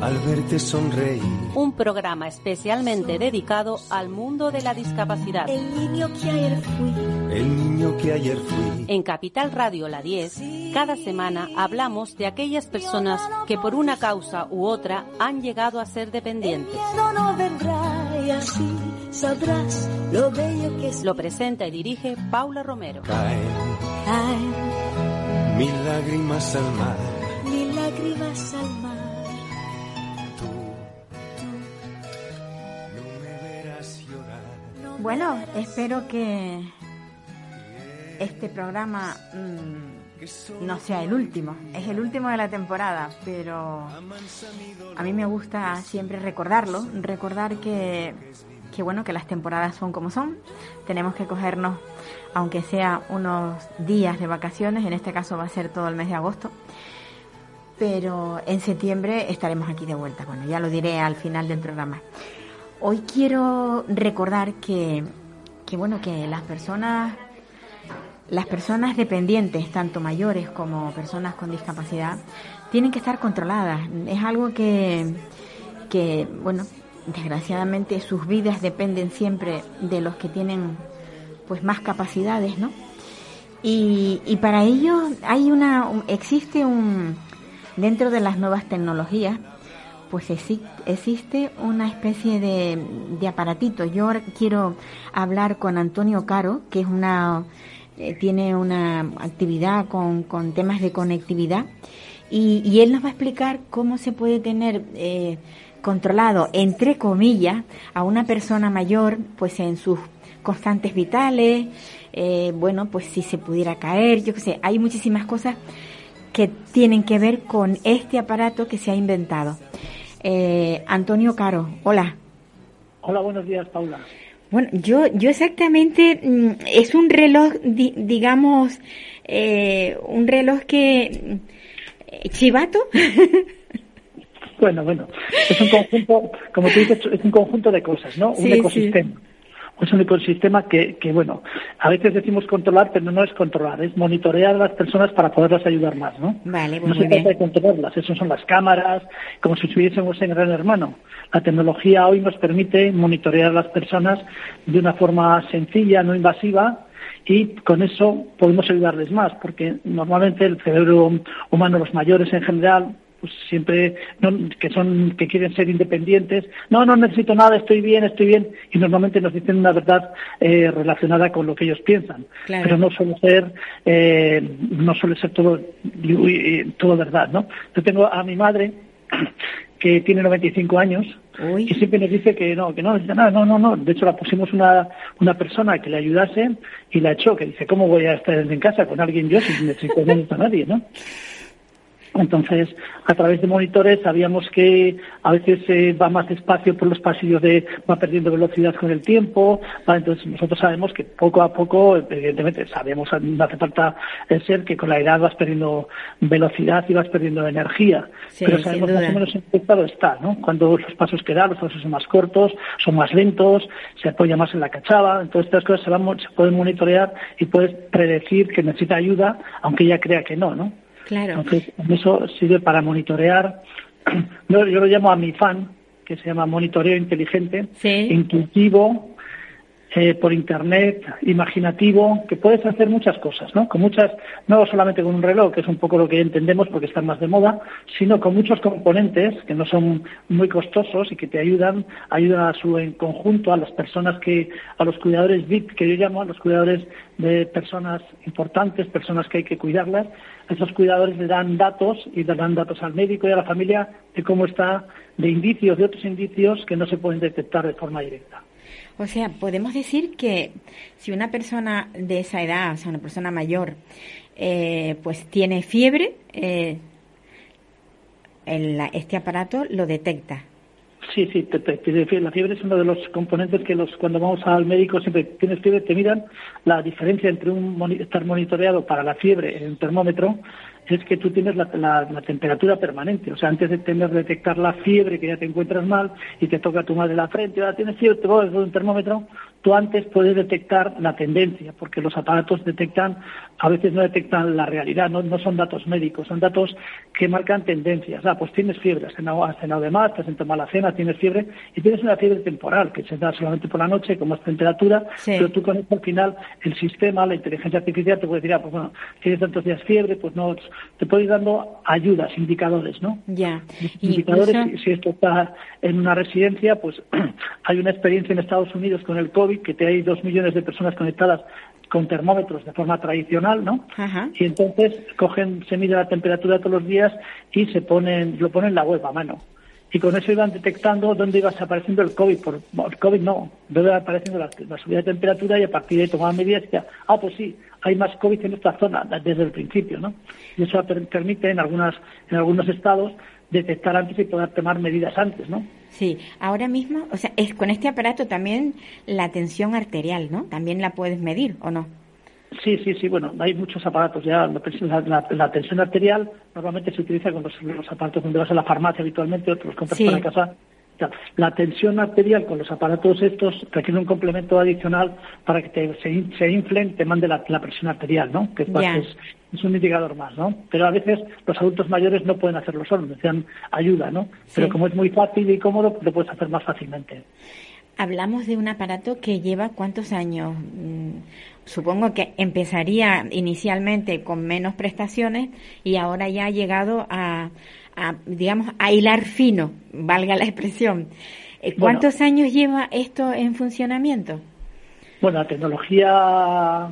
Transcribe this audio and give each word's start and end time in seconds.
al 0.00 0.18
verte 0.18 0.58
sonreír. 0.58 1.22
Un 1.54 1.72
programa 1.72 2.28
especialmente 2.28 3.18
dedicado 3.18 3.78
al 3.90 4.08
mundo 4.08 4.50
de 4.50 4.62
la 4.62 4.74
discapacidad. 4.74 5.48
El 5.48 5.74
niño 5.74 6.08
que 6.20 6.30
ayer 6.30 6.60
fui. 6.62 6.94
El 7.30 7.56
niño 7.56 7.96
que 7.96 8.12
ayer 8.12 8.38
fui. 8.38 8.84
En 8.88 9.02
Capital 9.02 9.52
Radio 9.52 9.88
La 9.88 10.02
10, 10.02 10.72
cada 10.74 10.96
semana 10.96 11.48
hablamos 11.56 12.16
de 12.16 12.26
aquellas 12.26 12.66
personas 12.66 13.20
que 13.46 13.58
por 13.58 13.74
una 13.74 13.98
causa 13.98 14.46
u 14.50 14.64
otra 14.64 15.06
han 15.18 15.42
llegado 15.42 15.80
a 15.80 15.86
ser 15.86 16.10
dependientes. 16.10 16.74
no 16.96 17.36
vendrá 17.36 18.22
y 18.26 18.30
así 18.30 18.76
sabrás 19.10 19.88
lo 20.12 20.30
bello 20.30 20.76
que 20.78 20.88
es. 20.88 21.04
Lo 21.04 21.14
presenta 21.14 21.66
y 21.66 21.70
dirige 21.70 22.16
Paula 22.30 22.62
Romero. 22.62 23.02
Caen, 23.02 23.48
Caen 24.04 24.80
mil 25.60 25.84
lágrimas 25.84 26.56
al 26.56 26.72
mar. 26.72 27.19
Bueno, 35.02 35.42
espero 35.56 36.06
que 36.08 36.60
este 38.18 38.50
programa 38.50 39.16
mm, 39.32 40.66
no 40.66 40.78
sea 40.78 41.02
el 41.02 41.14
último. 41.14 41.56
Es 41.72 41.88
el 41.88 41.98
último 42.00 42.28
de 42.28 42.36
la 42.36 42.50
temporada, 42.50 43.08
pero 43.24 43.86
a 44.96 45.02
mí 45.02 45.12
me 45.14 45.24
gusta 45.24 45.76
siempre 45.76 46.18
recordarlo, 46.18 46.86
recordar 47.00 47.56
que, 47.56 48.14
que 48.76 48.82
bueno, 48.82 49.02
que 49.02 49.14
las 49.14 49.26
temporadas 49.26 49.74
son 49.74 49.90
como 49.90 50.10
son. 50.10 50.36
Tenemos 50.86 51.14
que 51.14 51.24
cogernos, 51.24 51.78
aunque 52.34 52.60
sea 52.60 53.00
unos 53.08 53.56
días 53.78 54.20
de 54.20 54.26
vacaciones, 54.26 54.84
en 54.84 54.92
este 54.92 55.14
caso 55.14 55.38
va 55.38 55.44
a 55.44 55.48
ser 55.48 55.70
todo 55.70 55.88
el 55.88 55.94
mes 55.94 56.08
de 56.08 56.14
agosto. 56.14 56.50
Pero 57.78 58.42
en 58.44 58.60
septiembre 58.60 59.32
estaremos 59.32 59.70
aquí 59.70 59.86
de 59.86 59.94
vuelta. 59.94 60.26
Bueno, 60.26 60.44
ya 60.44 60.60
lo 60.60 60.68
diré 60.68 61.00
al 61.00 61.16
final 61.16 61.48
del 61.48 61.58
programa. 61.58 62.02
Hoy 62.80 63.02
quiero 63.12 63.84
recordar 63.88 64.54
que, 64.54 65.04
que 65.66 65.76
bueno, 65.76 66.00
que 66.00 66.26
las 66.26 66.40
personas, 66.42 67.14
las 68.30 68.46
personas 68.46 68.96
dependientes, 68.96 69.70
tanto 69.70 70.00
mayores 70.00 70.48
como 70.50 70.90
personas 70.92 71.34
con 71.34 71.50
discapacidad, 71.50 72.16
tienen 72.70 72.90
que 72.90 72.98
estar 72.98 73.18
controladas. 73.18 73.80
Es 74.06 74.22
algo 74.24 74.54
que, 74.54 75.14
que 75.90 76.26
bueno, 76.42 76.64
desgraciadamente 77.14 78.00
sus 78.00 78.26
vidas 78.26 78.62
dependen 78.62 79.10
siempre 79.10 79.62
de 79.82 80.00
los 80.00 80.16
que 80.16 80.28
tienen 80.28 80.76
pues 81.46 81.62
más 81.62 81.80
capacidades, 81.80 82.56
¿no? 82.58 82.70
Y, 83.62 84.22
y 84.24 84.36
para 84.36 84.62
ello 84.62 85.02
hay 85.22 85.50
una, 85.52 85.86
un- 85.86 86.04
existe 86.08 86.64
un, 86.64 87.14
dentro 87.76 88.10
de 88.10 88.20
las 88.20 88.38
nuevas 88.38 88.64
tecnologías, 88.64 89.38
pues 90.10 90.28
exi- 90.30 90.60
existe 90.86 91.50
una 91.62 91.88
especie 91.88 92.40
de, 92.40 92.78
de 93.20 93.28
aparatito. 93.28 93.84
Yo 93.84 94.10
quiero 94.36 94.74
hablar 95.12 95.58
con 95.58 95.78
Antonio 95.78 96.26
Caro, 96.26 96.62
que 96.70 96.80
es 96.80 96.86
una 96.86 97.44
eh, 97.96 98.14
tiene 98.14 98.56
una 98.56 99.00
actividad 99.18 99.86
con, 99.86 100.22
con 100.22 100.52
temas 100.52 100.80
de 100.80 100.90
conectividad 100.90 101.66
y, 102.30 102.62
y 102.64 102.80
él 102.80 102.92
nos 102.92 103.02
va 103.04 103.08
a 103.08 103.10
explicar 103.10 103.60
cómo 103.70 103.98
se 103.98 104.12
puede 104.12 104.40
tener 104.40 104.84
eh, 104.94 105.38
controlado, 105.82 106.48
entre 106.52 106.96
comillas, 106.98 107.64
a 107.94 108.02
una 108.02 108.24
persona 108.24 108.70
mayor, 108.70 109.18
pues 109.36 109.60
en 109.60 109.76
sus 109.76 109.98
constantes 110.42 110.94
vitales, 110.94 111.66
eh, 112.12 112.52
bueno, 112.54 112.86
pues 112.86 113.06
si 113.06 113.22
se 113.22 113.38
pudiera 113.38 113.76
caer, 113.76 114.24
yo 114.24 114.32
qué 114.34 114.40
sé, 114.40 114.58
hay 114.62 114.78
muchísimas 114.78 115.26
cosas 115.26 115.56
que 116.32 116.48
tienen 116.72 117.02
que 117.02 117.18
ver 117.18 117.40
con 117.40 117.78
este 117.84 118.18
aparato 118.18 118.68
que 118.68 118.78
se 118.78 118.90
ha 118.90 118.94
inventado. 118.94 119.58
Eh, 120.22 120.82
Antonio 120.86 121.34
Caro, 121.34 121.68
hola. 121.84 122.14
Hola, 123.02 123.20
buenos 123.20 123.46
días, 123.46 123.66
Paula. 123.68 123.98
Bueno, 124.50 124.68
yo, 124.72 125.06
yo 125.14 125.30
exactamente, 125.30 126.20
mm, 126.22 126.50
es 126.72 126.94
un 126.94 127.08
reloj, 127.08 127.54
di- 127.64 127.94
digamos, 127.96 128.78
eh, 129.24 129.96
un 130.06 130.26
reloj 130.26 130.60
que, 130.66 131.38
eh, 132.08 132.28
chivato, 132.30 132.78
Bueno, 134.58 134.84
bueno, 134.84 135.08
es 135.48 135.58
un 135.58 135.68
conjunto, 135.70 136.30
como 136.54 136.68
tú 136.68 136.80
dices, 136.80 136.98
es 137.10 137.24
un 137.24 137.30
conjunto 137.30 137.70
de 137.72 137.82
cosas, 137.82 138.18
¿no? 138.18 138.34
Sí, 138.34 138.44
un 138.44 138.52
ecosistema. 138.52 139.10
Es 139.80 139.92
un 139.92 140.00
ecosistema 140.00 140.64
que, 140.64 140.96
que, 140.96 141.12
bueno, 141.12 141.42
a 141.78 141.88
veces 141.88 142.14
decimos 142.14 142.46
controlar, 142.46 142.90
pero 142.92 143.10
no 143.10 143.24
es 143.24 143.32
controlar, 143.32 143.82
es 143.82 143.96
monitorear 143.96 144.54
a 144.54 144.58
las 144.58 144.72
personas 144.72 145.10
para 145.12 145.32
poderlas 145.32 145.64
ayudar 145.64 145.96
más, 145.96 146.18
¿no? 146.18 146.36
Vale, 146.44 146.80
pues 146.80 146.88
no 146.88 146.94
muy 146.94 146.98
se 146.98 147.08
trata 147.08 147.14
bien. 147.14 147.24
de 147.24 147.38
controlarlas, 147.38 147.96
eso 147.96 148.14
son 148.14 148.28
las 148.28 148.44
cámaras, 148.44 149.02
como 149.40 149.56
si 149.56 149.66
estuviésemos 149.66 150.20
en 150.20 150.30
Gran 150.30 150.50
Hermano. 150.50 150.94
La 151.32 151.40
tecnología 151.40 152.06
hoy 152.06 152.20
nos 152.20 152.36
permite 152.36 152.92
monitorear 152.92 153.50
a 153.50 153.54
las 153.54 153.68
personas 153.68 154.18
de 154.66 154.78
una 154.78 154.94
forma 154.94 155.48
sencilla, 155.50 156.02
no 156.02 156.14
invasiva, 156.14 156.86
y 157.26 157.54
con 157.56 157.82
eso 157.82 158.26
podemos 158.38 158.68
ayudarles 158.70 159.10
más, 159.10 159.32
porque 159.40 159.76
normalmente 159.84 160.44
el 160.44 160.60
cerebro 160.62 161.12
humano, 161.50 161.78
los 161.78 161.94
mayores 161.94 162.32
en 162.32 162.42
general, 162.42 162.96
pues 163.20 163.32
siempre 163.48 163.96
no, 164.20 164.48
que 164.58 164.70
son 164.70 165.14
que 165.16 165.26
quieren 165.26 165.54
ser 165.54 165.68
independientes 165.68 166.44
no 166.70 166.84
no 166.84 166.96
necesito 166.96 167.34
nada 167.34 167.56
estoy 167.56 167.80
bien 167.80 168.04
estoy 168.04 168.26
bien 168.26 168.48
y 168.72 168.78
normalmente 168.78 169.20
nos 169.20 169.32
dicen 169.32 169.58
una 169.58 169.72
verdad 169.72 170.12
eh, 170.40 170.70
relacionada 170.70 171.30
con 171.30 171.46
lo 171.46 171.54
que 171.54 171.64
ellos 171.64 171.80
piensan 171.80 172.24
Claro. 172.46 172.64
pero 172.64 172.78
no 172.78 172.90
suele 172.90 173.16
ser 173.18 173.52
eh, 173.84 174.42
no 174.70 174.94
suele 174.94 175.16
ser 175.16 175.30
todo 175.30 175.60
todo 176.78 176.96
verdad 176.96 177.28
no 177.30 177.46
yo 177.76 177.82
tengo 177.82 178.12
a 178.12 178.22
mi 178.22 178.36
madre 178.36 178.72
que 179.78 180.00
tiene 180.02 180.22
95 180.22 180.78
años 180.78 181.06
Uy. 181.38 181.64
y 181.70 181.74
siempre 181.74 181.98
nos 181.98 182.10
dice 182.10 182.34
que 182.34 182.54
no, 182.54 182.74
que 182.74 182.82
no 182.82 182.92
necesita 182.92 183.14
nada, 183.14 183.30
no, 183.30 183.46
no, 183.46 183.58
no. 183.58 183.74
De 183.76 183.92
hecho, 183.92 184.04
la 184.04 184.14
pusimos 184.14 184.52
una, 184.52 184.86
una 185.20 185.34
persona 185.38 185.78
que 185.78 185.88
le 185.88 185.96
ayudase 185.96 186.50
y 186.90 187.00
la 187.00 187.12
echó, 187.12 187.34
que 187.34 187.46
dice, 187.46 187.66
¿cómo 187.66 187.88
voy 187.88 188.04
a 188.04 188.14
estar 188.14 188.36
en 188.38 188.60
casa 188.60 188.84
con 188.86 189.00
alguien 189.00 189.30
yo 189.30 189.40
si 189.40 189.64
necesito 189.64 190.00
no 190.00 190.06
necesito 190.06 190.34
a 190.34 190.38
nadie, 190.38 190.66
no? 190.66 190.82
Entonces, 192.14 192.68
a 193.06 193.14
través 193.14 193.40
de 193.40 193.46
monitores 193.46 194.00
sabíamos 194.02 194.48
que 194.50 194.96
a 195.22 195.32
veces 195.32 195.60
eh, 195.68 195.92
va 195.92 196.08
más 196.08 196.28
despacio 196.28 196.76
por 196.76 196.88
los 196.88 196.98
pasillos 196.98 197.40
de, 197.40 197.66
va 197.88 197.96
perdiendo 197.96 198.30
velocidad 198.30 198.74
con 198.74 198.90
el 198.90 199.00
tiempo, 199.00 199.60
¿vale? 199.86 199.98
entonces 200.00 200.26
nosotros 200.26 200.58
sabemos 200.58 200.92
que 200.92 201.04
poco 201.04 201.42
a 201.42 201.52
poco, 201.52 201.96
evidentemente, 201.96 202.66
sabemos, 202.68 203.08
no 203.20 203.44
hace 203.44 203.56
falta 203.56 203.96
eh, 204.28 204.40
ser 204.46 204.64
que 204.64 204.76
con 204.76 204.88
la 204.88 204.98
edad 204.98 205.20
vas 205.20 205.34
perdiendo 205.36 205.88
velocidad 206.20 206.84
y 206.88 206.94
vas 206.94 207.08
perdiendo 207.08 207.46
energía, 207.46 208.08
Sí, 208.28 208.44
pero 208.44 208.58
sabemos 208.58 208.90
más 208.90 209.08
o 209.08 209.12
menos 209.12 209.34
en 209.34 209.42
qué 209.50 209.56
estado 209.58 209.84
está, 209.84 210.18
¿no? 210.20 210.36
Cuando 210.40 210.76
los 210.78 210.94
pasos 210.94 211.22
que 211.22 211.34
da, 211.34 211.46
los 211.46 211.58
pasos 211.58 211.80
son 211.80 211.90
más 211.90 212.06
cortos, 212.06 212.52
son 212.78 212.96
más 212.96 213.12
lentos, 213.14 213.68
se 214.02 214.08
apoya 214.08 214.36
más 214.36 214.52
en 214.54 214.60
la 214.60 214.68
cachava, 214.68 215.20
entonces 215.22 215.46
estas 215.46 215.64
cosas 215.64 215.84
se, 215.84 215.90
van, 215.90 216.18
se 216.18 216.28
pueden 216.30 216.54
monitorear 216.54 217.14
y 217.38 217.46
puedes 217.46 217.72
predecir 217.90 218.48
que 218.48 218.62
necesita 218.62 218.96
ayuda, 218.96 219.38
aunque 219.62 219.84
ella 219.84 220.00
crea 220.00 220.24
que 220.24 220.36
no, 220.36 220.54
¿no? 220.54 220.72
Claro. 221.10 221.34
Entonces, 221.34 221.70
eso 221.90 222.26
sirve 222.38 222.60
para 222.60 222.80
monitorear. 222.80 223.60
Yo, 224.48 224.66
yo 224.66 224.80
lo 224.80 224.86
llamo 224.86 225.10
a 225.12 225.16
mi 225.16 225.32
fan, 225.32 225.68
que 226.06 226.16
se 226.16 226.24
llama 226.26 226.46
monitoreo 226.46 226.96
inteligente, 226.96 227.66
Sí. 227.74 228.08
intuitivo, 228.10 229.14
eh, 229.94 230.14
por 230.14 230.32
internet, 230.32 231.04
imaginativo, 231.22 232.24
que 232.28 232.36
puedes 232.36 232.64
hacer 232.64 232.88
muchas 232.88 233.18
cosas, 233.18 233.52
¿no? 233.56 233.68
Con 233.68 233.80
muchas, 233.80 234.12
no 234.46 234.64
solamente 234.66 235.02
con 235.02 235.16
un 235.16 235.22
reloj, 235.22 235.52
que 235.52 235.62
es 235.62 235.66
un 235.66 235.78
poco 235.78 235.98
lo 235.98 236.08
que 236.08 236.20
entendemos 236.20 236.68
porque 236.68 236.86
están 236.86 237.06
más 237.06 237.18
de 237.18 237.26
moda, 237.26 237.60
sino 237.98 238.20
con 238.20 238.34
muchos 238.34 238.60
componentes 238.60 239.34
que 239.44 239.54
no 239.54 239.66
son 239.66 240.04
muy 240.28 240.48
costosos 240.48 241.10
y 241.10 241.16
que 241.16 241.26
te 241.26 241.40
ayudan, 241.40 241.84
ayudan 242.10 242.46
a 242.46 242.54
su 242.54 242.78
en 242.78 242.92
conjunto 242.92 243.52
a 243.52 243.56
las 243.56 243.72
personas 243.72 244.20
que, 244.20 244.50
a 244.78 244.84
los 244.84 244.96
cuidadores 244.98 245.48
VIP, 245.48 245.72
que 245.72 245.88
yo 245.88 245.94
llamo 245.96 246.22
a 246.22 246.24
los 246.24 246.38
cuidadores 246.38 246.86
de 247.18 247.46
personas 247.46 248.00
importantes, 248.26 248.86
personas 248.86 249.28
que 249.28 249.38
hay 249.38 249.44
que 249.44 249.58
cuidarlas, 249.58 250.06
esos 250.48 250.70
cuidadores 250.72 251.16
le 251.16 251.26
dan 251.26 251.56
datos 251.56 251.98
y 252.12 252.22
le 252.22 252.34
dan 252.34 252.54
datos 252.54 252.80
al 252.82 252.94
médico 252.94 253.28
y 253.28 253.32
a 253.32 253.36
la 253.36 253.44
familia 253.44 253.88
de 254.14 254.22
cómo 254.22 254.46
está, 254.46 254.84
de 255.16 255.28
indicios, 255.28 255.78
de 255.78 255.84
otros 255.84 256.04
indicios 256.04 256.64
que 256.66 256.76
no 256.76 256.86
se 256.86 256.96
pueden 256.96 257.20
detectar 257.20 257.66
de 257.66 257.74
forma 257.74 258.00
directa. 258.00 258.42
O 258.98 259.06
sea, 259.06 259.30
podemos 259.30 259.72
decir 259.74 260.16
que 260.16 260.52
si 260.98 261.10
una 261.12 261.30
persona 261.30 261.88
de 261.94 262.20
esa 262.20 262.42
edad, 262.42 262.74
o 262.74 262.76
sea, 262.76 262.90
una 262.90 262.98
persona 262.98 263.30
mayor, 263.30 263.74
eh, 264.36 264.96
pues 265.02 265.24
tiene 265.26 265.62
fiebre, 265.62 266.14
eh, 266.32 266.76
el- 268.46 268.78
este 268.92 269.16
aparato 269.16 269.64
lo 269.70 269.86
detecta. 269.86 270.44
Sí, 271.14 271.28
sí, 271.32 271.42
te- 271.44 271.58
te- 271.58 272.20
la 272.20 272.30
fiebre 272.30 272.54
es 272.54 272.62
uno 272.62 272.76
de 272.76 272.84
los 272.84 272.98
componentes 273.08 273.62
que 273.62 273.74
los 273.74 273.90
cuando 273.96 274.20
vamos 274.20 274.40
al 274.44 274.64
médico 274.64 275.00
siempre 275.00 275.24
tienes 275.24 275.58
fiebre, 275.60 275.80
te 275.80 275.94
miran 275.94 276.24
la 276.64 276.82
diferencia 276.82 277.28
entre 277.28 277.50
un 277.50 277.80
estar 278.00 278.24
monitoreado 278.24 278.86
para 278.86 279.02
la 279.02 279.14
fiebre 279.16 279.56
en 279.56 279.70
un 279.70 279.76
termómetro 279.76 280.38
es 280.94 281.04
que 281.04 281.16
tú 281.16 281.30
tienes 281.30 281.56
la, 281.56 281.66
temperatura 282.26 282.76
permanente. 282.76 283.32
O 283.32 283.36
sea, 283.36 283.48
antes 283.48 283.70
de 283.70 283.78
tener 283.78 284.10
detectar 284.10 284.58
la 284.58 284.74
fiebre, 284.74 285.18
que 285.18 285.28
ya 285.28 285.36
te 285.36 285.44
encuentras 285.44 285.86
mal 285.86 286.12
y 286.40 286.48
te 286.48 286.58
toca 286.58 286.84
tu 286.84 286.94
madre 286.94 287.14
la 287.14 287.28
frente, 287.28 287.60
ahora 287.60 287.76
tienes 287.76 287.96
fiebre, 287.96 288.20
te 288.20 288.28
pones 288.28 288.52
un 288.52 288.72
termómetro, 288.72 289.26
tú 289.62 289.74
antes 289.74 290.06
puedes 290.06 290.34
detectar 290.34 290.96
la 291.00 291.16
tendencia, 291.16 291.74
porque 291.78 292.00
los 292.00 292.16
aparatos 292.16 292.64
detectan, 292.64 293.18
a 293.58 293.68
veces 293.68 293.92
no 293.92 294.00
detectan 294.00 294.56
la 294.56 294.66
realidad, 294.66 295.10
no, 295.10 295.38
son 295.38 295.56
datos 295.56 295.86
médicos, 295.86 296.28
son 296.28 296.40
datos 296.40 296.74
que 297.12 297.28
marcan 297.28 297.64
tendencias. 297.64 298.24
Ah, 298.24 298.38
pues 298.38 298.52
tienes 298.52 298.78
fiebre, 298.78 299.06
has 299.06 299.14
cenado, 299.14 299.44
has 299.44 299.58
cenado 299.58 299.82
de 299.82 299.90
más, 299.90 300.14
te 300.14 300.22
has 300.22 300.26
sentado 300.26 300.48
mala 300.48 300.66
cena, 300.68 300.92
tienes 300.92 301.18
fiebre, 301.18 301.46
y 301.74 301.80
tienes 301.80 302.02
una 302.02 302.16
fiebre 302.16 302.40
temporal, 302.40 302.92
que 302.92 303.02
se 303.02 303.18
da 303.18 303.32
solamente 303.32 303.68
por 303.68 303.80
la 303.80 303.88
noche, 303.88 304.16
con 304.16 304.28
más 304.28 304.40
temperatura, 304.40 305.06
pero 305.26 305.50
tú 305.50 305.62
con 305.62 305.76
esto 305.76 305.94
al 305.94 306.00
final, 306.00 306.36
el 306.62 306.74
sistema, 306.76 307.26
la 307.26 307.34
inteligencia 307.34 307.80
artificial 307.80 308.18
te 308.18 308.26
puede 308.26 308.40
decir, 308.40 308.54
ah, 308.54 308.62
pues 308.62 308.72
bueno, 308.72 308.92
tienes 309.22 309.40
tantos 309.40 309.64
días 309.64 309.82
fiebre, 309.82 310.16
pues 310.16 310.34
no, 310.34 310.56
te 310.96 311.06
puede 311.06 311.24
ir 311.24 311.28
dando 311.28 311.80
ayudas, 311.84 312.30
indicadores, 312.36 313.02
¿no? 313.02 313.18
Ya. 313.26 313.62
Indicadores, 314.00 314.80
si 314.82 314.92
esto 314.92 315.10
está 315.10 315.54
en 315.82 315.98
una 315.98 316.14
residencia, 316.14 316.76
pues 316.76 317.02
hay 317.64 317.78
una 317.78 317.90
experiencia 317.90 318.32
en 318.32 318.38
Estados 318.38 318.74
Unidos 318.74 319.02
con 319.02 319.18
el 319.18 319.30
COVID, 319.30 319.49
que 319.58 319.74
te 319.74 319.86
hay 319.86 320.02
dos 320.02 320.22
millones 320.24 320.54
de 320.54 320.62
personas 320.62 320.94
conectadas 320.94 321.40
con 321.90 322.06
termómetros 322.06 322.64
de 322.64 322.72
forma 322.72 323.00
tradicional, 323.00 323.64
¿no? 323.64 323.86
Y 324.38 324.44
entonces 324.44 324.94
cogen, 325.16 325.64
se 325.68 325.76
mide 325.76 325.96
la 325.96 326.08
temperatura 326.08 326.58
todos 326.58 326.80
los 326.80 326.86
días 326.86 327.12
y 327.52 327.66
se 327.66 327.82
ponen, 327.82 328.36
lo 328.38 328.48
ponen 328.50 328.68
en 328.68 328.74
la 328.76 328.84
web 328.84 329.04
a 329.04 329.12
mano. 329.12 329.40
Y 329.92 329.98
con 329.98 330.16
eso 330.16 330.30
iban 330.30 330.52
detectando 330.52 331.16
dónde 331.16 331.38
iba 331.38 331.50
apareciendo 331.50 332.02
el 332.02 332.14
COVID. 332.14 332.38
Por, 332.38 332.54
el 332.54 332.96
COVID 332.96 333.20
no, 333.20 333.50
dónde 333.68 333.90
iba 333.90 333.96
apareciendo 333.96 334.38
la, 334.38 334.78
subida 334.78 334.98
de 334.98 335.02
temperatura 335.02 335.58
y 335.58 335.64
a 335.64 335.70
partir 335.70 335.98
de 335.98 336.04
ahí 336.04 336.10
tomaban 336.10 336.36
medidas 336.36 336.62
y 336.62 336.66
decía, 336.66 336.86
ah, 337.08 337.18
pues 337.20 337.34
sí, 337.36 337.56
hay 337.82 337.96
más 337.96 338.16
COVID 338.18 338.44
en 338.44 338.54
esta 338.54 338.78
zona 338.78 339.04
desde 339.24 339.42
el 339.42 339.50
principio, 339.50 339.98
¿no? 339.98 340.14
Y 340.56 340.62
eso 340.62 340.80
permite 341.10 341.50
en, 341.50 341.58
algunas, 341.58 341.96
en 342.30 342.36
algunos 342.36 342.68
estados 342.68 343.12
detectar 343.50 343.96
antes 343.96 344.18
y 344.18 344.24
poder 344.24 344.50
tomar 344.50 344.78
medidas 344.78 345.16
antes, 345.18 345.48
¿no? 345.48 345.64
Sí, 345.90 346.18
ahora 346.38 346.68
mismo, 346.68 347.06
o 347.10 347.16
sea, 347.16 347.32
es 347.36 347.54
con 347.54 347.70
este 347.70 347.88
aparato 347.88 348.26
también 348.26 348.74
la 349.06 349.30
tensión 349.30 349.74
arterial, 349.74 350.28
¿no? 350.30 350.44
También 350.44 350.80
la 350.80 350.90
puedes 350.90 351.20
medir, 351.20 351.56
¿o 351.60 351.70
no? 351.70 351.86
Sí, 352.64 352.78
sí, 352.84 352.94
sí, 352.94 353.08
bueno, 353.08 353.32
hay 353.38 353.54
muchos 353.54 353.84
aparatos 353.86 354.24
ya. 354.24 354.46
La, 354.46 355.50
tensión 355.50 355.80
arterial 355.80 356.30
normalmente 356.54 356.92
se 356.92 357.02
utiliza 357.02 357.32
con 357.32 357.42
los, 357.42 357.92
aparatos 357.92 358.22
donde 358.22 358.38
vas 358.38 358.50
a 358.50 358.54
la 358.54 358.64
farmacia 358.64 359.02
habitualmente, 359.02 359.52
otros 359.52 359.74
compras 359.74 360.00
para 360.00 360.20
casa. 360.20 360.54
La 361.36 361.52
tensión 361.52 362.00
arterial 362.00 362.46
con 362.46 362.58
los 362.58 362.70
aparatos 362.70 363.22
estos 363.22 363.66
requiere 363.70 363.98
un 363.98 364.06
complemento 364.06 364.58
adicional 364.58 365.16
para 365.44 365.62
que 365.62 365.68
te, 365.68 365.94
se, 366.02 366.24
se 366.36 366.50
inflen, 366.50 366.96
te 366.96 367.04
mande 367.04 367.28
la, 367.28 367.42
presión 367.42 367.90
arterial, 367.90 368.30
¿no? 368.32 368.54
Que 368.54 368.64
es, 368.64 369.16
es, 369.52 369.64
un 369.64 369.74
indicador 369.74 370.14
más, 370.14 370.36
¿no? 370.36 370.54
Pero 370.70 370.86
a 370.86 370.90
veces 370.90 371.18
los 371.46 371.56
adultos 371.58 371.88
mayores 371.88 372.24
no 372.24 372.36
pueden 372.36 372.56
hacerlo 372.56 372.84
solos, 372.84 373.08
necesitan 373.08 373.44
ayuda, 373.70 374.10
¿no? 374.10 374.28
Pero 374.54 374.68
como 374.68 374.86
es 374.86 374.94
muy 374.94 375.10
fácil 375.10 375.48
y 375.50 375.58
cómodo, 375.58 375.98
lo 376.00 376.12
puedes 376.12 376.30
hacer 376.30 376.48
más 376.48 376.64
fácilmente. 376.64 377.22
Hablamos 377.96 378.46
de 378.46 378.56
un 378.56 378.66
aparato 378.66 379.20
que 379.20 379.40
lleva 379.40 379.70
cuántos 379.70 380.12
años. 380.12 380.54
Mm, 380.56 381.18
supongo 381.66 382.14
que 382.14 382.32
empezaría 382.38 383.26
inicialmente 383.30 384.22
con 384.22 384.46
menos 384.46 384.74
prestaciones 384.74 385.50
y 385.84 385.96
ahora 385.96 386.28
ya 386.30 386.46
ha 386.46 386.50
llegado 386.50 387.06
a, 387.10 387.50
digamos, 388.26 388.68
a 388.78 388.92
hilar 388.92 389.24
fino, 389.24 389.72
valga 389.92 390.36
la 390.36 390.44
expresión. 390.44 391.08
Eh, 391.62 391.74
¿Cuántos 391.78 392.20
años 392.20 392.52
lleva 392.52 392.88
esto 392.90 393.32
en 393.32 393.54
funcionamiento? 393.54 394.40
Bueno, 395.20 395.38
la 395.40 395.48
tecnología 395.48 396.88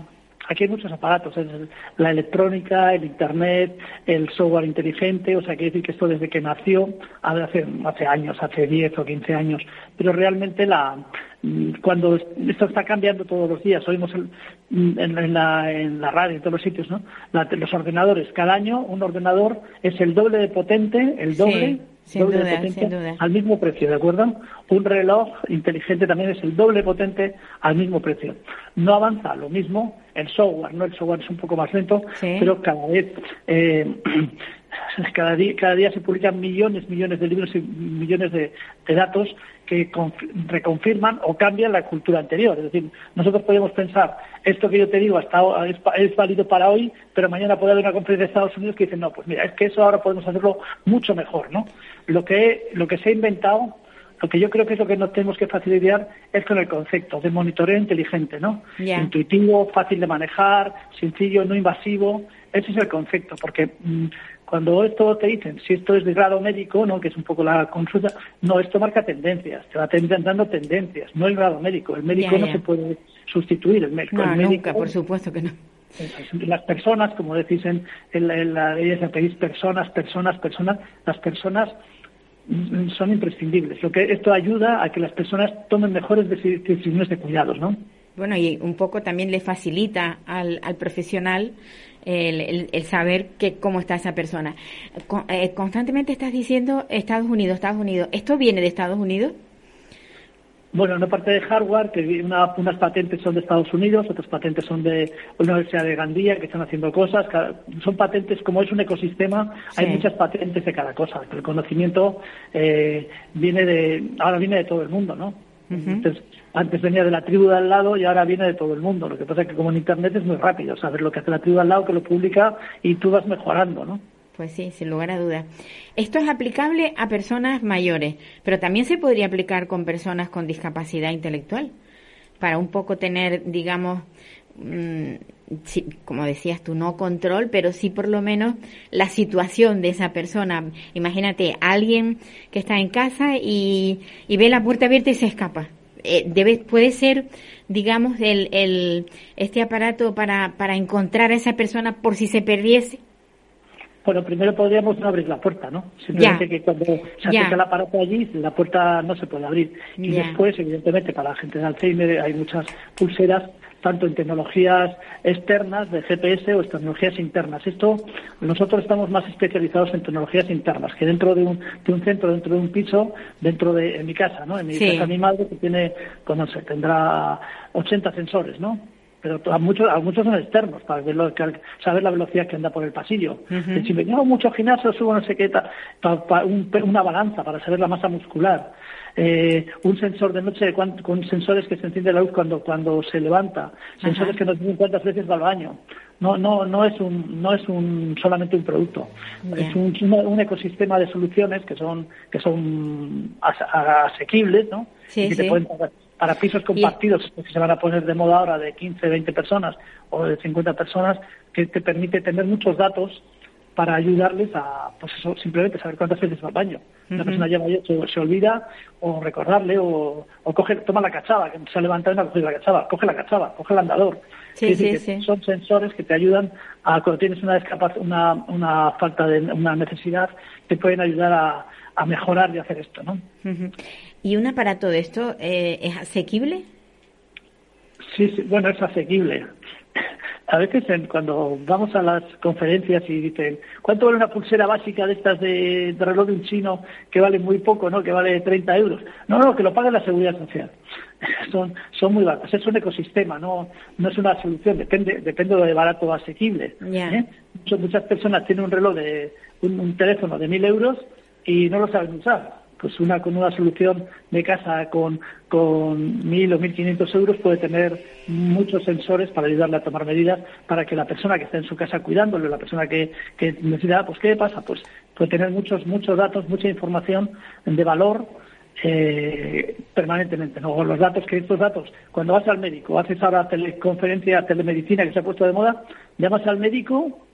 aquí 0.49 0.65
hay 0.65 0.71
muchos 0.71 0.91
aparatos, 0.91 1.35
la 1.99 2.11
electrónica, 2.11 2.95
el 2.95 3.05
Internet, 3.05 3.79
el 4.06 4.29
software 4.31 4.65
inteligente, 4.65 5.37
o 5.37 5.43
sea, 5.43 5.55
quiere 5.55 5.71
decir 5.71 5.83
que 5.83 5.93
esto 5.93 6.09
desde 6.09 6.29
que 6.29 6.41
nació, 6.41 6.89
hace, 7.23 7.67
hace 7.85 8.06
años, 8.06 8.37
hace 8.41 8.67
10 8.67 8.99
o 8.99 9.05
15 9.05 9.35
años, 9.35 9.62
pero 9.97 10.12
realmente 10.12 10.67
la, 10.67 10.97
cuando 11.83 12.17
esto 12.17 12.65
está 12.65 12.85
cambiando 12.85 13.25
todos 13.25 13.49
los 13.49 13.62
días, 13.62 13.87
oímos 13.87 14.11
en, 14.71 15.35
la, 15.35 15.71
en 15.71 16.00
la 16.00 16.11
radio, 16.11 16.37
en 16.37 16.41
todos 16.41 16.55
los 16.55 16.62
sitios, 16.62 16.91
¿no? 16.91 17.03
los 17.33 17.75
ordenadores, 17.75 18.33
cada 18.33 18.55
año 18.55 18.81
un 18.81 19.03
ordenador 19.03 19.61
es 19.83 20.00
el 20.00 20.15
doble 20.15 20.39
de 20.39 20.49
potente, 20.49 21.17
el 21.19 21.37
doble 21.37 21.81
al 23.19 23.31
mismo 23.31 23.58
precio, 23.58 23.88
¿de 23.88 23.94
acuerdo? 23.94 24.34
Un 24.70 24.84
reloj 24.84 25.28
inteligente 25.49 26.06
también 26.06 26.31
es 26.31 26.43
el 26.43 26.56
doble 26.56 26.82
potente 26.82 27.34
al 27.60 27.76
mismo 27.76 28.00
precio. 28.00 28.34
No 28.76 28.94
avanza 28.94 29.34
lo 29.37 29.49
mismo 29.49 30.00
el 30.14 30.28
software, 30.28 30.75
¿no? 30.75 30.84
El 30.84 30.93
software 30.94 31.20
es 31.20 31.31
un 31.31 31.37
poco 31.37 31.56
más 31.56 31.72
lento, 31.72 32.02
pero 32.20 32.60
cada 32.62 32.87
vez, 32.87 33.06
eh, 33.46 33.87
cada, 35.14 35.37
día, 35.37 35.55
cada 35.56 35.75
día 35.75 35.93
se 35.93 36.00
publican 36.00 36.40
millones, 36.40 36.88
millones 36.88 37.20
de 37.20 37.26
libros 37.29 37.55
y 37.55 37.61
millones 37.61 38.32
de, 38.32 38.52
datos 38.88 39.29
que 39.67 39.90
reconfirman 40.46 41.20
o 41.25 41.37
cambian 41.37 41.73
la 41.73 41.82
cultura 41.82 42.20
anterior. 42.20 42.56
Es 42.56 42.64
decir, 42.64 42.90
nosotros 43.14 43.43
podemos 43.43 43.70
pensar, 43.73 44.17
esto 44.44 44.70
que 44.70 44.79
yo 44.79 44.88
te 44.88 44.99
digo 44.99 45.19
hasta 45.19 45.67
es, 45.67 45.76
es 45.96 46.17
válido 46.17 46.49
para 46.49 46.70
hoy, 46.70 46.90
pero 47.14 47.29
mañana 47.29 47.58
puede 47.58 47.73
haber 47.73 47.85
una 47.85 47.93
conferencia 47.93 48.26
de 48.26 48.29
Estados 48.29 48.56
Unidos 48.56 48.76
que 48.76 48.85
dice, 48.85 48.96
no, 48.96 49.12
pues 49.12 49.26
mira, 49.26 49.44
es 49.44 49.52
que 49.52 49.67
eso 49.67 49.82
ahora 49.82 50.02
podemos 50.02 50.26
hacerlo 50.26 50.61
mucho 50.87 51.14
mejor, 51.14 51.52
¿no? 51.52 51.67
Lo 52.06 52.25
que, 52.25 52.70
lo 52.73 52.88
que 52.88 52.96
se 52.99 53.11
ha 53.11 53.12
inventado 53.12 53.75
lo 54.20 54.29
que 54.29 54.40
yo 54.40 54.50
creo 54.50 54.67
que 54.67 54.75
es 54.75 54.79
lo 54.79 54.87
que 54.87 54.96
nos 54.96 55.12
tenemos 55.12 55.37
que 55.37 55.46
facilitar 55.46 56.08
es 56.32 56.44
con 56.44 56.58
el 56.58 56.69
concepto 56.69 57.20
de 57.20 57.31
monitoreo 57.31 57.76
inteligente, 57.76 58.40
¿no? 58.40 58.62
Intuitivo, 58.79 59.70
fácil 59.73 60.00
de 60.00 60.06
manejar, 60.06 60.75
sencillo, 60.99 61.44
no 61.44 61.55
invasivo. 61.55 62.23
Ese 62.52 62.73
es 62.73 62.76
el 62.79 62.88
concepto, 62.88 63.37
porque 63.40 63.70
mm, 63.81 64.06
cuando 64.49 64.83
esto 64.83 65.17
te 65.19 65.27
dicen, 65.27 65.61
si 65.67 65.75
esto 65.75 65.95
es 65.95 66.05
de 66.05 66.15
grado 66.15 66.41
médico, 66.41 66.87
¿no? 66.87 67.00
que 67.00 67.09
es 67.09 67.17
un 67.17 67.23
poco 67.23 67.45
la 67.45 67.67
consulta, 67.67 68.09
no, 68.41 68.59
esto 68.61 68.81
marca 68.81 69.05
tendencias, 69.05 69.67
te 69.67 69.79
va 69.79 69.89
dando 70.21 70.47
tendencias, 70.47 71.15
no 71.15 71.27
el 71.27 71.37
grado 71.37 71.61
médico. 71.61 71.97
El 71.97 72.03
médico 72.03 72.39
no 72.39 72.50
se 72.50 72.59
puede 72.59 72.97
sustituir, 73.31 73.85
el 73.85 73.93
médico. 73.93 74.17
No, 74.17 74.35
nunca, 74.35 74.73
por 74.73 74.89
supuesto 74.89 75.33
que 75.33 75.43
no. 75.43 75.50
Las 76.47 76.62
personas, 76.62 77.15
como 77.15 77.35
decís 77.35 77.62
en, 77.65 77.85
la 78.12 78.75
ley 78.75 78.91
de 78.91 79.09
pedís 79.09 79.35
personas, 79.35 79.91
personas, 79.91 80.39
personas, 80.39 80.79
las 81.06 81.19
personas 81.19 81.69
mm, 82.47 82.91
son 82.91 83.12
imprescindibles. 83.12 83.83
Lo 83.83 83.91
que 83.91 84.05
esto 84.05 84.33
ayuda 84.33 84.83
a 84.83 84.91
que 84.91 85.00
las 85.00 85.12
personas 85.12 85.50
tomen 85.69 85.93
mejores 85.93 86.29
decisiones 86.29 87.09
de 87.09 87.19
cuidados, 87.19 87.59
¿no? 87.59 87.77
Bueno, 88.17 88.37
y 88.37 88.59
un 88.61 88.75
poco 88.75 89.03
también 89.03 89.31
le 89.31 89.41
facilita 89.41 90.19
al, 90.27 90.59
al 90.62 90.77
profesional 90.77 91.53
el, 92.08 92.69
el, 92.72 92.82
saber 92.84 93.28
que, 93.38 93.56
cómo 93.58 93.81
está 93.81 93.94
esa 93.94 94.14
persona. 94.14 94.54
Eh, 95.28 95.52
constantemente 95.54 96.12
estás 96.12 96.33
diciendo 96.33 96.87
Estados 96.88 97.28
Unidos, 97.28 97.56
Estados 97.56 97.80
Unidos. 97.80 98.09
¿Esto 98.12 98.38
viene 98.38 98.61
de 98.61 98.66
Estados 98.66 98.99
Unidos? 98.99 99.33
Bueno, 100.73 100.97
una 100.97 101.06
parte 101.06 101.30
de 101.30 101.40
hardware, 101.40 101.90
que 101.90 102.23
unas 102.23 102.76
patentes 102.78 103.21
son 103.23 103.35
de 103.35 103.40
Estados 103.40 103.73
Unidos, 103.73 104.06
otras 104.09 104.26
patentes 104.26 104.64
son 104.66 104.83
de 104.83 105.11
la 105.38 105.44
Universidad 105.44 105.83
de 105.83 105.97
Gandía, 105.97 106.37
que 106.37 106.47
están 106.47 106.62
haciendo 106.62 106.92
cosas. 106.92 107.26
son 107.83 107.97
patentes, 107.97 108.42
como 108.42 108.62
es 108.62 108.71
un 108.71 108.80
ecosistema, 108.80 109.54
hay 109.76 109.87
muchas 109.87 110.12
patentes 110.14 110.64
de 110.64 110.73
cada 110.73 110.94
cosa. 110.94 111.23
El 111.33 111.42
conocimiento 111.42 112.21
eh, 112.52 113.09
viene 113.35 113.64
de, 113.64 114.11
ahora 114.18 114.38
viene 114.38 114.56
de 114.56 114.64
todo 114.64 114.83
el 114.83 114.88
mundo, 114.88 115.16
¿no? 115.16 115.35
Entonces, 115.71 116.23
antes 116.55 116.81
venía 116.81 117.05
de 117.05 117.11
la 117.11 117.25
tribu 117.25 117.49
de 117.49 117.57
al 117.57 117.69
lado 117.69 117.97
y 117.97 118.05
ahora 118.05 118.25
viene 118.25 118.47
de 118.47 118.55
todo 118.55 118.75
el 118.75 118.81
mundo. 118.81 119.09
Lo 119.09 119.19
que 119.19 119.25
pasa 119.25 119.43
es 119.43 119.49
que 119.49 119.55
como 119.55 119.71
en 119.71 119.78
Internet 119.78 120.17
es 120.17 120.25
muy 120.25 120.37
rápido, 120.37 120.76
saber 120.76 121.00
lo 121.00 121.11
que 121.11 121.21
hace 121.21 121.31
la 121.31 121.38
tribu 121.38 121.61
al 121.61 121.69
lado, 121.69 121.85
que 121.85 121.93
lo 121.93 122.02
publica 122.02 122.57
y 122.83 122.97
tú 122.97 123.11
vas 123.11 123.26
mejorando, 123.26 123.85
¿no? 123.85 124.00
Pues 124.37 124.52
sí, 124.52 124.71
sin 124.71 124.88
lugar 124.88 125.11
a 125.11 125.19
dudas. 125.19 125.45
Esto 125.97 126.21
es 126.21 126.28
aplicable 126.28 126.95
a 126.97 127.09
personas 127.09 127.64
mayores, 127.64 128.14
pero 128.45 128.61
también 128.61 128.85
se 128.85 128.97
podría 128.97 129.26
aplicar 129.26 129.67
con 129.67 129.85
personas 129.85 130.28
con 130.28 130.47
discapacidad 130.47 131.11
intelectual, 131.11 131.73
para 132.38 132.57
un 132.57 132.69
poco 132.69 132.99
tener, 132.99 133.50
digamos, 133.50 134.02
mm, 134.57 135.14
como 136.05 136.25
decías 136.25 136.62
tú, 136.62 136.75
no 136.75 136.97
control, 136.97 137.49
pero 137.50 137.73
sí 137.73 137.90
por 137.90 138.09
lo 138.09 138.23
menos 138.23 138.55
la 138.90 139.09
situación 139.09 139.83
de 139.83 139.88
esa 139.88 140.12
persona. 140.12 140.71
Imagínate, 140.95 141.57
alguien 141.61 142.19
que 142.50 142.61
está 142.61 142.78
en 142.78 142.90
casa 142.90 143.38
y, 143.43 144.00
y 144.28 144.37
ve 144.37 144.49
la 144.49 144.62
puerta 144.62 144.87
abierta 144.87 145.11
y 145.11 145.14
se 145.14 145.26
escapa. 145.26 145.69
Eh, 146.05 146.25
debe, 146.26 146.59
puede 146.59 146.90
ser, 146.90 147.26
digamos, 147.69 148.21
el, 148.21 148.49
el, 148.52 149.07
este 149.37 149.62
aparato 149.62 150.14
para, 150.14 150.55
para 150.57 150.76
encontrar 150.76 151.33
a 151.33 151.35
esa 151.35 151.55
persona 151.55 151.97
por 152.02 152.14
si 152.14 152.26
se 152.26 152.43
perdiese. 152.43 152.99
Bueno, 154.05 154.25
primero 154.25 154.55
podríamos 154.55 154.99
no 154.99 155.09
abrir 155.09 155.28
la 155.28 155.38
puerta, 155.38 155.71
¿no? 155.71 155.85
Simplemente 156.07 156.49
que 156.49 156.62
cuando 156.62 156.85
se 156.87 157.28
acerca 157.28 157.55
el 157.55 157.61
aparato 157.61 158.00
allí, 158.00 158.25
la 158.33 158.55
puerta 158.55 159.02
no 159.02 159.14
se 159.17 159.26
puede 159.26 159.45
abrir. 159.45 159.75
Y 159.99 160.12
después, 160.12 160.59
evidentemente, 160.59 161.12
para 161.12 161.31
la 161.31 161.37
gente 161.37 161.59
de 161.59 161.67
Alzheimer 161.67 162.21
hay 162.21 162.33
muchas 162.33 162.64
pulseras 162.97 163.50
tanto 163.82 164.06
en 164.06 164.14
tecnologías 164.14 164.97
externas 165.23 165.90
de 165.90 166.02
GPS 166.02 166.54
o 166.54 166.62
en 166.62 166.68
tecnologías 166.68 167.18
internas. 167.18 167.66
Esto, 167.66 167.97
nosotros 168.40 168.82
estamos 168.82 169.11
más 169.11 169.26
especializados 169.28 169.94
en 169.94 170.02
tecnologías 170.02 170.50
internas, 170.50 170.94
que 170.94 171.06
dentro 171.06 171.35
de 171.35 171.44
un, 171.44 171.61
de 171.85 171.92
un 171.92 172.04
centro, 172.04 172.32
dentro 172.32 172.54
de 172.54 172.61
un 172.61 172.68
piso, 172.68 173.14
dentro 173.40 173.73
de 173.73 173.97
en 173.97 174.06
mi 174.06 174.14
casa, 174.14 174.44
¿no? 174.47 174.58
En 174.58 174.66
mi 174.66 174.78
casa 174.78 175.06
mi 175.06 175.18
madre 175.18 175.47
que 175.49 175.56
tiene, 175.56 175.92
pues 176.25 176.38
no 176.38 176.47
sé, 176.47 176.62
tendrá 176.62 177.40
80 177.73 178.12
sensores, 178.12 178.61
¿no? 178.61 178.78
Pero 179.20 179.40
a 179.52 179.58
muchos, 179.58 179.88
a 179.88 179.98
muchos 179.98 180.25
son 180.25 180.34
externos 180.34 180.82
para 180.82 181.02
ver 181.02 181.16
lo, 181.16 181.32
saber 181.82 182.02
la 182.02 182.10
velocidad 182.10 182.46
que 182.46 182.56
anda 182.56 182.70
por 182.70 182.84
el 182.84 182.92
pasillo. 182.92 183.38
Si 183.84 183.92
me 183.92 184.04
llevo 184.04 184.25
mucho 184.25 184.50
gimnasio, 184.52 184.92
subo 184.92 185.14
no 185.14 185.22
sé 185.25 185.37
qué, 185.37 185.50
una 186.82 187.02
balanza 187.02 187.42
para 187.42 187.58
saber 187.60 187.80
la 187.80 187.88
masa 187.88 188.08
muscular. 188.08 188.72
Eh, 189.16 189.66
un 189.82 189.98
sensor 189.98 190.32
de 190.32 190.42
noche 190.42 190.72
con 190.72 191.25
sensores 191.25 191.66
que 191.66 191.76
se 191.76 191.87
enciende 191.87 192.12
la 192.12 192.20
luz 192.20 192.30
cuando, 192.30 192.60
cuando 192.60 193.02
se 193.02 193.18
levanta, 193.18 193.72
sensores 194.00 194.37
que 194.37 194.44
nos 194.44 194.60
dicen 194.60 194.76
cuántas 194.76 195.02
veces 195.02 195.28
va 195.28 195.34
al 195.34 195.40
baño. 195.40 195.78
No, 196.20 196.37
no, 196.37 196.64
no 196.64 196.84
es 196.84 197.00
un, 197.00 197.42
no 197.42 197.52
es 197.54 197.68
un 197.68 198.16
solamente 198.20 198.56
un 198.56 198.64
producto, 198.64 199.08
es 199.56 199.75
un, 199.75 199.94
un, 200.12 200.40
ecosistema 200.40 200.98
de 200.98 201.06
soluciones 201.12 201.64
que 201.64 201.76
son, 201.76 202.08
que 202.30 202.40
son 202.40 203.37
asequibles, 203.40 204.68
¿no? 204.70 204.87
Sí, 205.06 205.28
para 206.18 206.34
pisos 206.34 206.64
compartidos 206.64 207.32
que 207.34 207.42
se 207.52 207.58
van 207.58 207.70
a 207.70 207.78
poner 207.78 208.04
de 208.04 208.14
moda 208.14 208.38
ahora 208.38 208.58
de 208.58 208.72
15, 208.72 209.08
20 209.08 209.32
personas 209.32 209.76
o 210.10 210.25
de 210.25 210.37
50 210.37 210.72
personas, 210.75 211.18
que 211.52 211.66
te 211.66 211.80
permite 211.80 212.20
tener 212.20 212.44
muchos 212.44 212.76
datos 212.76 213.22
para 213.78 213.94
ayudarles 213.94 214.50
a, 214.56 214.90
pues 214.98 215.12
eso, 215.16 215.37
simplemente 215.37 215.78
saber 215.78 215.96
cuántas 215.96 216.18
veces 216.18 216.42
va 216.42 216.48
al 216.48 216.54
baño. 216.54 216.80
Una 217.10 217.25
persona 217.25 217.46
ya 217.46 217.60
se, 217.87 218.12
se, 218.12 218.20
olvida 218.20 218.68
o 219.00 219.20
recordarle 219.20 219.78
o, 219.78 220.26
o 220.42 220.52
coge, 220.52 220.75
toma 220.76 221.00
la 221.00 221.12
cachava, 221.12 221.52
que 221.52 221.60
se 221.72 221.78
ha 221.78 221.82
levantado 221.82 222.12
y 222.12 222.16
no 222.16 222.22
ha 222.22 222.26
cogido 222.26 222.50
la 222.50 222.58
cachava, 222.58 222.88
coge 222.88 223.06
la 223.06 223.14
cachava, 223.14 223.54
coge 223.54 223.75
el 223.75 223.78
andador. 223.78 224.20
Sí, 224.54 224.75
sí, 224.75 224.96
sí. 224.98 225.22
Son 225.22 225.40
sensores 225.44 225.94
que 225.94 226.02
te 226.02 226.12
ayudan 226.12 226.50
a 226.82 227.00
cuando 227.02 227.18
tienes 227.18 227.40
una, 227.40 227.62
una, 227.98 228.34
una 228.48 228.90
falta 228.98 229.28
de 229.28 229.40
una 229.52 229.76
necesidad, 229.76 230.28
te 230.66 230.76
pueden 230.76 231.00
ayudar 231.00 231.32
a, 231.32 231.66
a 231.94 232.04
mejorar 232.04 232.54
y 232.54 232.58
hacer 232.58 232.78
esto, 232.78 233.02
¿no? 233.04 233.18
¿Y 234.22 234.37
un 234.37 234.46
aparato 234.46 234.88
de 234.88 234.98
esto 234.98 235.37
eh, 235.38 235.78
es 235.82 235.96
asequible? 235.96 236.64
Sí, 238.16 238.32
sí, 238.34 238.42
bueno, 238.42 238.68
es 238.70 238.82
asequible. 238.82 239.46
A 240.50 240.56
veces 240.56 240.84
cuando 241.08 241.58
vamos 241.66 241.94
a 241.94 242.00
las 242.00 242.22
conferencias 242.40 243.02
y 243.06 243.20
dicen, 243.20 243.58
¿cuánto 243.82 244.06
vale 244.06 244.16
una 244.16 244.30
pulsera 244.30 244.66
básica 244.66 245.06
de 245.06 245.12
estas 245.12 245.38
de, 245.40 245.94
reloj 245.98 246.26
de 246.26 246.32
un 246.32 246.42
chino 246.42 246.82
que 247.10 247.20
vale 247.20 247.38
muy 247.38 247.58
poco, 247.58 247.90
¿no? 247.90 248.02
que 248.02 248.12
vale 248.12 248.40
30 248.40 248.76
euros? 248.78 249.02
No, 249.28 249.38
no, 249.38 249.54
que 249.54 249.62
lo 249.62 249.75
pague 249.75 249.90
la 249.90 250.04
seguridad 250.04 250.38
social. 250.38 250.70
Son, 251.52 251.75
son 251.90 252.14
muy 252.14 252.25
baratas. 252.25 252.54
Es 252.54 252.66
un 252.66 252.76
ecosistema, 252.76 253.38
no, 253.38 253.68
no 253.98 254.08
es 254.08 254.16
una 254.16 254.40
solución. 254.40 254.78
Depende, 254.78 255.20
depende 255.20 255.56
de 255.56 255.75
barato 255.75 256.06
o 256.06 256.12
asequible. 256.12 256.76
¿eh? 256.80 257.25
Muchas 257.76 258.04
personas 258.04 258.46
tienen 258.46 258.64
un 258.64 258.70
reloj 258.70 258.94
de 258.94 259.34
un, 259.62 259.80
un 259.80 259.96
teléfono 259.96 260.38
de 260.38 260.48
1.000 260.48 260.64
euros 260.66 260.96
y 261.44 261.68
no 261.68 261.80
lo 261.80 261.88
saben 261.88 262.14
usar 262.14 262.67
pues 262.80 262.99
una 263.00 263.20
con 263.20 263.37
una 263.37 263.50
solución 263.50 264.06
de 264.30 264.42
casa 264.42 264.88
con, 264.90 265.20
con 265.49 266.28
mil 266.28 266.52
o 266.52 266.58
mil 266.58 266.75
quinientos 266.75 267.14
euros 267.14 267.37
puede 267.38 267.56
tener 267.56 268.04
muchos 268.28 268.85
sensores 268.85 269.30
para 269.30 269.47
ayudarle 269.49 269.76
a 269.76 269.82
tomar 269.82 270.04
medidas 270.04 270.40
para 270.66 270.85
que 270.85 270.97
la 270.97 271.06
persona 271.06 271.38
que 271.38 271.44
está 271.44 271.58
en 271.58 271.64
su 271.64 271.76
casa 271.76 272.00
cuidándole, 272.00 272.49
la 272.49 272.58
persona 272.58 272.87
que, 272.87 273.12
que 273.37 273.52
necesita, 273.62 274.06
pues 274.06 274.18
¿qué 274.18 274.37
pasa? 274.37 274.61
Pues 274.62 274.82
puede 275.14 275.30
tener 275.30 275.50
muchos, 275.50 275.87
muchos 275.87 276.16
datos, 276.16 276.49
mucha 276.49 276.68
información 276.68 277.30
de 277.64 277.85
valor 277.85 278.26
eh, 278.82 279.76
permanentemente. 279.94 280.61
¿no? 280.61 280.85
Los 280.85 280.99
datos, 280.99 281.25
que 281.26 281.38
estos 281.38 281.58
datos, 281.58 281.92
cuando 282.12 282.35
vas 282.35 282.47
al 282.47 282.58
médico, 282.58 282.99
haces 282.99 283.20
ahora 283.23 283.49
teleconferencia, 283.49 284.47
telemedicina 284.47 285.04
que 285.04 285.12
se 285.12 285.18
ha 285.18 285.25
puesto 285.25 285.44
de 285.44 285.52
moda, 285.52 285.85
llamas 286.16 286.47
al 286.47 286.58
médico 286.58 287.26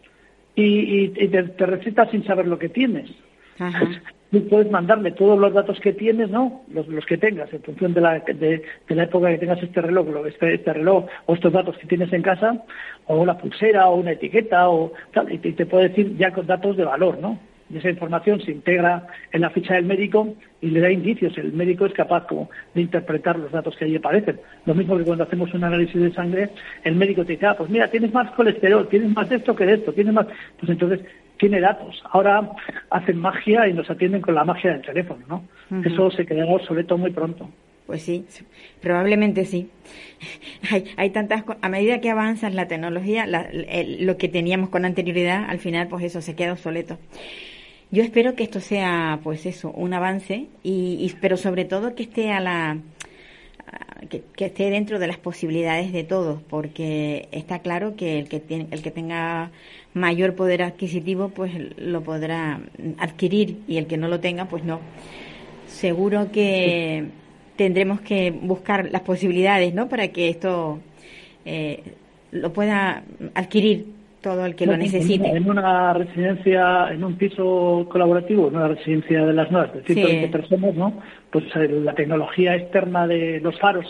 y, 0.54 1.08
te, 1.08 1.42
te 1.42 1.66
recetas 1.66 2.10
sin 2.10 2.24
saber 2.24 2.46
lo 2.46 2.58
que 2.58 2.68
tienes. 2.68 3.10
tú 4.30 4.48
puedes 4.48 4.70
mandarle 4.70 5.12
todos 5.12 5.38
los 5.38 5.52
datos 5.52 5.78
que 5.80 5.92
tienes, 5.92 6.30
¿no? 6.30 6.62
Los, 6.72 7.06
que 7.06 7.18
tengas, 7.18 7.52
en 7.52 7.62
función 7.62 7.94
de 7.94 8.00
la, 8.00 8.18
de, 8.18 8.62
la 8.88 9.04
época 9.04 9.30
que 9.30 9.38
tengas 9.38 9.62
este 9.62 9.80
reloj, 9.80 10.06
este, 10.26 10.54
este, 10.54 10.72
reloj 10.72 11.06
o 11.26 11.34
estos 11.34 11.52
datos 11.52 11.76
que 11.78 11.86
tienes 11.86 12.12
en 12.12 12.22
casa, 12.22 12.64
o 13.06 13.24
la 13.24 13.38
pulsera, 13.38 13.88
o 13.88 13.96
una 13.96 14.12
etiqueta, 14.12 14.68
o 14.68 14.92
tal, 15.12 15.32
y 15.32 15.38
te, 15.38 15.66
puede 15.66 15.88
decir 15.88 16.16
ya 16.16 16.32
con 16.32 16.46
datos 16.46 16.76
de 16.76 16.84
valor, 16.84 17.18
¿no? 17.18 17.38
Y 17.70 17.78
esa 17.78 17.88
información 17.88 18.40
se 18.42 18.50
integra 18.50 19.06
en 19.32 19.40
la 19.40 19.50
ficha 19.50 19.74
del 19.74 19.86
médico 19.86 20.34
y 20.60 20.68
le 20.68 20.80
da 20.80 20.90
indicios. 20.90 21.36
El 21.38 21.54
médico 21.54 21.86
es 21.86 21.94
capaz 21.94 22.26
como 22.26 22.50
de 22.74 22.82
interpretar 22.82 23.38
los 23.38 23.50
datos 23.52 23.74
que 23.76 23.86
allí 23.86 23.96
aparecen. 23.96 24.38
Lo 24.66 24.74
mismo 24.74 24.98
que 24.98 25.04
cuando 25.04 25.24
hacemos 25.24 25.52
un 25.54 25.64
análisis 25.64 26.00
de 26.00 26.12
sangre, 26.12 26.50
el 26.84 26.94
médico 26.94 27.24
te 27.24 27.32
dice, 27.32 27.46
ah, 27.46 27.54
pues 27.56 27.70
mira, 27.70 27.88
tienes 27.88 28.12
más 28.12 28.30
colesterol, 28.32 28.86
tienes 28.88 29.10
más 29.14 29.30
de 29.30 29.36
esto 29.36 29.56
que 29.56 29.64
de 29.64 29.74
esto, 29.74 29.92
tienes 29.94 30.12
más. 30.12 30.26
Pues 30.58 30.70
entonces 30.70 31.00
tiene 31.44 31.60
datos. 31.60 32.02
Ahora 32.10 32.52
hacen 32.88 33.18
magia 33.18 33.68
y 33.68 33.74
nos 33.74 33.90
atienden 33.90 34.22
con 34.22 34.34
la 34.34 34.44
magia 34.44 34.72
del 34.72 34.80
teléfono, 34.80 35.26
¿no? 35.28 35.82
Eso 35.84 36.10
se 36.10 36.24
quedará 36.24 36.50
obsoleto 36.50 36.96
muy 36.96 37.10
pronto. 37.10 37.50
Pues 37.86 38.00
sí, 38.00 38.24
probablemente 38.80 39.44
sí. 39.44 39.68
Hay, 40.70 40.84
hay 40.96 41.10
tantas, 41.10 41.44
a 41.60 41.68
medida 41.68 42.00
que 42.00 42.08
avanza 42.08 42.48
la 42.48 42.66
tecnología, 42.66 43.26
lo 43.26 44.16
que 44.16 44.28
teníamos 44.30 44.70
con 44.70 44.86
anterioridad, 44.86 45.44
al 45.46 45.58
final, 45.58 45.88
pues 45.88 46.04
eso 46.04 46.22
se 46.22 46.34
queda 46.34 46.52
obsoleto. 46.52 46.96
Yo 47.90 48.02
espero 48.02 48.34
que 48.34 48.44
esto 48.44 48.60
sea, 48.60 49.20
pues 49.22 49.44
eso, 49.44 49.70
un 49.70 49.92
avance 49.92 50.46
y, 50.62 51.12
pero 51.20 51.36
sobre 51.36 51.66
todo 51.66 51.94
que 51.94 52.04
esté 52.04 52.32
a 52.32 52.40
la, 52.40 52.78
que, 54.08 54.22
que, 54.34 54.46
esté 54.46 54.70
dentro 54.70 54.98
de 54.98 55.08
las 55.08 55.18
posibilidades 55.18 55.92
de 55.92 56.04
todos, 56.04 56.40
porque 56.40 57.28
está 57.32 57.58
claro 57.58 57.96
que 57.96 58.18
el 58.18 58.30
que 58.30 58.40
tiene, 58.40 58.66
el 58.70 58.80
que 58.80 58.90
tenga 58.90 59.50
mayor 59.94 60.34
poder 60.34 60.62
adquisitivo, 60.62 61.30
pues 61.30 61.52
lo 61.78 62.02
podrá 62.02 62.60
adquirir 62.98 63.58
y 63.66 63.78
el 63.78 63.86
que 63.86 63.96
no 63.96 64.08
lo 64.08 64.20
tenga, 64.20 64.46
pues 64.46 64.64
no. 64.64 64.80
Seguro 65.66 66.30
que 66.32 67.04
tendremos 67.56 68.00
que 68.00 68.30
buscar 68.30 68.90
las 68.90 69.02
posibilidades, 69.02 69.72
¿no? 69.72 69.88
Para 69.88 70.08
que 70.08 70.28
esto 70.28 70.80
eh, 71.44 71.82
lo 72.32 72.52
pueda 72.52 73.04
adquirir 73.34 73.86
todo 74.24 74.46
el 74.46 74.54
que 74.54 74.64
lo 74.64 74.74
necesite. 74.76 75.28
En 75.28 75.50
una 75.50 75.92
residencia, 75.92 76.88
en 76.90 77.04
un 77.04 77.14
piso 77.16 77.86
colaborativo, 77.90 78.48
en 78.48 78.56
una 78.56 78.68
residencia 78.68 79.26
de 79.26 79.34
las 79.34 79.50
nuevas, 79.50 79.74
de 79.74 79.82
120 79.82 80.28
personas, 80.28 80.74
¿no? 80.74 80.94
Pues 81.30 81.44
eh, 81.56 81.68
la 81.68 81.94
tecnología 81.94 82.56
externa 82.56 83.06
de 83.06 83.38
los 83.40 83.60
faros, 83.60 83.86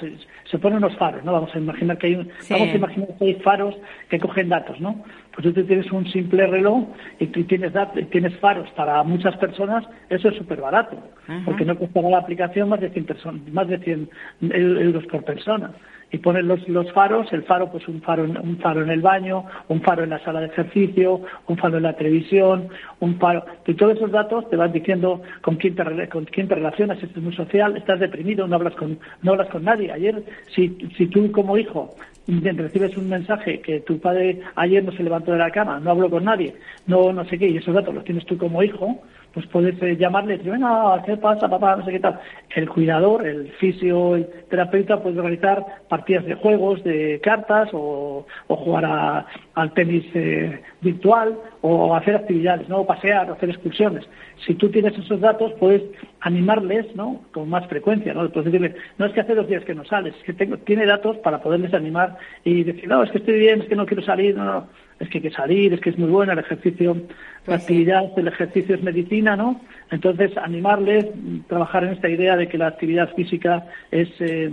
se, 0.50 0.58
ponen 0.58 0.80
los 0.80 0.96
faros, 0.96 1.22
¿no? 1.24 1.32
Vamos 1.32 1.54
a 1.54 1.58
imaginar 1.58 1.98
que 1.98 2.08
hay, 2.08 2.14
vamos 2.50 2.68
a 2.68 2.74
imaginar 2.74 3.08
que 3.16 3.24
hay 3.26 3.34
faros 3.34 3.76
que 4.08 4.18
cogen 4.18 4.48
datos, 4.48 4.80
¿no? 4.80 5.04
Pues 5.34 5.52
tú 5.52 5.64
tienes 5.64 5.90
un 5.90 6.06
simple 6.06 6.46
reloj 6.46 6.84
y 7.18 7.26
tienes, 7.26 7.72
tienes 8.10 8.36
faros 8.38 8.70
para 8.70 9.02
muchas 9.02 9.36
personas, 9.38 9.84
eso 10.08 10.28
es 10.28 10.36
súper 10.36 10.60
barato, 10.60 10.96
porque 11.44 11.64
no 11.64 11.76
costará 11.76 12.08
la 12.08 12.18
aplicación 12.18 12.68
más 12.68 12.80
de 12.80 12.90
100, 12.90 13.06
más 13.52 13.68
de 13.68 13.78
100 13.78 14.08
euros 14.52 15.04
por 15.06 15.24
persona 15.24 15.72
y 16.14 16.18
ponen 16.18 16.46
los, 16.46 16.66
los 16.68 16.92
faros, 16.92 17.32
el 17.32 17.42
faro 17.42 17.72
pues 17.72 17.88
un 17.88 18.00
faro, 18.00 18.22
un 18.22 18.58
faro 18.58 18.82
en 18.82 18.90
el 18.90 19.00
baño, 19.00 19.46
un 19.66 19.82
faro 19.82 20.04
en 20.04 20.10
la 20.10 20.22
sala 20.22 20.40
de 20.40 20.46
ejercicio, 20.46 21.22
un 21.48 21.56
faro 21.56 21.78
en 21.78 21.82
la 21.82 21.96
televisión, 21.96 22.68
un 23.00 23.18
faro, 23.18 23.44
y 23.66 23.74
todos 23.74 23.96
esos 23.96 24.12
datos 24.12 24.48
te 24.48 24.56
van 24.56 24.70
diciendo 24.70 25.22
con 25.40 25.56
quién 25.56 25.74
te, 25.74 26.08
con 26.08 26.24
quién 26.26 26.46
te 26.46 26.54
relacionas, 26.54 27.02
estás 27.02 27.20
muy 27.20 27.34
social, 27.34 27.76
estás 27.76 27.98
deprimido, 27.98 28.46
no 28.46 28.54
hablas 28.54 28.76
con, 28.76 28.96
no 29.22 29.32
hablas 29.32 29.48
con 29.48 29.64
nadie. 29.64 29.90
Ayer, 29.90 30.22
si, 30.54 30.76
si 30.96 31.08
tú 31.08 31.32
como 31.32 31.58
hijo 31.58 31.96
recibes 32.26 32.96
un 32.96 33.08
mensaje 33.08 33.60
que 33.60 33.80
tu 33.80 33.98
padre 33.98 34.40
ayer 34.56 34.82
no 34.82 34.92
se 34.92 35.02
levantó 35.02 35.32
de 35.32 35.38
la 35.38 35.50
cama, 35.50 35.80
no 35.80 35.90
habló 35.90 36.10
con 36.10 36.24
nadie, 36.24 36.54
no 36.86 37.12
no 37.12 37.24
sé 37.26 37.38
qué, 37.38 37.48
y 37.48 37.56
esos 37.58 37.74
datos 37.74 37.94
los 37.94 38.04
tienes 38.04 38.24
tú 38.26 38.38
como 38.38 38.62
hijo, 38.62 39.02
pues 39.34 39.46
puedes 39.48 39.82
eh, 39.82 39.96
llamarle 39.96 40.34
y 40.34 40.36
decir, 40.38 40.52
venga, 40.52 41.02
¿qué 41.04 41.16
pasa, 41.16 41.48
papá? 41.48 41.74
No 41.76 41.84
sé 41.84 41.90
qué 41.90 41.98
tal. 41.98 42.20
El 42.54 42.68
cuidador, 42.68 43.26
el 43.26 43.50
fisio, 43.54 44.14
el 44.14 44.26
terapeuta 44.48 45.02
puede 45.02 45.20
realizar 45.20 45.64
partidas 45.88 46.24
de 46.24 46.36
juegos, 46.36 46.84
de 46.84 47.20
cartas 47.20 47.68
o, 47.72 48.26
jugar 48.46 49.26
al 49.54 49.72
tenis 49.74 50.04
eh, 50.14 50.62
virtual 50.80 51.36
o 51.62 51.94
hacer 51.96 52.14
actividades, 52.14 52.68
¿no? 52.68 52.80
O 52.80 52.86
pasear, 52.86 53.28
hacer 53.28 53.50
excursiones. 53.50 54.04
Si 54.46 54.54
tú 54.54 54.70
tienes 54.70 54.96
esos 54.96 55.20
datos, 55.20 55.52
puedes 55.58 55.82
animarles, 56.20 56.94
¿no? 56.94 57.22
Con 57.32 57.48
más 57.48 57.66
frecuencia, 57.66 58.14
¿no? 58.14 58.28
Puedes 58.30 58.52
decirle, 58.52 58.76
no 58.98 59.06
es 59.06 59.12
que 59.12 59.20
hace 59.20 59.34
dos 59.34 59.48
días 59.48 59.64
que 59.64 59.74
no 59.74 59.84
sales, 59.84 60.14
es 60.16 60.22
que 60.22 60.32
tengo, 60.32 60.58
tiene 60.58 60.86
datos 60.86 61.16
para 61.18 61.42
poderles 61.42 61.74
animar 61.74 62.16
y 62.44 62.62
decir, 62.62 62.88
no, 62.88 63.02
es 63.02 63.10
que 63.10 63.18
estoy 63.18 63.38
bien, 63.38 63.62
es 63.62 63.68
que 63.68 63.76
no 63.76 63.86
quiero 63.86 64.02
salir, 64.04 64.36
no, 64.36 64.44
no 64.44 64.68
es 65.00 65.08
que 65.08 65.18
hay 65.18 65.22
que 65.22 65.30
salir, 65.30 65.74
es 65.74 65.80
que 65.80 65.90
es 65.90 65.98
muy 65.98 66.10
bueno 66.10 66.32
el 66.32 66.38
ejercicio, 66.38 66.94
la 66.94 67.02
pues 67.44 67.62
actividad 67.62 68.14
del 68.14 68.28
ejercicio 68.28 68.74
es 68.74 68.82
medicina, 68.82 69.36
¿no? 69.36 69.60
Entonces, 69.90 70.36
animarles, 70.36 71.06
trabajar 71.48 71.84
en 71.84 71.92
esta 71.92 72.08
idea 72.08 72.36
de 72.36 72.48
que 72.48 72.58
la 72.58 72.68
actividad 72.68 73.14
física 73.14 73.66
es, 73.90 74.08
eh, 74.20 74.52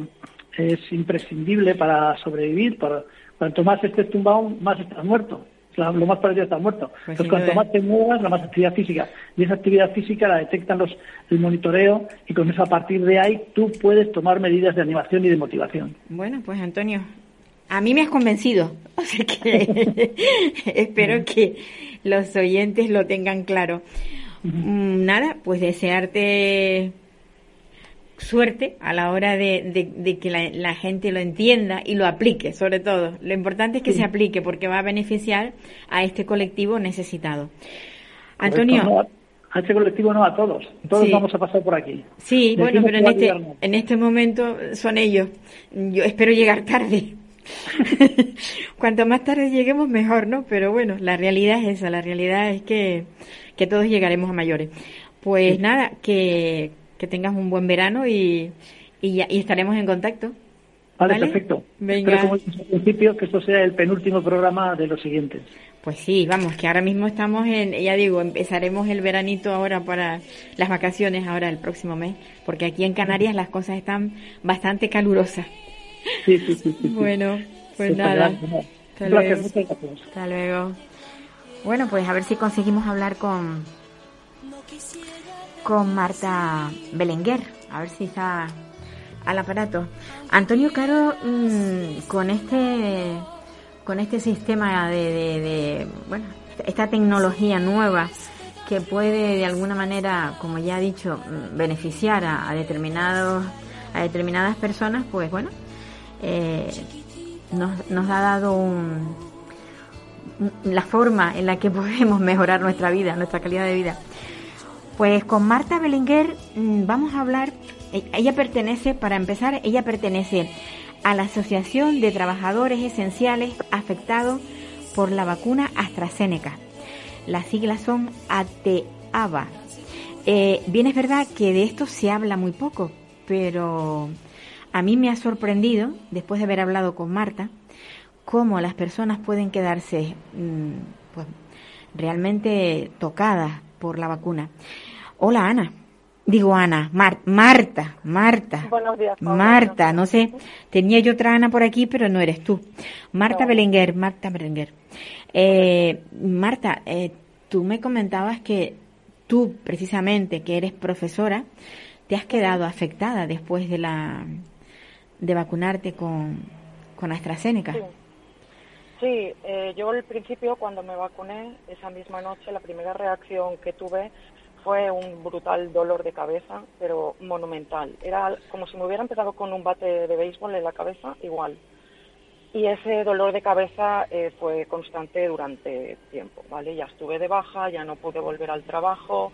es 0.57 0.79
imprescindible 0.91 1.75
para 1.75 2.17
sobrevivir. 2.17 2.77
Para, 2.77 3.03
cuanto 3.37 3.63
más 3.63 3.83
estés 3.83 4.09
tumbado, 4.09 4.49
más 4.61 4.79
estás 4.79 5.03
muerto. 5.03 5.45
Lo 5.77 6.05
más 6.05 6.19
parecido 6.19 6.43
estar 6.43 6.59
muerto. 6.59 6.91
Pues 7.05 7.19
Entonces, 7.19 7.29
cuanto 7.29 7.53
más 7.53 7.71
te 7.71 7.81
muevas, 7.81 8.21
la 8.21 8.29
más 8.29 8.41
actividad 8.41 8.73
física. 8.73 9.07
Y 9.37 9.43
esa 9.43 9.53
actividad 9.53 9.91
física 9.93 10.27
la 10.27 10.37
detectan 10.37 10.77
los, 10.77 10.95
el 11.29 11.39
monitoreo 11.39 12.07
y 12.27 12.33
con 12.33 12.49
eso 12.49 12.63
a 12.63 12.65
partir 12.65 13.05
de 13.05 13.19
ahí 13.19 13.41
tú 13.55 13.71
puedes 13.81 14.11
tomar 14.11 14.39
medidas 14.39 14.75
de 14.75 14.81
animación 14.81 15.23
y 15.23 15.29
de 15.29 15.37
motivación. 15.37 15.95
Bueno, 16.09 16.41
pues 16.43 16.59
Antonio, 16.59 17.01
a 17.71 17.79
mí 17.79 17.93
me 17.93 18.01
has 18.01 18.09
convencido, 18.09 18.75
o 18.95 19.01
sea 19.01 19.25
que 19.25 20.13
espero 20.75 21.23
que 21.25 21.55
los 22.03 22.35
oyentes 22.35 22.89
lo 22.89 23.07
tengan 23.07 23.43
claro. 23.43 23.81
Mm, 24.43 25.05
nada, 25.05 25.37
pues 25.43 25.61
desearte 25.61 26.91
suerte 28.17 28.75
a 28.81 28.93
la 28.93 29.11
hora 29.11 29.37
de, 29.37 30.17
que 30.21 30.29
la, 30.29 30.75
gente 30.75 31.11
lo 31.11 31.19
entienda 31.19 31.81
y 31.83 31.95
lo 31.95 32.05
aplique, 32.05 32.53
sobre 32.53 32.79
todo. 32.79 33.17
Lo 33.21 33.33
importante 33.33 33.77
es 33.77 33.83
que 33.83 33.93
se 33.93 34.03
aplique 34.03 34.41
porque 34.41 34.67
va 34.67 34.79
a 34.79 34.83
beneficiar 34.83 35.53
a 35.89 36.03
este 36.03 36.25
colectivo 36.25 36.77
necesitado. 36.77 37.49
Antonio. 38.37 39.07
a 39.51 39.59
este 39.59 39.73
colectivo 39.73 40.13
no 40.13 40.23
a 40.23 40.35
todos. 40.35 40.67
Todos 40.89 41.09
vamos 41.09 41.33
a 41.33 41.37
pasar 41.37 41.63
por 41.63 41.75
aquí. 41.75 42.03
Sí, 42.17 42.55
bueno, 42.57 42.81
pero 42.83 42.97
en 42.97 43.07
este, 43.07 43.33
en 43.61 43.73
este 43.75 43.95
momento 43.95 44.57
son 44.73 44.97
ellos. 44.97 45.29
Yo 45.71 46.03
espero 46.03 46.31
llegar 46.31 46.65
tarde. 46.65 47.15
Cuanto 48.77 49.05
más 49.05 49.23
tarde 49.23 49.49
lleguemos, 49.49 49.87
mejor, 49.89 50.27
¿no? 50.27 50.45
Pero 50.47 50.71
bueno, 50.71 50.97
la 50.99 51.17
realidad 51.17 51.59
es 51.63 51.79
esa. 51.79 51.89
La 51.89 52.01
realidad 52.01 52.51
es 52.51 52.61
que, 52.63 53.05
que 53.55 53.67
todos 53.67 53.85
llegaremos 53.85 54.29
a 54.29 54.33
mayores. 54.33 54.69
Pues 55.21 55.59
nada, 55.59 55.91
que, 56.01 56.71
que 56.97 57.07
tengas 57.07 57.35
un 57.35 57.49
buen 57.49 57.67
verano 57.67 58.07
y, 58.07 58.51
y, 59.01 59.21
estaremos 59.21 59.75
en 59.75 59.85
contacto. 59.85 60.31
Vale, 60.97 61.19
perfecto. 61.19 61.63
Venga. 61.79 62.13
Espero, 62.13 62.29
como 62.29 62.67
principio, 62.69 63.17
que 63.17 63.25
esto 63.25 63.41
sea 63.41 63.63
el 63.63 63.73
penúltimo 63.73 64.23
programa 64.23 64.75
de 64.75 64.87
los 64.87 65.01
siguientes. 65.01 65.41
Pues 65.83 65.97
sí, 65.97 66.27
vamos, 66.29 66.55
que 66.57 66.67
ahora 66.67 66.81
mismo 66.81 67.07
estamos 67.07 67.47
en, 67.47 67.71
ya 67.71 67.95
digo, 67.95 68.21
empezaremos 68.21 68.87
el 68.87 69.01
veranito 69.01 69.51
ahora 69.51 69.79
para 69.79 70.21
las 70.55 70.69
vacaciones, 70.69 71.27
ahora 71.27 71.49
el 71.49 71.57
próximo 71.57 71.95
mes, 71.95 72.13
porque 72.45 72.65
aquí 72.65 72.83
en 72.83 72.93
Canarias 72.93 73.33
las 73.33 73.49
cosas 73.49 73.77
están 73.77 74.13
bastante 74.43 74.89
calurosas. 74.89 75.47
Sí, 76.25 76.37
sí, 76.39 76.55
sí. 76.55 76.77
bueno, 76.89 77.39
pues 77.77 77.95
nada. 77.95 78.31
Hasta 78.93 79.09
luego. 79.09 79.41
Hasta 80.07 80.27
luego. 80.27 80.71
Bueno, 81.63 81.87
pues 81.89 82.07
a 82.07 82.13
ver 82.13 82.23
si 82.23 82.35
conseguimos 82.35 82.87
hablar 82.87 83.17
con 83.17 83.63
con 85.63 85.93
Marta 85.93 86.71
Belenguer, 86.93 87.41
a 87.71 87.81
ver 87.81 87.89
si 87.89 88.05
está 88.05 88.47
al 89.25 89.37
aparato. 89.37 89.87
Antonio 90.29 90.71
Caro, 90.73 91.15
mm, 91.23 92.07
con 92.07 92.29
este 92.29 93.17
con 93.83 93.99
este 93.99 94.19
sistema 94.19 94.89
de, 94.89 95.87
bueno, 96.07 96.25
esta 96.65 96.87
tecnología 96.87 97.59
nueva 97.59 98.09
que 98.69 98.79
puede 98.79 99.37
de 99.37 99.45
alguna 99.45 99.75
manera, 99.75 100.35
como 100.39 100.59
ya 100.59 100.79
he 100.79 100.81
dicho, 100.81 101.17
mm, 101.17 101.57
beneficiar 101.57 102.23
a, 102.23 102.53
determinados 102.53 103.43
a 103.93 104.01
determinadas 104.01 104.55
personas, 104.55 105.03
pues 105.11 105.29
bueno, 105.29 105.49
eh, 106.21 106.69
nos, 107.51 108.09
ha 108.09 108.21
dado 108.21 108.69
la 110.63 110.81
forma 110.81 111.37
en 111.37 111.45
la 111.45 111.57
que 111.57 111.69
podemos 111.71 112.19
mejorar 112.19 112.61
nuestra 112.61 112.89
vida, 112.91 113.15
nuestra 113.15 113.39
calidad 113.39 113.65
de 113.65 113.75
vida. 113.75 113.99
Pues 114.97 115.23
con 115.23 115.43
Marta 115.43 115.79
Belenguer 115.79 116.35
mm, 116.55 116.85
vamos 116.85 117.13
a 117.13 117.21
hablar, 117.21 117.53
e, 117.91 118.03
ella 118.13 118.33
pertenece, 118.33 118.93
para 118.93 119.15
empezar, 119.15 119.61
ella 119.63 119.83
pertenece 119.83 120.49
a 121.03 121.15
la 121.15 121.23
Asociación 121.23 122.01
de 122.01 122.11
Trabajadores 122.11 122.79
Esenciales 122.79 123.53
Afectados 123.71 124.39
por 124.93 125.11
la 125.11 125.25
vacuna 125.25 125.71
AstraZeneca. 125.75 126.57
Las 127.25 127.45
siglas 127.47 127.81
son 127.81 128.11
ATAVA. 128.29 129.47
Eh, 130.25 130.61
bien 130.67 130.85
es 130.87 130.95
verdad 130.95 131.27
que 131.27 131.53
de 131.53 131.63
esto 131.63 131.87
se 131.87 132.11
habla 132.11 132.37
muy 132.37 132.51
poco, 132.51 132.91
pero 133.25 134.09
a 134.73 134.81
mí 134.81 134.97
me 134.97 135.09
ha 135.09 135.15
sorprendido, 135.15 135.91
después 136.11 136.39
de 136.39 136.45
haber 136.45 136.59
hablado 136.59 136.95
con 136.95 137.11
Marta, 137.11 137.49
cómo 138.25 138.61
las 138.61 138.73
personas 138.73 139.19
pueden 139.19 139.51
quedarse 139.51 140.15
mm, 140.33 141.13
pues, 141.13 141.27
realmente 141.95 142.91
tocadas 142.99 143.61
por 143.79 143.99
la 143.99 144.07
vacuna. 144.07 144.49
Hola, 145.17 145.47
Ana. 145.47 145.71
Digo 146.23 146.55
Ana, 146.55 146.89
Marta, 146.93 147.95
Marta. 148.03 148.67
Buenos 148.69 148.97
días. 148.97 149.19
Marta, 149.21 149.91
no 149.91 150.05
sé, 150.05 150.31
tenía 150.69 150.99
yo 150.99 151.13
otra 151.13 151.33
Ana 151.33 151.49
por 151.49 151.63
aquí, 151.63 151.87
pero 151.87 152.09
no 152.09 152.19
eres 152.19 152.43
tú. 152.43 152.61
Marta 153.11 153.45
Belenguer, 153.45 153.95
Marta 153.95 154.29
Belenguer. 154.29 154.71
Eh, 155.33 156.03
Marta, 156.21 156.83
eh, 156.85 157.11
tú 157.49 157.63
me 157.63 157.81
comentabas 157.81 158.39
que 158.39 158.75
tú, 159.25 159.55
precisamente, 159.63 160.43
que 160.43 160.57
eres 160.57 160.71
profesora, 160.71 161.43
te 162.07 162.15
has 162.15 162.25
quedado 162.25 162.65
afectada 162.65 163.25
después 163.25 163.67
de 163.69 163.79
la 163.79 164.25
de 165.21 165.33
vacunarte 165.33 165.93
con, 165.93 166.39
con 166.97 167.11
AstraZeneca. 167.11 167.71
Sí, 167.71 167.79
sí 168.99 169.33
eh, 169.43 169.73
yo 169.77 169.89
al 169.91 170.03
principio 170.03 170.57
cuando 170.57 170.83
me 170.83 170.95
vacuné, 170.95 171.55
esa 171.67 171.89
misma 171.89 172.21
noche, 172.21 172.51
la 172.51 172.59
primera 172.59 172.93
reacción 172.93 173.57
que 173.57 173.71
tuve 173.71 174.11
fue 174.63 174.91
un 174.91 175.23
brutal 175.23 175.71
dolor 175.71 176.03
de 176.03 176.11
cabeza, 176.11 176.63
pero 176.79 177.15
monumental. 177.19 177.95
Era 178.03 178.35
como 178.49 178.67
si 178.67 178.77
me 178.77 178.85
hubiera 178.85 179.03
empezado 179.03 179.33
con 179.33 179.53
un 179.53 179.63
bate 179.63 180.07
de 180.07 180.15
béisbol 180.15 180.53
en 180.53 180.63
la 180.63 180.71
cabeza, 180.71 181.15
igual. 181.23 181.57
Y 182.53 182.65
ese 182.65 183.03
dolor 183.03 183.31
de 183.31 183.41
cabeza 183.41 184.05
eh, 184.11 184.31
fue 184.39 184.65
constante 184.65 185.25
durante 185.27 185.97
tiempo, 186.11 186.43
¿vale? 186.49 186.75
Ya 186.75 186.85
estuve 186.85 187.17
de 187.17 187.27
baja, 187.27 187.69
ya 187.69 187.85
no 187.85 187.95
pude 187.95 188.19
volver 188.19 188.51
al 188.51 188.63
trabajo 188.63 189.31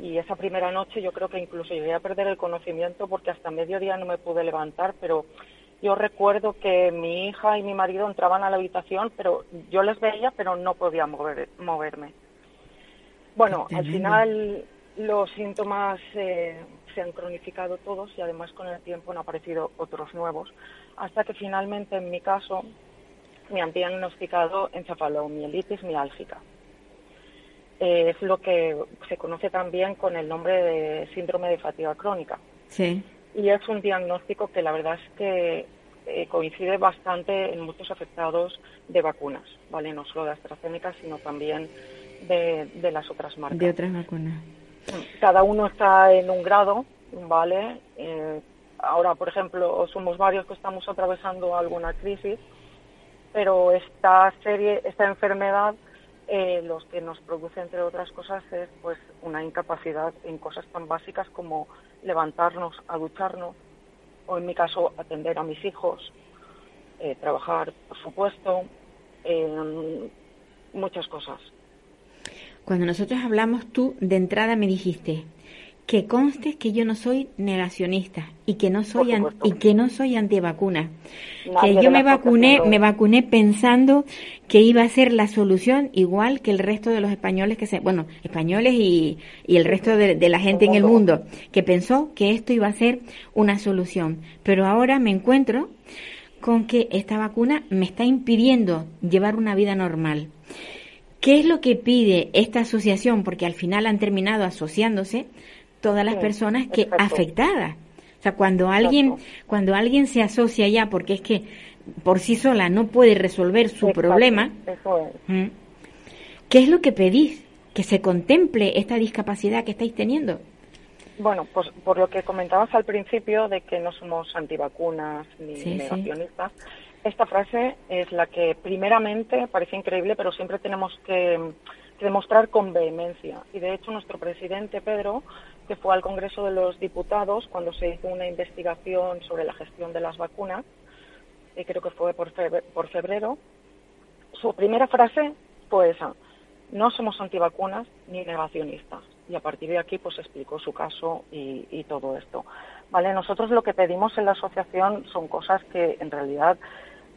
y 0.00 0.18
esa 0.18 0.36
primera 0.36 0.70
noche 0.70 1.02
yo 1.02 1.12
creo 1.12 1.28
que 1.28 1.38
incluso 1.38 1.74
llegué 1.74 1.94
a 1.94 2.00
perder 2.00 2.26
el 2.28 2.36
conocimiento 2.36 3.08
porque 3.08 3.30
hasta 3.30 3.50
mediodía 3.50 3.96
no 3.96 4.06
me 4.06 4.18
pude 4.18 4.44
levantar, 4.44 4.94
pero 5.00 5.24
yo 5.82 5.94
recuerdo 5.94 6.54
que 6.54 6.90
mi 6.90 7.28
hija 7.28 7.58
y 7.58 7.62
mi 7.62 7.74
marido 7.74 8.08
entraban 8.08 8.42
a 8.42 8.50
la 8.50 8.56
habitación, 8.56 9.12
pero 9.16 9.44
yo 9.70 9.82
les 9.82 9.98
veía, 10.00 10.32
pero 10.36 10.56
no 10.56 10.74
podía 10.74 11.06
mover, 11.06 11.48
moverme. 11.58 12.12
Bueno, 13.36 13.66
al 13.72 13.84
final 13.84 14.64
los 14.96 15.30
síntomas 15.30 16.00
eh, 16.14 16.60
se 16.94 17.02
han 17.02 17.12
cronificado 17.12 17.76
todos 17.78 18.10
y 18.16 18.20
además 18.20 18.52
con 18.52 18.66
el 18.66 18.80
tiempo 18.80 19.12
han 19.12 19.18
aparecido 19.18 19.70
otros 19.76 20.12
nuevos, 20.14 20.52
hasta 20.96 21.22
que 21.22 21.34
finalmente 21.34 21.96
en 21.96 22.10
mi 22.10 22.20
caso 22.20 22.64
me 23.50 23.62
han 23.62 23.72
diagnosticado 23.72 24.70
encefalomielitis 24.72 25.82
miálgica. 25.84 26.38
Eh, 27.80 28.10
es 28.10 28.20
lo 28.22 28.38
que 28.38 28.76
se 29.08 29.16
conoce 29.16 29.50
también 29.50 29.94
con 29.94 30.16
el 30.16 30.28
nombre 30.28 30.62
de 30.62 31.06
síndrome 31.14 31.48
de 31.48 31.58
fatiga 31.58 31.94
crónica. 31.94 32.38
Sí. 32.68 33.02
Y 33.34 33.50
es 33.50 33.66
un 33.68 33.80
diagnóstico 33.80 34.48
que 34.48 34.62
la 34.62 34.72
verdad 34.72 34.94
es 34.94 35.10
que 35.16 35.66
eh, 36.06 36.26
coincide 36.26 36.76
bastante 36.78 37.52
en 37.52 37.60
muchos 37.60 37.90
afectados 37.90 38.58
de 38.88 39.02
vacunas, 39.02 39.44
¿vale? 39.70 39.92
No 39.92 40.04
solo 40.06 40.24
de 40.24 40.30
AstraZeneca, 40.32 40.94
sino 41.00 41.18
también 41.18 41.68
de, 42.26 42.90
las 42.90 43.08
otras 43.10 43.36
marcas. 43.38 43.58
De 43.58 43.70
otras 43.70 43.92
vacunas. 43.92 44.42
Cada 45.20 45.42
uno 45.42 45.66
está 45.66 46.12
en 46.14 46.30
un 46.30 46.42
grado, 46.42 46.86
¿vale? 47.12 47.80
Eh, 47.96 48.40
ahora, 48.78 49.14
por 49.14 49.28
ejemplo, 49.28 49.86
somos 49.88 50.16
varios 50.16 50.46
que 50.46 50.54
estamos 50.54 50.88
atravesando 50.88 51.56
alguna 51.56 51.92
crisis, 51.92 52.38
pero 53.32 53.72
esta 53.72 54.32
serie, 54.42 54.80
esta 54.84 55.06
enfermedad, 55.06 55.74
eh, 56.28 56.60
los 56.62 56.84
que 56.86 57.00
nos 57.00 57.18
produce, 57.20 57.60
entre 57.60 57.80
otras 57.82 58.10
cosas, 58.12 58.44
es 58.52 58.68
pues 58.82 58.98
una 59.22 59.42
incapacidad 59.42 60.12
en 60.24 60.38
cosas 60.38 60.66
tan 60.72 60.86
básicas 60.86 61.28
como 61.30 61.66
levantarnos 62.02 62.76
a 62.86 62.98
ducharnos, 62.98 63.56
o 64.26 64.38
en 64.38 64.46
mi 64.46 64.54
caso, 64.54 64.92
atender 64.98 65.38
a 65.38 65.42
mis 65.42 65.64
hijos, 65.64 66.12
eh, 67.00 67.16
trabajar, 67.20 67.72
por 67.88 67.98
supuesto, 67.98 68.62
muchas 70.72 71.06
cosas. 71.08 71.40
Cuando 72.64 72.86
nosotros 72.86 73.20
hablamos, 73.22 73.66
tú 73.72 73.96
de 74.00 74.16
entrada 74.16 74.56
me 74.56 74.66
dijiste 74.66 75.24
que 75.88 76.04
conste 76.04 76.58
que 76.58 76.72
yo 76.72 76.84
no 76.84 76.94
soy 76.94 77.28
negacionista 77.38 78.28
y 78.44 78.56
que 78.56 78.68
no 78.68 78.84
soy 78.84 79.14
y 79.42 79.52
que 79.52 79.72
no 79.72 79.88
soy 79.88 80.16
antivacuna. 80.16 80.90
que 81.62 81.82
yo 81.82 81.90
me 81.90 82.02
vacuné, 82.02 82.60
me 82.66 82.78
vacuné 82.78 83.22
pensando 83.22 84.04
que 84.48 84.60
iba 84.60 84.82
a 84.82 84.88
ser 84.90 85.14
la 85.14 85.28
solución 85.28 85.88
igual 85.94 86.42
que 86.42 86.50
el 86.50 86.58
resto 86.58 86.90
de 86.90 87.00
los 87.00 87.10
españoles 87.10 87.56
que 87.56 87.66
se, 87.66 87.80
bueno, 87.80 88.04
españoles 88.22 88.74
y, 88.74 89.16
y 89.46 89.56
el 89.56 89.64
resto 89.64 89.96
de, 89.96 90.14
de 90.14 90.28
la 90.28 90.40
gente 90.40 90.66
en 90.66 90.74
el 90.74 90.84
mundo 90.84 91.22
que 91.52 91.62
pensó 91.62 92.10
que 92.14 92.32
esto 92.32 92.52
iba 92.52 92.66
a 92.66 92.72
ser 92.74 92.98
una 93.32 93.58
solución. 93.58 94.18
Pero 94.42 94.66
ahora 94.66 94.98
me 94.98 95.10
encuentro 95.10 95.70
con 96.42 96.66
que 96.66 96.88
esta 96.92 97.16
vacuna 97.16 97.64
me 97.70 97.86
está 97.86 98.04
impidiendo 98.04 98.84
llevar 99.00 99.36
una 99.36 99.54
vida 99.54 99.74
normal. 99.74 100.28
¿Qué 101.20 101.40
es 101.40 101.46
lo 101.46 101.60
que 101.60 101.74
pide 101.74 102.30
esta 102.32 102.60
asociación? 102.60 103.24
Porque 103.24 103.46
al 103.46 103.54
final 103.54 103.86
han 103.86 103.98
terminado 103.98 104.44
asociándose 104.44 105.26
todas 105.80 106.04
las 106.04 106.16
personas 106.16 106.68
que 106.68 106.88
afectadas. 106.98 107.76
O 108.18 108.22
sea, 108.22 108.34
cuando 108.34 108.68
alguien, 108.68 109.16
cuando 109.46 109.74
alguien 109.74 110.06
se 110.06 110.22
asocia 110.22 110.66
ya, 110.68 110.86
porque 110.90 111.14
es 111.14 111.20
que 111.20 111.44
por 112.02 112.18
sí 112.18 112.34
sola 112.34 112.68
no 112.68 112.88
puede 112.88 113.14
resolver 113.14 113.68
su 113.68 113.92
problema, 113.92 114.50
¿qué 116.48 116.58
es 116.58 116.68
lo 116.68 116.80
que 116.80 116.92
pedís? 116.92 117.44
Que 117.74 117.84
se 117.84 118.00
contemple 118.00 118.78
esta 118.78 118.96
discapacidad 118.96 119.64
que 119.64 119.70
estáis 119.70 119.94
teniendo. 119.94 120.40
Bueno, 121.18 121.46
pues 121.52 121.68
por 121.84 121.98
lo 121.98 122.08
que 122.08 122.22
comentabas 122.22 122.72
al 122.74 122.84
principio 122.84 123.48
de 123.48 123.60
que 123.60 123.78
no 123.78 123.92
somos 123.92 124.34
antivacunas 124.34 125.26
ni 125.38 125.54
negacionistas, 125.54 126.52
esta 127.04 127.26
frase 127.26 127.76
es 127.88 128.10
la 128.10 128.26
que 128.26 128.56
primeramente 128.60 129.46
parece 129.48 129.76
increíble, 129.76 130.16
pero 130.16 130.32
siempre 130.32 130.58
tenemos 130.58 130.98
que, 131.06 131.38
demostrar 132.00 132.48
con 132.48 132.72
vehemencia. 132.72 133.42
Y 133.52 133.60
de 133.60 133.74
hecho 133.74 133.90
nuestro 133.90 134.18
presidente 134.18 134.80
Pedro 134.80 135.22
que 135.68 135.76
fue 135.76 135.94
al 135.94 136.02
Congreso 136.02 136.44
de 136.44 136.50
los 136.50 136.80
Diputados 136.80 137.46
cuando 137.52 137.72
se 137.72 137.88
hizo 137.88 138.08
una 138.08 138.26
investigación 138.26 139.22
sobre 139.22 139.44
la 139.44 139.52
gestión 139.52 139.92
de 139.92 140.00
las 140.00 140.16
vacunas, 140.16 140.64
y 141.56 141.64
creo 141.64 141.82
que 141.82 141.90
fue 141.90 142.14
por 142.14 142.88
febrero. 142.88 143.38
Su 144.32 144.52
primera 144.54 144.86
frase 144.88 145.34
fue 145.68 145.90
esa, 145.90 146.14
no 146.72 146.90
somos 146.90 147.20
antivacunas 147.20 147.86
ni 148.08 148.24
negacionistas. 148.24 149.00
Y 149.28 149.34
a 149.34 149.40
partir 149.40 149.68
de 149.70 149.78
aquí, 149.78 149.98
pues 149.98 150.18
explicó 150.18 150.58
su 150.58 150.72
caso 150.72 151.24
y, 151.30 151.84
todo 151.84 152.16
esto. 152.16 152.44
Vale, 152.90 153.12
nosotros 153.12 153.50
lo 153.50 153.62
que 153.62 153.74
pedimos 153.74 154.16
en 154.18 154.24
la 154.24 154.32
asociación 154.32 155.04
son 155.12 155.28
cosas 155.28 155.62
que 155.64 155.96
en 156.00 156.10
realidad 156.10 156.58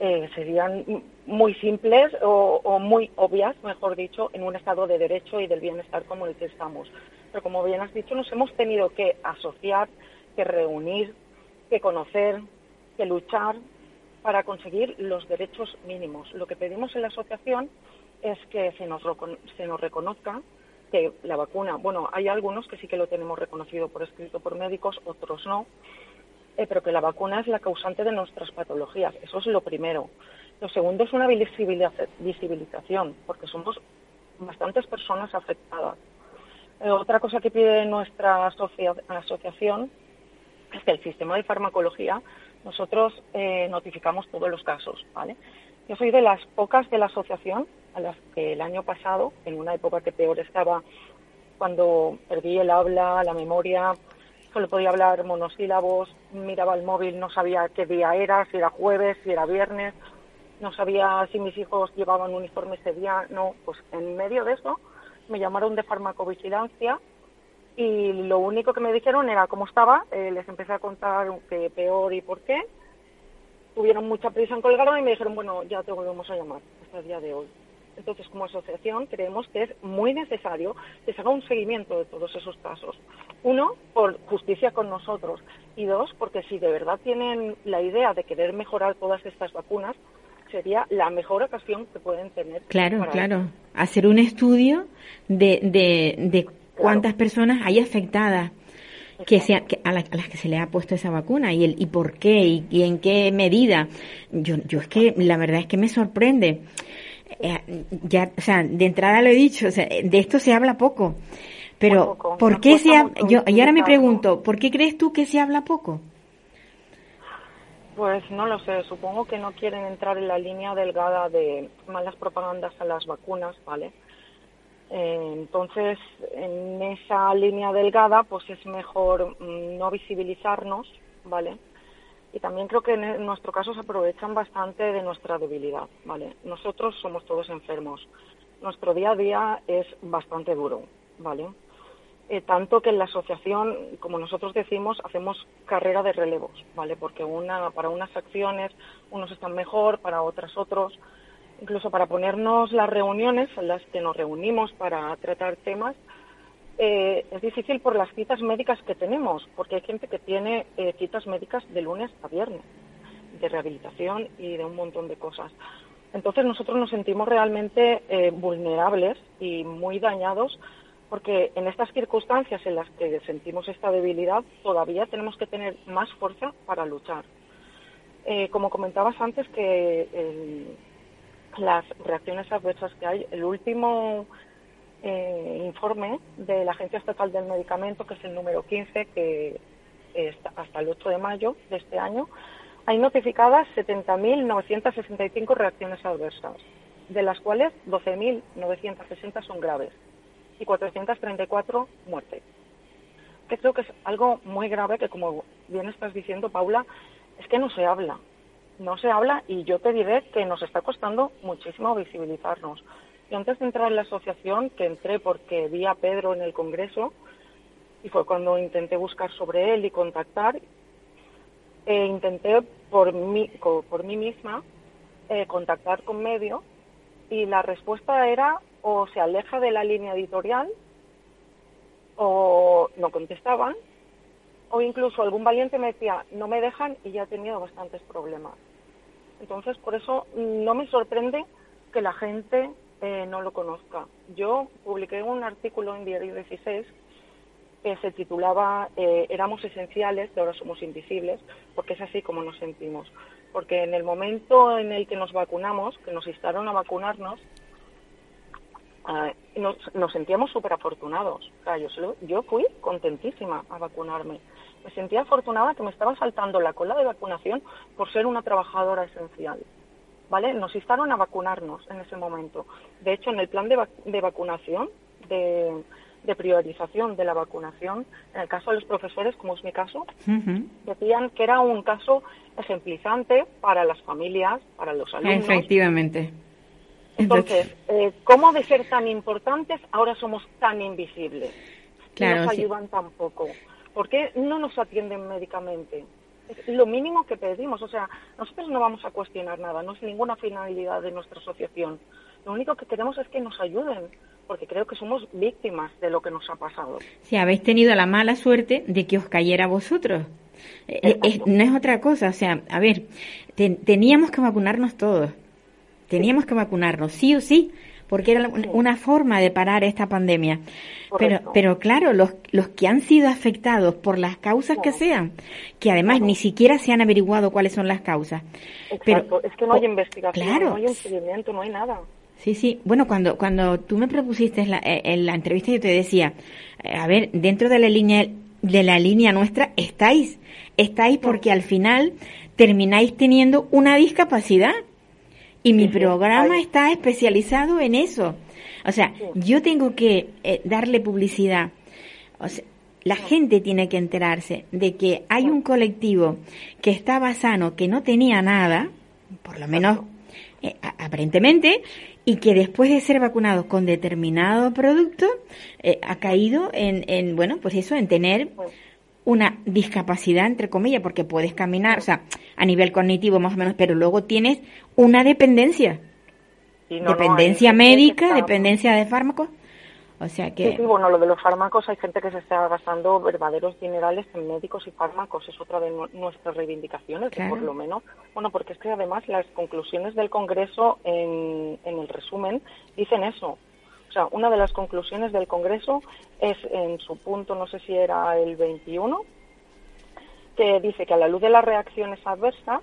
eh, 0.03 0.27
serían 0.33 0.83
muy 1.27 1.53
simples 1.53 2.11
o, 2.23 2.79
muy 2.79 3.11
obvias, 3.17 3.55
mejor 3.63 3.95
dicho, 3.95 4.31
en 4.33 4.41
un 4.41 4.55
estado 4.55 4.87
de 4.87 4.97
derecho 4.97 5.39
y 5.39 5.45
del 5.45 5.59
bienestar 5.59 6.05
como 6.05 6.25
el 6.25 6.35
que 6.35 6.45
estamos. 6.45 6.91
Pero 7.31 7.43
como 7.43 7.63
bien 7.63 7.81
has 7.81 7.93
dicho, 7.93 8.15
nos 8.15 8.31
hemos 8.31 8.51
tenido 8.55 8.89
que 8.89 9.17
asociar, 9.21 9.89
que 10.35 10.43
reunir, 10.43 11.13
que 11.69 11.79
conocer, 11.79 12.41
que 12.97 13.05
luchar 13.05 13.57
para 14.23 14.43
conseguir 14.43 14.95
los 14.97 15.27
derechos 15.27 15.77
mínimos. 15.85 16.33
Lo 16.33 16.47
que 16.47 16.55
pedimos 16.55 16.95
en 16.95 17.03
la 17.03 17.09
asociación 17.09 17.69
es 18.23 18.39
que 18.49 18.71
se 18.79 18.87
nos, 18.87 19.03
se 19.55 19.67
nos 19.67 19.79
reconozca 19.79 20.41
que 20.91 21.11
la 21.21 21.35
vacuna, 21.35 21.75
bueno, 21.75 22.09
hay 22.11 22.27
algunos 22.27 22.67
que 22.67 22.77
sí 22.77 22.87
que 22.87 22.97
lo 22.97 23.05
tenemos 23.05 23.37
reconocido 23.37 23.87
por 23.87 24.01
escrito 24.01 24.39
por 24.39 24.55
médicos, 24.55 24.99
otros 25.05 25.45
no, 25.45 25.67
eh, 26.57 26.65
pero 26.67 26.83
que 26.83 26.91
la 26.91 27.01
vacuna 27.01 27.39
es 27.39 27.47
la 27.47 27.59
causante 27.59 28.03
de 28.03 28.11
nuestras 28.11 28.51
patologías. 28.51 29.13
Eso 29.21 29.39
es 29.39 29.45
lo 29.47 29.61
primero. 29.61 30.09
Lo 30.59 30.69
segundo 30.69 31.03
es 31.03 31.13
una 31.13 31.27
visibilización, 31.27 33.15
porque 33.25 33.47
somos 33.47 33.79
bastantes 34.39 34.85
personas 34.87 35.33
afectadas. 35.33 35.97
Eh, 36.79 36.89
otra 36.89 37.19
cosa 37.19 37.39
que 37.39 37.51
pide 37.51 37.85
nuestra 37.85 38.47
asociación 38.47 39.91
es 40.73 40.83
que 40.83 40.91
el 40.91 41.03
sistema 41.03 41.35
de 41.35 41.43
farmacología 41.43 42.21
nosotros 42.63 43.13
eh, 43.33 43.67
notificamos 43.69 44.27
todos 44.29 44.49
los 44.49 44.63
casos. 44.63 45.05
Yo 45.87 45.95
soy 45.95 46.11
de 46.11 46.21
las 46.21 46.45
pocas 46.55 46.89
de 46.89 46.97
la 46.97 47.07
asociación 47.07 47.67
a 47.93 47.99
las 47.99 48.15
que 48.35 48.53
el 48.53 48.61
año 48.61 48.83
pasado, 48.83 49.33
en 49.45 49.59
una 49.59 49.73
época 49.73 50.01
que 50.01 50.11
peor 50.11 50.39
estaba, 50.39 50.83
cuando 51.57 52.17
perdí 52.29 52.57
el 52.57 52.69
habla, 52.69 53.23
la 53.23 53.33
memoria, 53.33 53.93
solo 54.53 54.67
podía 54.67 54.89
hablar 54.89 55.23
monosílabos, 55.23 56.13
miraba 56.33 56.75
el 56.75 56.83
móvil, 56.83 57.19
no 57.19 57.29
sabía 57.29 57.69
qué 57.69 57.85
día 57.85 58.15
era, 58.15 58.45
si 58.45 58.57
era 58.57 58.69
jueves, 58.69 59.17
si 59.23 59.31
era 59.31 59.45
viernes, 59.45 59.93
no 60.59 60.71
sabía 60.73 61.27
si 61.31 61.39
mis 61.39 61.57
hijos 61.57 61.93
llevaban 61.95 62.33
uniforme 62.33 62.75
ese 62.75 62.93
día, 62.93 63.25
no, 63.29 63.55
pues 63.65 63.77
en 63.91 64.15
medio 64.15 64.43
de 64.45 64.53
eso 64.53 64.79
me 65.29 65.39
llamaron 65.39 65.75
de 65.75 65.83
farmacovigilancia 65.83 66.99
y 67.75 68.11
lo 68.13 68.39
único 68.39 68.73
que 68.73 68.81
me 68.81 68.93
dijeron 68.93 69.29
era 69.29 69.47
cómo 69.47 69.65
estaba, 69.65 70.05
eh, 70.11 70.31
les 70.31 70.47
empecé 70.47 70.73
a 70.73 70.79
contar 70.79 71.27
qué 71.49 71.69
peor 71.69 72.13
y 72.13 72.21
por 72.21 72.41
qué, 72.41 72.61
tuvieron 73.73 74.07
mucha 74.07 74.29
prisa 74.29 74.55
en 74.55 74.61
colgarme 74.61 74.99
y 74.99 75.03
me 75.03 75.11
dijeron, 75.11 75.35
bueno, 75.35 75.63
ya 75.63 75.81
te 75.83 75.91
volvemos 75.91 76.29
a 76.29 76.35
llamar 76.35 76.61
hasta 76.83 76.99
el 76.99 77.05
día 77.05 77.19
de 77.19 77.33
hoy. 77.33 77.47
Entonces, 77.97 78.27
como 78.29 78.45
asociación, 78.45 79.05
creemos 79.05 79.47
que 79.49 79.63
es 79.63 79.83
muy 79.83 80.13
necesario 80.13 80.75
que 81.05 81.13
se 81.13 81.21
haga 81.21 81.29
un 81.29 81.41
seguimiento 81.43 81.97
de 81.97 82.05
todos 82.05 82.35
esos 82.35 82.55
casos. 82.57 82.97
Uno, 83.43 83.71
por 83.93 84.19
justicia 84.27 84.71
con 84.71 84.89
nosotros. 84.89 85.41
Y 85.75 85.85
dos, 85.85 86.11
porque 86.19 86.43
si 86.43 86.59
de 86.59 86.69
verdad 86.69 86.99
tienen 87.03 87.55
la 87.65 87.81
idea 87.81 88.13
de 88.13 88.23
querer 88.23 88.53
mejorar 88.53 88.95
todas 88.95 89.25
estas 89.25 89.51
vacunas, 89.53 89.95
sería 90.51 90.85
la 90.89 91.09
mejor 91.09 91.43
ocasión 91.43 91.87
que 91.91 91.99
pueden 91.99 92.29
tener. 92.31 92.61
Claro, 92.67 93.05
claro. 93.11 93.47
Hacer 93.73 94.05
un 94.05 94.19
estudio 94.19 94.85
de, 95.27 95.59
de, 95.63 96.45
cuántas 96.75 97.13
personas 97.13 97.61
hay 97.65 97.79
afectadas 97.79 98.51
que 99.25 99.39
sea, 99.39 99.63
a, 99.83 99.91
las 99.91 100.03
que 100.03 100.37
se 100.37 100.49
le 100.49 100.57
ha 100.57 100.67
puesto 100.67 100.95
esa 100.95 101.09
vacuna 101.09 101.53
y 101.53 101.63
el 101.63 101.75
y 101.79 101.85
por 101.85 102.13
qué 102.13 102.63
y, 102.69 102.83
en 102.83 102.99
qué 102.99 103.31
medida. 103.31 103.87
Yo, 104.31 104.57
yo 104.67 104.79
es 104.79 104.87
que 104.87 105.13
la 105.17 105.37
verdad 105.37 105.61
es 105.61 105.67
que 105.67 105.77
me 105.77 105.87
sorprende. 105.87 106.61
Eh, 107.39 107.85
ya, 108.03 108.31
o 108.37 108.41
sea, 108.41 108.63
de 108.63 108.85
entrada 108.85 109.21
lo 109.21 109.29
he 109.29 109.35
dicho, 109.35 109.69
de 109.69 110.09
esto 110.19 110.37
se 110.39 110.53
habla 110.53 110.77
poco. 110.77 111.15
Pero, 111.81 112.15
¿por 112.37 112.61
qué 112.61 112.77
se 112.77 112.95
habla? 112.95 113.13
Yo, 113.27 113.41
y 113.47 113.59
ahora 113.59 113.71
me 113.71 113.83
pregunto, 113.83 114.43
¿por 114.43 114.59
qué 114.59 114.69
crees 114.69 114.99
tú 114.99 115.11
que 115.11 115.25
se 115.25 115.39
habla 115.39 115.65
poco? 115.65 115.99
Pues 117.95 118.23
no 118.29 118.45
lo 118.45 118.59
sé, 118.59 118.83
supongo 118.83 119.25
que 119.25 119.39
no 119.39 119.51
quieren 119.53 119.85
entrar 119.85 120.17
en 120.17 120.27
la 120.27 120.37
línea 120.37 120.75
delgada 120.75 121.27
de 121.29 121.69
malas 121.87 122.15
propagandas 122.15 122.73
a 122.79 122.85
las 122.85 123.05
vacunas, 123.07 123.55
¿vale? 123.65 123.91
Eh, 124.91 125.33
entonces, 125.33 125.97
en 126.33 126.81
esa 126.83 127.33
línea 127.33 127.73
delgada, 127.73 128.23
pues 128.23 128.47
es 128.49 128.63
mejor 128.67 129.35
mm, 129.39 129.77
no 129.79 129.89
visibilizarnos, 129.89 130.87
¿vale? 131.25 131.57
Y 132.31 132.39
también 132.39 132.67
creo 132.67 132.81
que 132.81 132.93
en 132.93 133.25
nuestro 133.25 133.51
caso 133.51 133.73
se 133.73 133.79
aprovechan 133.79 134.35
bastante 134.35 134.83
de 134.83 135.01
nuestra 135.01 135.39
debilidad, 135.39 135.87
¿vale? 136.05 136.35
Nosotros 136.43 136.95
somos 137.01 137.25
todos 137.25 137.49
enfermos. 137.49 138.07
Nuestro 138.61 138.93
día 138.93 139.11
a 139.11 139.15
día 139.15 139.61
es 139.67 139.87
bastante 140.01 140.53
duro, 140.53 140.83
¿vale? 141.17 141.47
Eh, 142.33 142.39
tanto 142.39 142.79
que 142.79 142.91
en 142.91 142.97
la 142.97 143.03
asociación, 143.03 143.97
como 143.99 144.17
nosotros 144.17 144.53
decimos, 144.53 144.97
hacemos 145.03 145.45
carrera 145.65 146.01
de 146.01 146.13
relevos, 146.13 146.53
¿vale? 146.75 146.95
Porque 146.95 147.25
una, 147.25 147.71
para 147.71 147.89
unas 147.89 148.15
acciones 148.15 148.71
unos 149.09 149.29
están 149.31 149.51
mejor, 149.51 149.99
para 149.99 150.21
otras 150.21 150.55
otros 150.55 150.97
incluso 151.59 151.91
para 151.91 152.05
ponernos 152.05 152.71
las 152.71 152.89
reuniones 152.89 153.49
en 153.57 153.67
las 153.67 153.81
que 153.87 153.99
nos 153.99 154.15
reunimos 154.15 154.71
para 154.71 155.13
tratar 155.17 155.57
temas, 155.57 155.93
eh, 156.77 157.25
es 157.29 157.41
difícil 157.41 157.81
por 157.81 157.97
las 157.97 158.09
citas 158.15 158.41
médicas 158.41 158.81
que 158.83 158.95
tenemos, 158.95 159.45
porque 159.57 159.75
hay 159.75 159.81
gente 159.81 160.07
que 160.07 160.17
tiene 160.17 160.65
eh, 160.77 160.95
citas 160.97 161.27
médicas 161.27 161.65
de 161.73 161.81
lunes 161.81 162.11
a 162.23 162.29
viernes, 162.29 162.61
de 163.41 163.49
rehabilitación 163.49 164.29
y 164.39 164.55
de 164.55 164.63
un 164.63 164.77
montón 164.77 165.09
de 165.09 165.17
cosas. 165.17 165.51
Entonces 166.13 166.45
nosotros 166.45 166.77
nos 166.77 166.89
sentimos 166.89 167.27
realmente 167.27 168.31
vulnerables 168.33 169.17
y 169.39 169.63
muy 169.63 169.99
dañados 169.99 170.57
porque 171.11 171.51
en 171.55 171.67
estas 171.67 171.91
circunstancias 171.91 172.65
en 172.65 172.75
las 172.75 172.89
que 172.91 173.19
sentimos 173.25 173.67
esta 173.67 173.91
debilidad 173.91 174.45
todavía 174.63 175.05
tenemos 175.07 175.35
que 175.35 175.45
tener 175.45 175.75
más 175.85 176.09
fuerza 176.13 176.53
para 176.65 176.85
luchar. 176.85 177.25
como 178.49 178.69
comentabas 178.69 179.19
antes 179.19 179.45
que 179.49 180.07
las 181.57 181.83
reacciones 182.05 182.49
adversas 182.49 182.93
que 182.93 183.05
hay. 183.05 183.27
El 183.29 183.43
último 183.43 184.25
eh, 185.03 185.63
informe 185.65 186.17
de 186.37 186.63
la 186.63 186.71
Agencia 186.71 186.99
Estatal 186.99 187.29
del 187.33 187.43
Medicamento, 187.43 188.07
que 188.07 188.13
es 188.13 188.23
el 188.23 188.33
número 188.33 188.63
15, 188.63 189.07
que 189.13 189.59
está 190.13 190.53
hasta 190.55 190.79
el 190.79 190.87
8 190.87 191.09
de 191.09 191.17
mayo 191.17 191.57
de 191.69 191.75
este 191.75 191.99
año, 191.99 192.29
hay 192.85 192.97
notificadas 192.97 193.67
70.965 193.75 195.55
reacciones 195.57 196.05
adversas, 196.05 196.55
de 197.09 197.21
las 197.21 197.37
cuales 197.41 197.73
12.960 197.85 199.43
son 199.45 199.59
graves 199.59 199.91
y 200.61 200.65
434 200.65 201.87
muertes. 202.07 202.43
Que 203.49 203.57
creo 203.57 203.73
que 203.73 203.81
es 203.81 203.87
algo 204.05 204.39
muy 204.45 204.69
grave 204.69 204.97
que, 204.97 205.09
como 205.09 205.43
bien 205.67 205.89
estás 205.89 206.13
diciendo, 206.13 206.49
Paula, 206.49 206.85
es 207.39 207.47
que 207.47 207.59
no 207.59 207.69
se 207.69 207.85
habla 207.85 208.17
no 208.81 208.97
se 208.97 209.09
habla 209.09 209.43
y 209.47 209.63
yo 209.63 209.79
te 209.79 209.93
diré 209.93 210.23
que 210.33 210.45
nos 210.45 210.61
está 210.61 210.81
costando 210.81 211.31
muchísimo 211.43 211.95
visibilizarnos. 211.95 212.83
Yo 213.29 213.37
antes 213.37 213.59
de 213.59 213.65
entrar 213.65 213.87
en 213.87 213.95
la 213.95 214.01
asociación, 214.01 214.71
que 214.71 214.85
entré 214.85 215.19
porque 215.19 215.67
vi 215.67 215.85
a 215.85 215.95
Pedro 215.95 216.33
en 216.33 216.41
el 216.41 216.53
Congreso, 216.53 217.13
y 218.03 218.09
fue 218.09 218.25
cuando 218.25 218.57
intenté 218.57 218.97
buscar 218.97 219.31
sobre 219.31 219.73
él 219.73 219.85
y 219.85 219.91
contactar, 219.91 220.59
e 221.85 222.05
intenté 222.05 222.61
por 222.89 223.13
mí, 223.13 223.49
por 223.89 224.03
mí 224.03 224.17
misma 224.17 224.63
eh, 225.29 225.45
contactar 225.47 226.03
con 226.03 226.21
medio 226.21 226.63
y 227.29 227.45
la 227.45 227.61
respuesta 227.61 228.27
era 228.27 228.59
o 228.81 229.07
se 229.07 229.19
aleja 229.19 229.59
de 229.59 229.71
la 229.71 229.83
línea 229.83 230.13
editorial 230.13 230.69
o 232.15 232.89
no 232.97 233.09
contestaban 233.09 233.75
o 234.69 234.81
incluso 234.81 235.21
algún 235.21 235.43
valiente 235.43 235.77
me 235.77 235.87
decía 235.87 236.25
no 236.31 236.47
me 236.47 236.61
dejan 236.61 236.97
y 237.03 237.11
ya 237.11 237.23
he 237.23 237.27
tenido 237.27 237.59
bastantes 237.59 238.01
problemas. 238.03 238.53
Entonces, 239.41 239.77
por 239.77 239.95
eso 239.95 240.27
no 240.35 240.73
me 240.75 240.87
sorprende 240.87 241.43
que 241.91 242.01
la 242.01 242.13
gente 242.13 242.69
eh, 243.01 243.25
no 243.27 243.41
lo 243.41 243.51
conozca. 243.51 244.05
Yo 244.35 244.67
publiqué 244.83 245.23
un 245.23 245.43
artículo 245.43 245.95
en 245.95 246.05
Diario 246.05 246.35
16 246.35 246.85
que 247.83 247.97
se 247.97 248.11
titulaba 248.11 248.89
eh, 248.95 249.25
Éramos 249.29 249.63
esenciales, 249.63 250.33
de 250.35 250.41
ahora 250.41 250.53
somos 250.53 250.81
invisibles, 250.83 251.39
porque 251.73 251.93
es 251.93 252.01
así 252.01 252.21
como 252.21 252.43
nos 252.43 252.57
sentimos. 252.59 253.11
Porque 253.51 253.83
en 253.83 253.95
el 253.95 254.03
momento 254.03 254.77
en 254.77 254.91
el 254.91 255.07
que 255.07 255.15
nos 255.15 255.33
vacunamos, 255.33 255.97
que 256.05 256.11
nos 256.11 256.27
instaron 256.27 256.67
a 256.67 256.71
vacunarnos, 256.71 257.39
eh, 259.09 259.35
nos, 259.57 260.11
sentíamos 260.11 260.51
súper 260.51 260.73
afortunados. 260.73 261.51
O 261.61 261.63
sea, 261.63 261.77
yo, 261.77 262.15
yo 262.21 262.43
fui 262.43 262.65
contentísima 262.81 263.63
a 263.69 263.77
vacunarme 263.77 264.39
me 264.83 264.91
sentía 264.91 265.21
afortunada 265.21 265.73
que 265.75 265.83
me 265.83 265.91
estaba 265.91 266.15
saltando 266.15 266.59
la 266.59 266.73
cola 266.73 266.95
de 266.95 267.05
vacunación 267.05 267.61
por 267.97 268.11
ser 268.11 268.25
una 268.25 268.41
trabajadora 268.41 269.03
esencial. 269.03 269.59
¿Vale? 270.29 270.53
Nos 270.53 270.73
instaron 270.75 271.11
a 271.11 271.17
vacunarnos 271.17 271.85
en 271.89 271.99
ese 271.99 272.15
momento. 272.15 272.65
De 273.01 273.13
hecho, 273.13 273.31
en 273.31 273.39
el 273.41 273.49
plan 273.49 273.67
de, 273.67 274.21
vacunación 274.21 274.89
de, 275.27 275.83
de 276.23 276.35
priorización 276.35 277.17
de 277.17 277.25
la 277.25 277.33
vacunación, 277.33 278.05
en 278.33 278.41
el 278.41 278.47
caso 278.47 278.71
de 278.71 278.77
los 278.77 278.85
profesores, 278.85 279.35
como 279.35 279.55
es 279.55 279.63
mi 279.65 279.73
caso, 279.73 280.07
decían 280.85 281.31
que 281.31 281.43
era 281.43 281.59
un 281.59 281.83
caso 281.83 282.23
ejemplizante 282.57 283.45
para 283.59 283.83
las 283.83 284.01
familias, 284.03 284.61
para 284.77 284.93
los 284.93 285.13
alumnos. 285.13 285.43
Efectivamente. 285.43 286.31
Entonces, 287.17 287.73
eh, 287.87 288.11
¿cómo 288.23 288.51
de 288.53 288.63
ser 288.63 288.89
tan 288.89 289.07
importantes 289.07 289.79
ahora 289.91 290.15
somos 290.15 290.43
tan 290.59 290.81
invisibles? 290.81 291.51
Claro, 292.15 292.37
no 292.37 292.45
nos 292.45 292.55
sí. 292.55 292.61
ayudan 292.61 292.87
tampoco. 292.87 293.47
¿Por 293.93 294.09
qué 294.09 294.31
no 294.35 294.59
nos 294.59 294.77
atienden 294.77 295.27
médicamente? 295.27 296.05
Es 296.49 296.67
lo 296.67 296.85
mínimo 296.85 297.25
que 297.25 297.37
pedimos. 297.37 297.81
O 297.81 297.87
sea, 297.87 298.09
nosotros 298.37 298.69
no 298.69 298.79
vamos 298.79 299.03
a 299.05 299.11
cuestionar 299.11 299.59
nada, 299.59 299.83
no 299.83 299.93
es 299.93 300.01
ninguna 300.01 300.35
finalidad 300.35 301.01
de 301.01 301.11
nuestra 301.11 301.39
asociación. 301.39 301.99
Lo 302.45 302.53
único 302.53 302.75
que 302.75 302.85
queremos 302.85 303.17
es 303.17 303.27
que 303.29 303.39
nos 303.39 303.59
ayuden, 303.61 303.99
porque 304.47 304.65
creo 304.67 304.85
que 304.85 304.95
somos 304.95 305.27
víctimas 305.33 305.91
de 306.01 306.09
lo 306.09 306.21
que 306.21 306.31
nos 306.31 306.49
ha 306.49 306.55
pasado. 306.55 306.99
Si 307.21 307.35
habéis 307.37 307.61
tenido 307.63 307.93
la 307.95 308.05
mala 308.05 308.35
suerte 308.35 308.83
de 308.87 309.05
que 309.05 309.17
os 309.17 309.27
cayera 309.29 309.65
a 309.65 309.67
vosotros. 309.67 310.23
Eh, 310.87 311.19
eh, 311.23 311.41
no 311.45 311.63
es 311.63 311.73
otra 311.75 312.01
cosa, 312.01 312.29
o 312.29 312.33
sea, 312.33 312.61
a 312.69 312.79
ver, 312.79 313.03
te- 313.55 313.69
teníamos 313.71 314.31
que 314.31 314.41
vacunarnos 314.41 314.95
todos. 314.95 315.31
Teníamos 316.11 316.45
que 316.45 316.53
vacunarnos, 316.53 317.13
sí 317.13 317.35
o 317.35 317.39
sí, 317.39 317.71
porque 318.07 318.33
era 318.33 318.49
una 318.73 318.97
forma 318.97 319.39
de 319.39 319.49
parar 319.49 319.85
esta 319.85 320.07
pandemia. 320.07 320.59
Pero, 321.17 321.37
Correcto. 321.37 321.51
pero 321.53 321.79
claro, 321.79 322.11
los, 322.11 322.33
los 322.51 322.67
que 322.67 322.85
han 322.89 322.99
sido 322.99 323.29
afectados 323.29 323.95
por 323.95 324.19
las 324.19 324.35
causas 324.35 324.77
que 324.83 324.91
sean, 324.91 325.31
que 325.79 325.89
además 325.89 326.19
ni 326.19 326.35
siquiera 326.35 326.77
se 326.79 326.91
han 326.91 326.99
averiguado 326.99 327.51
cuáles 327.51 327.71
son 327.71 327.87
las 327.87 328.01
causas. 328.01 328.43
Exacto. 328.91 329.41
es 329.41 329.55
que 329.55 329.65
no 329.65 329.73
hay 329.73 329.85
investigación, 329.85 330.45
claro. 330.45 330.69
no 330.71 330.75
hay 330.75 330.87
un 330.87 330.95
seguimiento, 330.95 331.53
no 331.53 331.61
hay 331.61 331.69
nada. 331.69 332.01
Sí, 332.39 332.53
sí. 332.53 332.81
Bueno, 332.83 333.07
cuando, 333.07 333.37
cuando 333.37 333.79
tú 333.79 333.97
me 333.97 334.09
propusiste 334.09 334.65
la, 334.65 334.79
eh, 334.79 335.01
en 335.05 335.25
la 335.25 335.33
entrevista, 335.33 335.71
yo 335.71 335.79
te 335.79 335.87
decía, 335.87 336.33
eh, 336.83 336.93
a 336.93 337.07
ver, 337.07 337.29
dentro 337.31 337.69
de 337.69 337.79
la 337.79 337.87
línea, 337.87 338.27
de 338.61 338.83
la 338.83 338.99
línea 338.99 339.31
nuestra 339.31 339.71
estáis, 339.77 340.37
estáis 340.75 341.17
porque 341.19 341.49
al 341.49 341.61
final 341.61 342.11
termináis 342.57 343.15
teniendo 343.15 343.69
una 343.71 343.95
discapacidad. 343.95 344.73
Y 345.63 345.73
mi 345.73 345.87
programa 345.87 346.59
está 346.59 346.91
especializado 346.91 347.79
en 347.79 347.95
eso. 347.95 348.35
O 348.85 348.91
sea, 348.91 349.13
yo 349.35 349.61
tengo 349.61 349.95
que 349.95 350.29
eh, 350.43 350.61
darle 350.63 350.99
publicidad. 350.99 351.71
O 352.39 352.47
sea, 352.47 352.63
la 353.03 353.15
gente 353.15 353.61
tiene 353.61 353.89
que 353.89 353.97
enterarse 353.97 354.65
de 354.71 354.95
que 354.95 355.23
hay 355.29 355.45
un 355.45 355.61
colectivo 355.61 356.37
que 356.81 356.91
estaba 356.91 357.33
sano, 357.33 357.75
que 357.75 357.87
no 357.87 358.03
tenía 358.03 358.41
nada, 358.41 358.89
por 359.43 359.59
lo 359.59 359.67
menos 359.67 359.99
eh, 360.61 360.75
aparentemente, 360.97 361.81
y 362.25 362.35
que 362.37 362.53
después 362.53 362.89
de 362.89 363.01
ser 363.01 363.19
vacunados 363.19 363.65
con 363.65 363.85
determinado 363.85 364.73
producto, 364.73 365.27
eh, 365.81 365.99
ha 366.03 366.17
caído 366.17 366.69
en, 366.73 367.03
en, 367.07 367.35
bueno, 367.35 367.57
pues 367.57 367.73
eso, 367.75 367.95
en 367.95 368.07
tener 368.07 368.49
una 369.31 369.57
discapacidad, 369.65 370.45
entre 370.45 370.69
comillas, 370.69 371.01
porque 371.01 371.23
puedes 371.23 371.53
caminar, 371.53 371.97
o 371.97 372.01
sea, 372.01 372.21
a 372.55 372.65
nivel 372.65 372.91
cognitivo 372.91 373.39
más 373.39 373.53
o 373.53 373.57
menos, 373.57 373.73
pero 373.77 373.95
luego 373.95 374.23
tienes 374.23 374.61
una 374.95 375.23
dependencia. 375.23 375.99
Y 376.89 376.99
no, 376.99 377.11
dependencia 377.11 377.73
médica, 377.73 378.25
está- 378.25 378.35
dependencia 378.35 378.93
de 378.93 379.05
fármacos. 379.05 379.49
O 380.19 380.27
sea 380.27 380.53
que... 380.53 380.69
Sí, 380.71 380.77
sí, 380.77 380.81
bueno, 380.83 381.09
lo 381.09 381.17
de 381.17 381.25
los 381.25 381.41
fármacos, 381.41 381.89
hay 381.89 381.95
gente 381.95 382.21
que 382.21 382.29
se 382.29 382.37
está 382.37 382.67
gastando 382.67 383.19
verdaderos 383.19 383.79
dinerales 383.79 384.27
en 384.35 384.47
médicos 384.47 384.85
y 384.85 384.91
fármacos. 384.91 385.49
Es 385.49 385.59
otra 385.59 385.79
de 385.79 385.89
nu- 385.89 386.09
nuestras 386.13 386.55
reivindicaciones, 386.55 387.31
que 387.31 387.41
por 387.49 387.59
lo 387.59 387.73
menos. 387.73 388.03
Bueno, 388.35 388.51
porque 388.51 388.73
es 388.73 388.79
que 388.79 388.91
además 388.91 389.27
las 389.27 389.47
conclusiones 389.55 390.13
del 390.13 390.29
Congreso 390.29 390.99
en, 391.03 391.79
en 391.85 391.97
el 391.99 392.07
resumen 392.07 392.61
dicen 392.95 393.23
eso. 393.23 393.57
O 394.11 394.13
sea, 394.13 394.27
una 394.31 394.49
de 394.49 394.57
las 394.57 394.73
conclusiones 394.73 395.31
del 395.31 395.47
Congreso 395.47 396.01
es 396.41 396.57
en 396.69 396.99
su 396.99 397.15
punto, 397.15 397.55
no 397.55 397.65
sé 397.65 397.79
si 397.79 397.95
era 397.95 398.37
el 398.37 398.57
21, 398.57 399.21
que 400.57 400.81
dice 400.81 401.05
que 401.05 401.13
a 401.13 401.17
la 401.17 401.29
luz 401.29 401.39
de 401.39 401.49
las 401.49 401.63
reacciones 401.63 402.19
adversas, 402.27 402.81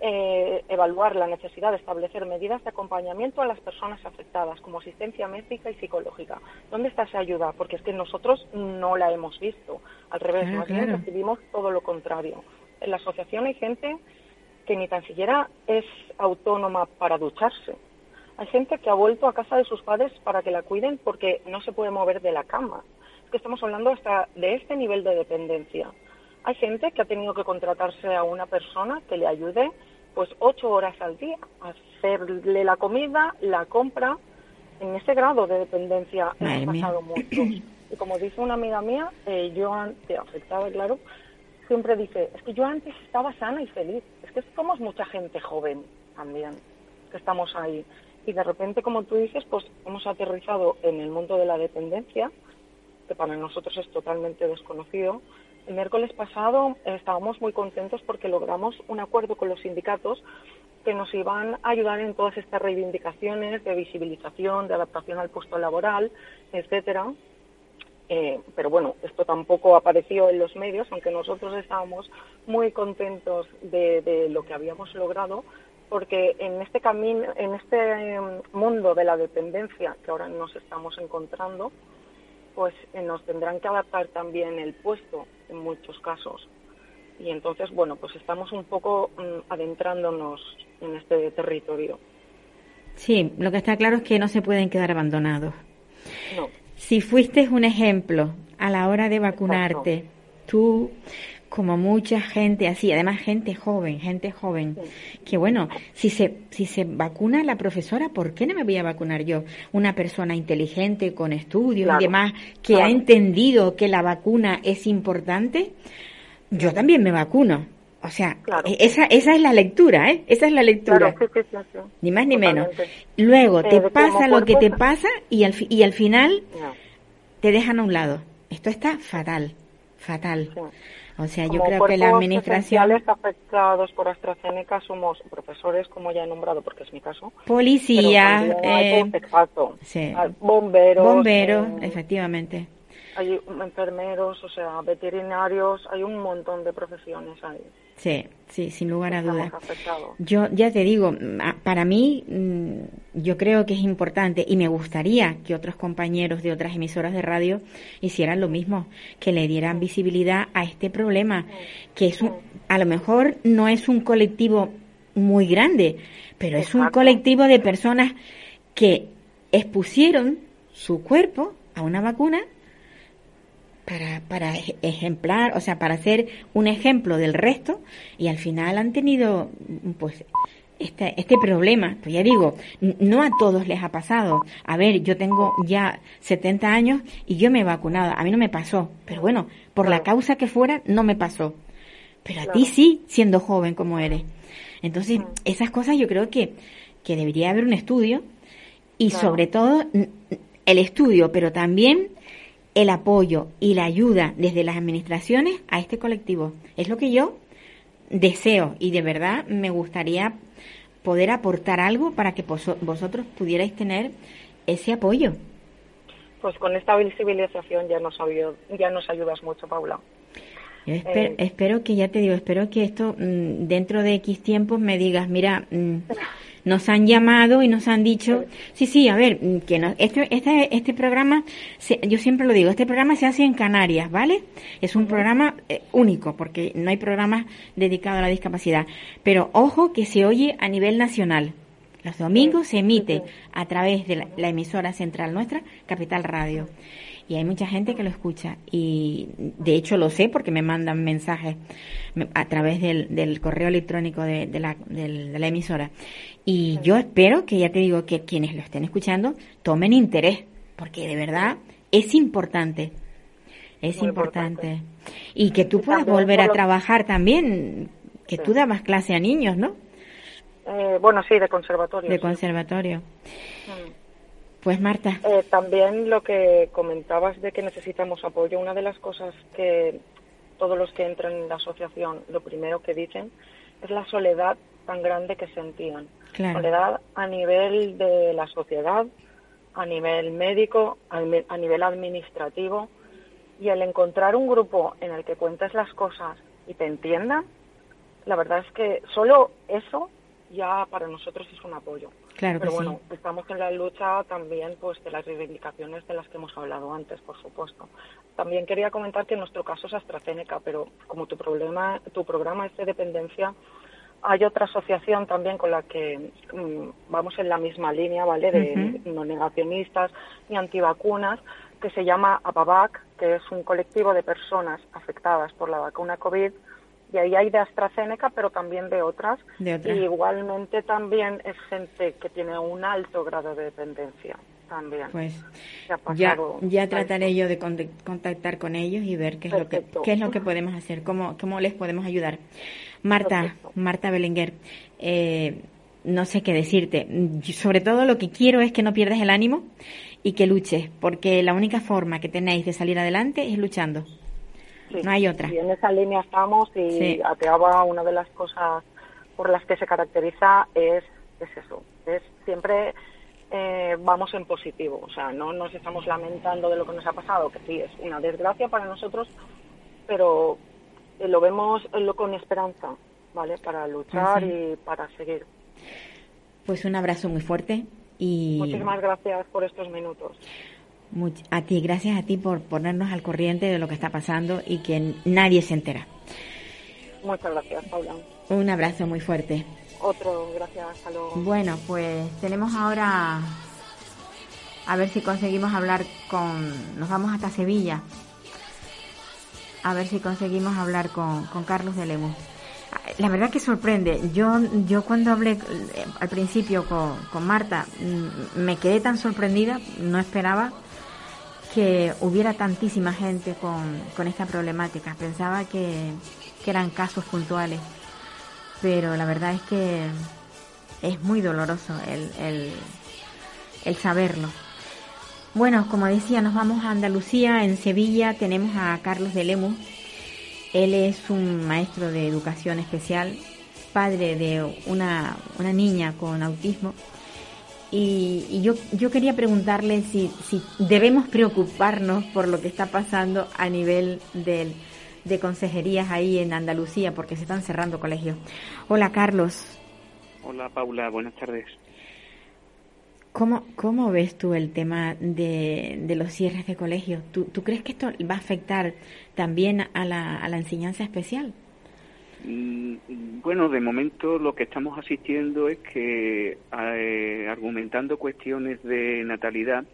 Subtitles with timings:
[0.00, 5.26] eh, evaluar la necesidad de establecer medidas de acompañamiento a las personas afectadas, como asistencia
[5.26, 6.40] médica y psicológica.
[6.70, 7.50] ¿Dónde está esa ayuda?
[7.58, 9.80] Porque es que nosotros no la hemos visto.
[10.10, 10.98] Al revés, Claro, más bien claro.
[10.98, 12.44] recibimos todo lo contrario.
[12.80, 13.98] En la asociación hay gente
[14.66, 15.84] que ni tan siquiera es
[16.16, 17.74] autónoma para ducharse.
[18.40, 21.42] Hay gente que ha vuelto a casa de sus padres para que la cuiden porque
[21.44, 22.82] no se puede mover de la cama.
[23.26, 25.90] Es que estamos hablando hasta de este nivel de dependencia.
[26.44, 29.70] Hay gente que ha tenido que contratarse a una persona que le ayude
[30.14, 34.16] pues ocho horas al día a hacerle la comida, la compra.
[34.80, 36.82] En ese grado de dependencia Madre hemos mía.
[36.86, 37.62] pasado muchos.
[37.92, 40.98] Y como dice una amiga mía, eh, yo antes, afectada, claro,
[41.66, 44.02] siempre dice, es que yo antes estaba sana y feliz.
[44.22, 45.84] Es que somos mucha gente joven
[46.16, 46.52] también,
[47.10, 47.84] que estamos ahí.
[48.26, 52.30] Y de repente, como tú dices, pues hemos aterrizado en el mundo de la dependencia,
[53.08, 55.22] que para nosotros es totalmente desconocido.
[55.66, 60.22] El miércoles pasado eh, estábamos muy contentos porque logramos un acuerdo con los sindicatos
[60.84, 65.58] que nos iban a ayudar en todas estas reivindicaciones de visibilización, de adaptación al puesto
[65.58, 66.10] laboral,
[66.52, 67.12] etcétera.
[68.08, 72.10] Eh, pero bueno, esto tampoco apareció en los medios, aunque nosotros estábamos
[72.46, 75.44] muy contentos de, de lo que habíamos logrado,
[75.90, 78.20] porque en este camino, en este eh,
[78.52, 81.72] mundo de la dependencia que ahora nos estamos encontrando,
[82.54, 86.48] pues eh, nos tendrán que adaptar también el puesto en muchos casos.
[87.18, 90.40] Y entonces, bueno, pues estamos un poco mm, adentrándonos
[90.80, 91.98] en este territorio.
[92.94, 95.54] Sí, lo que está claro es que no se pueden quedar abandonados.
[96.36, 100.04] No, Si fuiste un ejemplo a la hora de vacunarte,
[100.46, 100.90] tú,
[101.50, 104.76] como mucha gente así, además gente joven, gente joven,
[105.24, 108.82] que bueno, si se, si se vacuna la profesora, ¿por qué no me voy a
[108.84, 109.42] vacunar yo?
[109.72, 112.32] Una persona inteligente, con estudios Claro, y demás,
[112.62, 115.72] que ha entendido que la vacuna es importante,
[116.50, 117.66] yo también me vacuno.
[118.02, 118.62] O sea, Claro.
[118.66, 120.22] e- esa, esa es la lectura, ¿eh?
[120.28, 121.12] Esa es la lectura.
[121.12, 121.78] claro, sí, sí, sí, sí.
[122.00, 122.68] Ni más ni menos.
[123.16, 126.42] Luego Eh, te de pasa lo que te pasa y al, fi- y al final
[126.58, 126.72] No.
[127.40, 128.22] te dejan a un lado.
[128.48, 129.52] Esto está fatal,
[129.98, 130.50] fatal.
[131.20, 136.24] O sea, yo Como creo que la administración, afectados por AstraZeneca somos profesores, como ya
[136.24, 137.30] he nombrado, porque es mi caso.
[137.46, 140.14] policía, eh, exacto, sí.
[140.16, 142.66] hay bomberos, bomberos, eh, efectivamente.
[143.16, 147.60] Hay enfermeros, o sea, veterinarios, hay un montón de profesiones ahí.
[147.96, 149.52] Sí, sí, sin lugar a dudas.
[150.18, 154.68] Yo ya te digo, mm, para mí mm, yo creo que es importante y me
[154.68, 157.60] gustaría que otros compañeros de otras emisoras de radio
[158.00, 158.86] hicieran lo mismo,
[159.18, 161.44] que le dieran visibilidad a este problema,
[161.94, 162.32] que es un,
[162.68, 164.70] a lo mejor no es un colectivo
[165.14, 165.98] muy grande,
[166.38, 168.12] pero es un colectivo de personas
[168.74, 169.08] que
[169.52, 170.38] expusieron
[170.72, 172.40] su cuerpo a una vacuna
[173.90, 177.80] para, para ejemplar, o sea, para ser un ejemplo del resto
[178.18, 179.50] y al final han tenido
[179.98, 180.24] pues
[180.78, 184.42] este, este problema, pues ya digo, no a todos les ha pasado.
[184.64, 188.38] A ver, yo tengo ya 70 años y yo me he vacunado, a mí no
[188.38, 191.56] me pasó, pero bueno, por la causa que fuera, no me pasó.
[192.22, 194.22] Pero a ti sí, siendo joven como eres.
[194.82, 196.52] Entonces, esas cosas yo creo que,
[197.02, 198.22] que debería haber un estudio
[198.98, 199.84] y sobre todo
[200.64, 202.19] el estudio, pero también
[202.74, 206.52] el apoyo y la ayuda desde las administraciones a este colectivo.
[206.76, 207.36] Es lo que yo
[208.10, 210.34] deseo y de verdad me gustaría
[211.02, 214.10] poder aportar algo para que vosotros pudierais tener
[214.66, 215.32] ese apoyo.
[216.40, 218.16] Pues con esta visibilización ya nos,
[218.78, 219.98] ya nos ayudas mucho, Paula.
[220.86, 224.98] Eh, espero, que, ya te digo, espero que esto mm, dentro de X tiempos me
[224.98, 225.98] digas, mira, mm,
[226.70, 230.72] nos han llamado y nos han dicho, sí, sí, a ver, que no, este, este,
[230.76, 231.42] este programa,
[232.06, 234.44] yo siempre lo digo, este programa se hace en Canarias, ¿vale?
[234.80, 238.86] Es un programa eh, único, porque no hay programas dedicados a la discapacidad.
[239.24, 241.54] Pero ojo que se oye a nivel nacional.
[242.04, 246.68] Los domingos se emite a través de la emisora central nuestra, Capital Radio
[247.30, 248.56] y hay mucha gente que lo escucha.
[248.72, 251.54] Y de hecho lo sé porque me mandan mensajes
[252.34, 255.90] a través del, correo electrónico de, la, de, la, emisora.
[256.44, 260.42] Y yo espero que ya te digo que quienes lo estén escuchando tomen interés
[260.74, 261.58] porque de verdad
[261.92, 262.90] es importante.
[263.80, 264.82] Es importante.
[265.32, 267.90] y que tú puedas volver a trabajar también
[268.26, 269.74] que tú dabas clase a niños no
[270.66, 272.98] eh, bueno sí de conservatorio de conservatorio.
[272.98, 273.99] Mm.
[274.62, 275.18] Pues Marta.
[275.24, 280.00] Eh, también lo que comentabas de que necesitamos apoyo, una de las cosas que
[280.58, 283.32] todos los que entran en la asociación lo primero que dicen
[283.82, 286.08] es la soledad tan grande que sentían.
[286.36, 289.06] Soledad a nivel de la sociedad,
[289.74, 292.88] a nivel médico, a nivel administrativo
[293.60, 297.44] y el encontrar un grupo en el que cuentes las cosas y te entiendan,
[298.26, 300.10] la verdad es que solo eso
[300.50, 302.10] ya para nosotros es un apoyo.
[302.40, 306.56] Pero bueno, estamos en la lucha también pues de las reivindicaciones de las que hemos
[306.56, 307.88] hablado antes, por supuesto.
[308.34, 312.66] También quería comentar que en nuestro caso es AstraZeneca, pero como tu problema, tu programa
[312.66, 313.54] es de dependencia,
[314.22, 318.50] hay otra asociación también con la que mm, vamos en la misma línea, ¿vale?
[318.50, 320.10] De no negacionistas
[320.48, 321.40] ni antivacunas,
[321.80, 326.52] que se llama APAVAC, que es un colectivo de personas afectadas por la vacuna COVID
[327.12, 329.38] y ahí hay de AstraZeneca, pero también de otras.
[329.58, 334.36] Y igualmente también es gente que tiene un alto grado de dependencia.
[334.68, 335.08] También.
[335.10, 335.34] Pues
[336.14, 340.12] ya, ya trataré yo de contactar con ellos y ver qué es lo que qué
[340.12, 342.38] es lo que podemos hacer, cómo, cómo les podemos ayudar.
[343.02, 344.52] Marta, Marta Belenguer,
[345.00, 345.62] eh,
[346.04, 347.08] no sé qué decirte.
[347.52, 349.64] Sobre todo lo que quiero es que no pierdas el ánimo
[350.22, 354.04] y que luches, porque la única forma que tenéis de salir adelante es luchando
[355.02, 355.48] no hay otra.
[355.48, 357.22] Y en esa línea estamos y sí.
[357.86, 358.84] una de las cosas
[359.36, 361.04] por las que se caracteriza es,
[361.40, 362.94] es eso, es siempre
[363.50, 367.12] eh, vamos en positivo, o sea, no nos estamos lamentando de lo que nos ha
[367.12, 369.28] pasado, que sí es una desgracia para nosotros,
[370.06, 370.58] pero
[371.18, 372.94] eh, lo vemos lo con esperanza,
[373.34, 373.56] ¿vale?
[373.58, 375.46] Para luchar y para seguir.
[376.66, 377.86] Pues un abrazo muy fuerte
[378.18, 378.56] y...
[378.58, 380.36] Muchísimas gracias por estos minutos
[381.50, 384.78] a ti, gracias a ti por ponernos al corriente de lo que está pasando y
[384.78, 386.06] que nadie se entera.
[387.24, 388.14] Muchas gracias, Paula.
[388.48, 389.64] Un abrazo muy fuerte.
[390.00, 393.40] Otro, gracias, hasta Bueno, pues tenemos ahora
[394.86, 396.98] a ver si conseguimos hablar con.
[396.98, 398.00] Nos vamos hasta Sevilla.
[399.82, 402.34] A ver si conseguimos hablar con, con Carlos de Lemus.
[403.18, 404.20] La verdad que sorprende.
[404.32, 405.58] Yo, yo cuando hablé eh,
[406.18, 410.72] al principio con, con Marta, mm, me quedé tan sorprendida, no esperaba
[411.74, 415.14] que hubiera tantísima gente con, esta problemática.
[415.18, 416.12] Pensaba que,
[416.66, 417.80] eran casos puntuales,
[418.80, 420.06] pero la verdad es que
[421.02, 422.72] es muy doloroso el,
[423.84, 424.48] el, saberlo.
[425.54, 427.64] Bueno, como decía, nos vamos a Andalucía.
[427.64, 429.74] En Sevilla tenemos a Carlos de Lemus.
[430.72, 433.36] Él es un maestro de educación especial,
[433.92, 436.94] padre de una, una niña con autismo
[437.90, 443.68] y, yo, yo quería preguntarle si, si debemos preocuparnos por lo que está pasando a
[443.68, 444.74] nivel del,
[445.24, 448.36] de consejerías ahí en Andalucía, porque se están cerrando colegios.
[448.88, 449.78] Hola, Carlos.
[450.42, 451.10] Hola, Paula.
[451.10, 451.66] Buenas tardes.
[453.32, 457.22] ¿Cómo, cómo ves tú el tema de, de los cierres de colegios?
[457.30, 458.94] ¿Tú, ¿Tú crees que esto va a afectar
[459.34, 461.54] también a la, a la enseñanza especial?
[462.44, 469.84] Bueno, de momento lo que estamos asistiendo es que, eh, argumentando cuestiones de natalidad,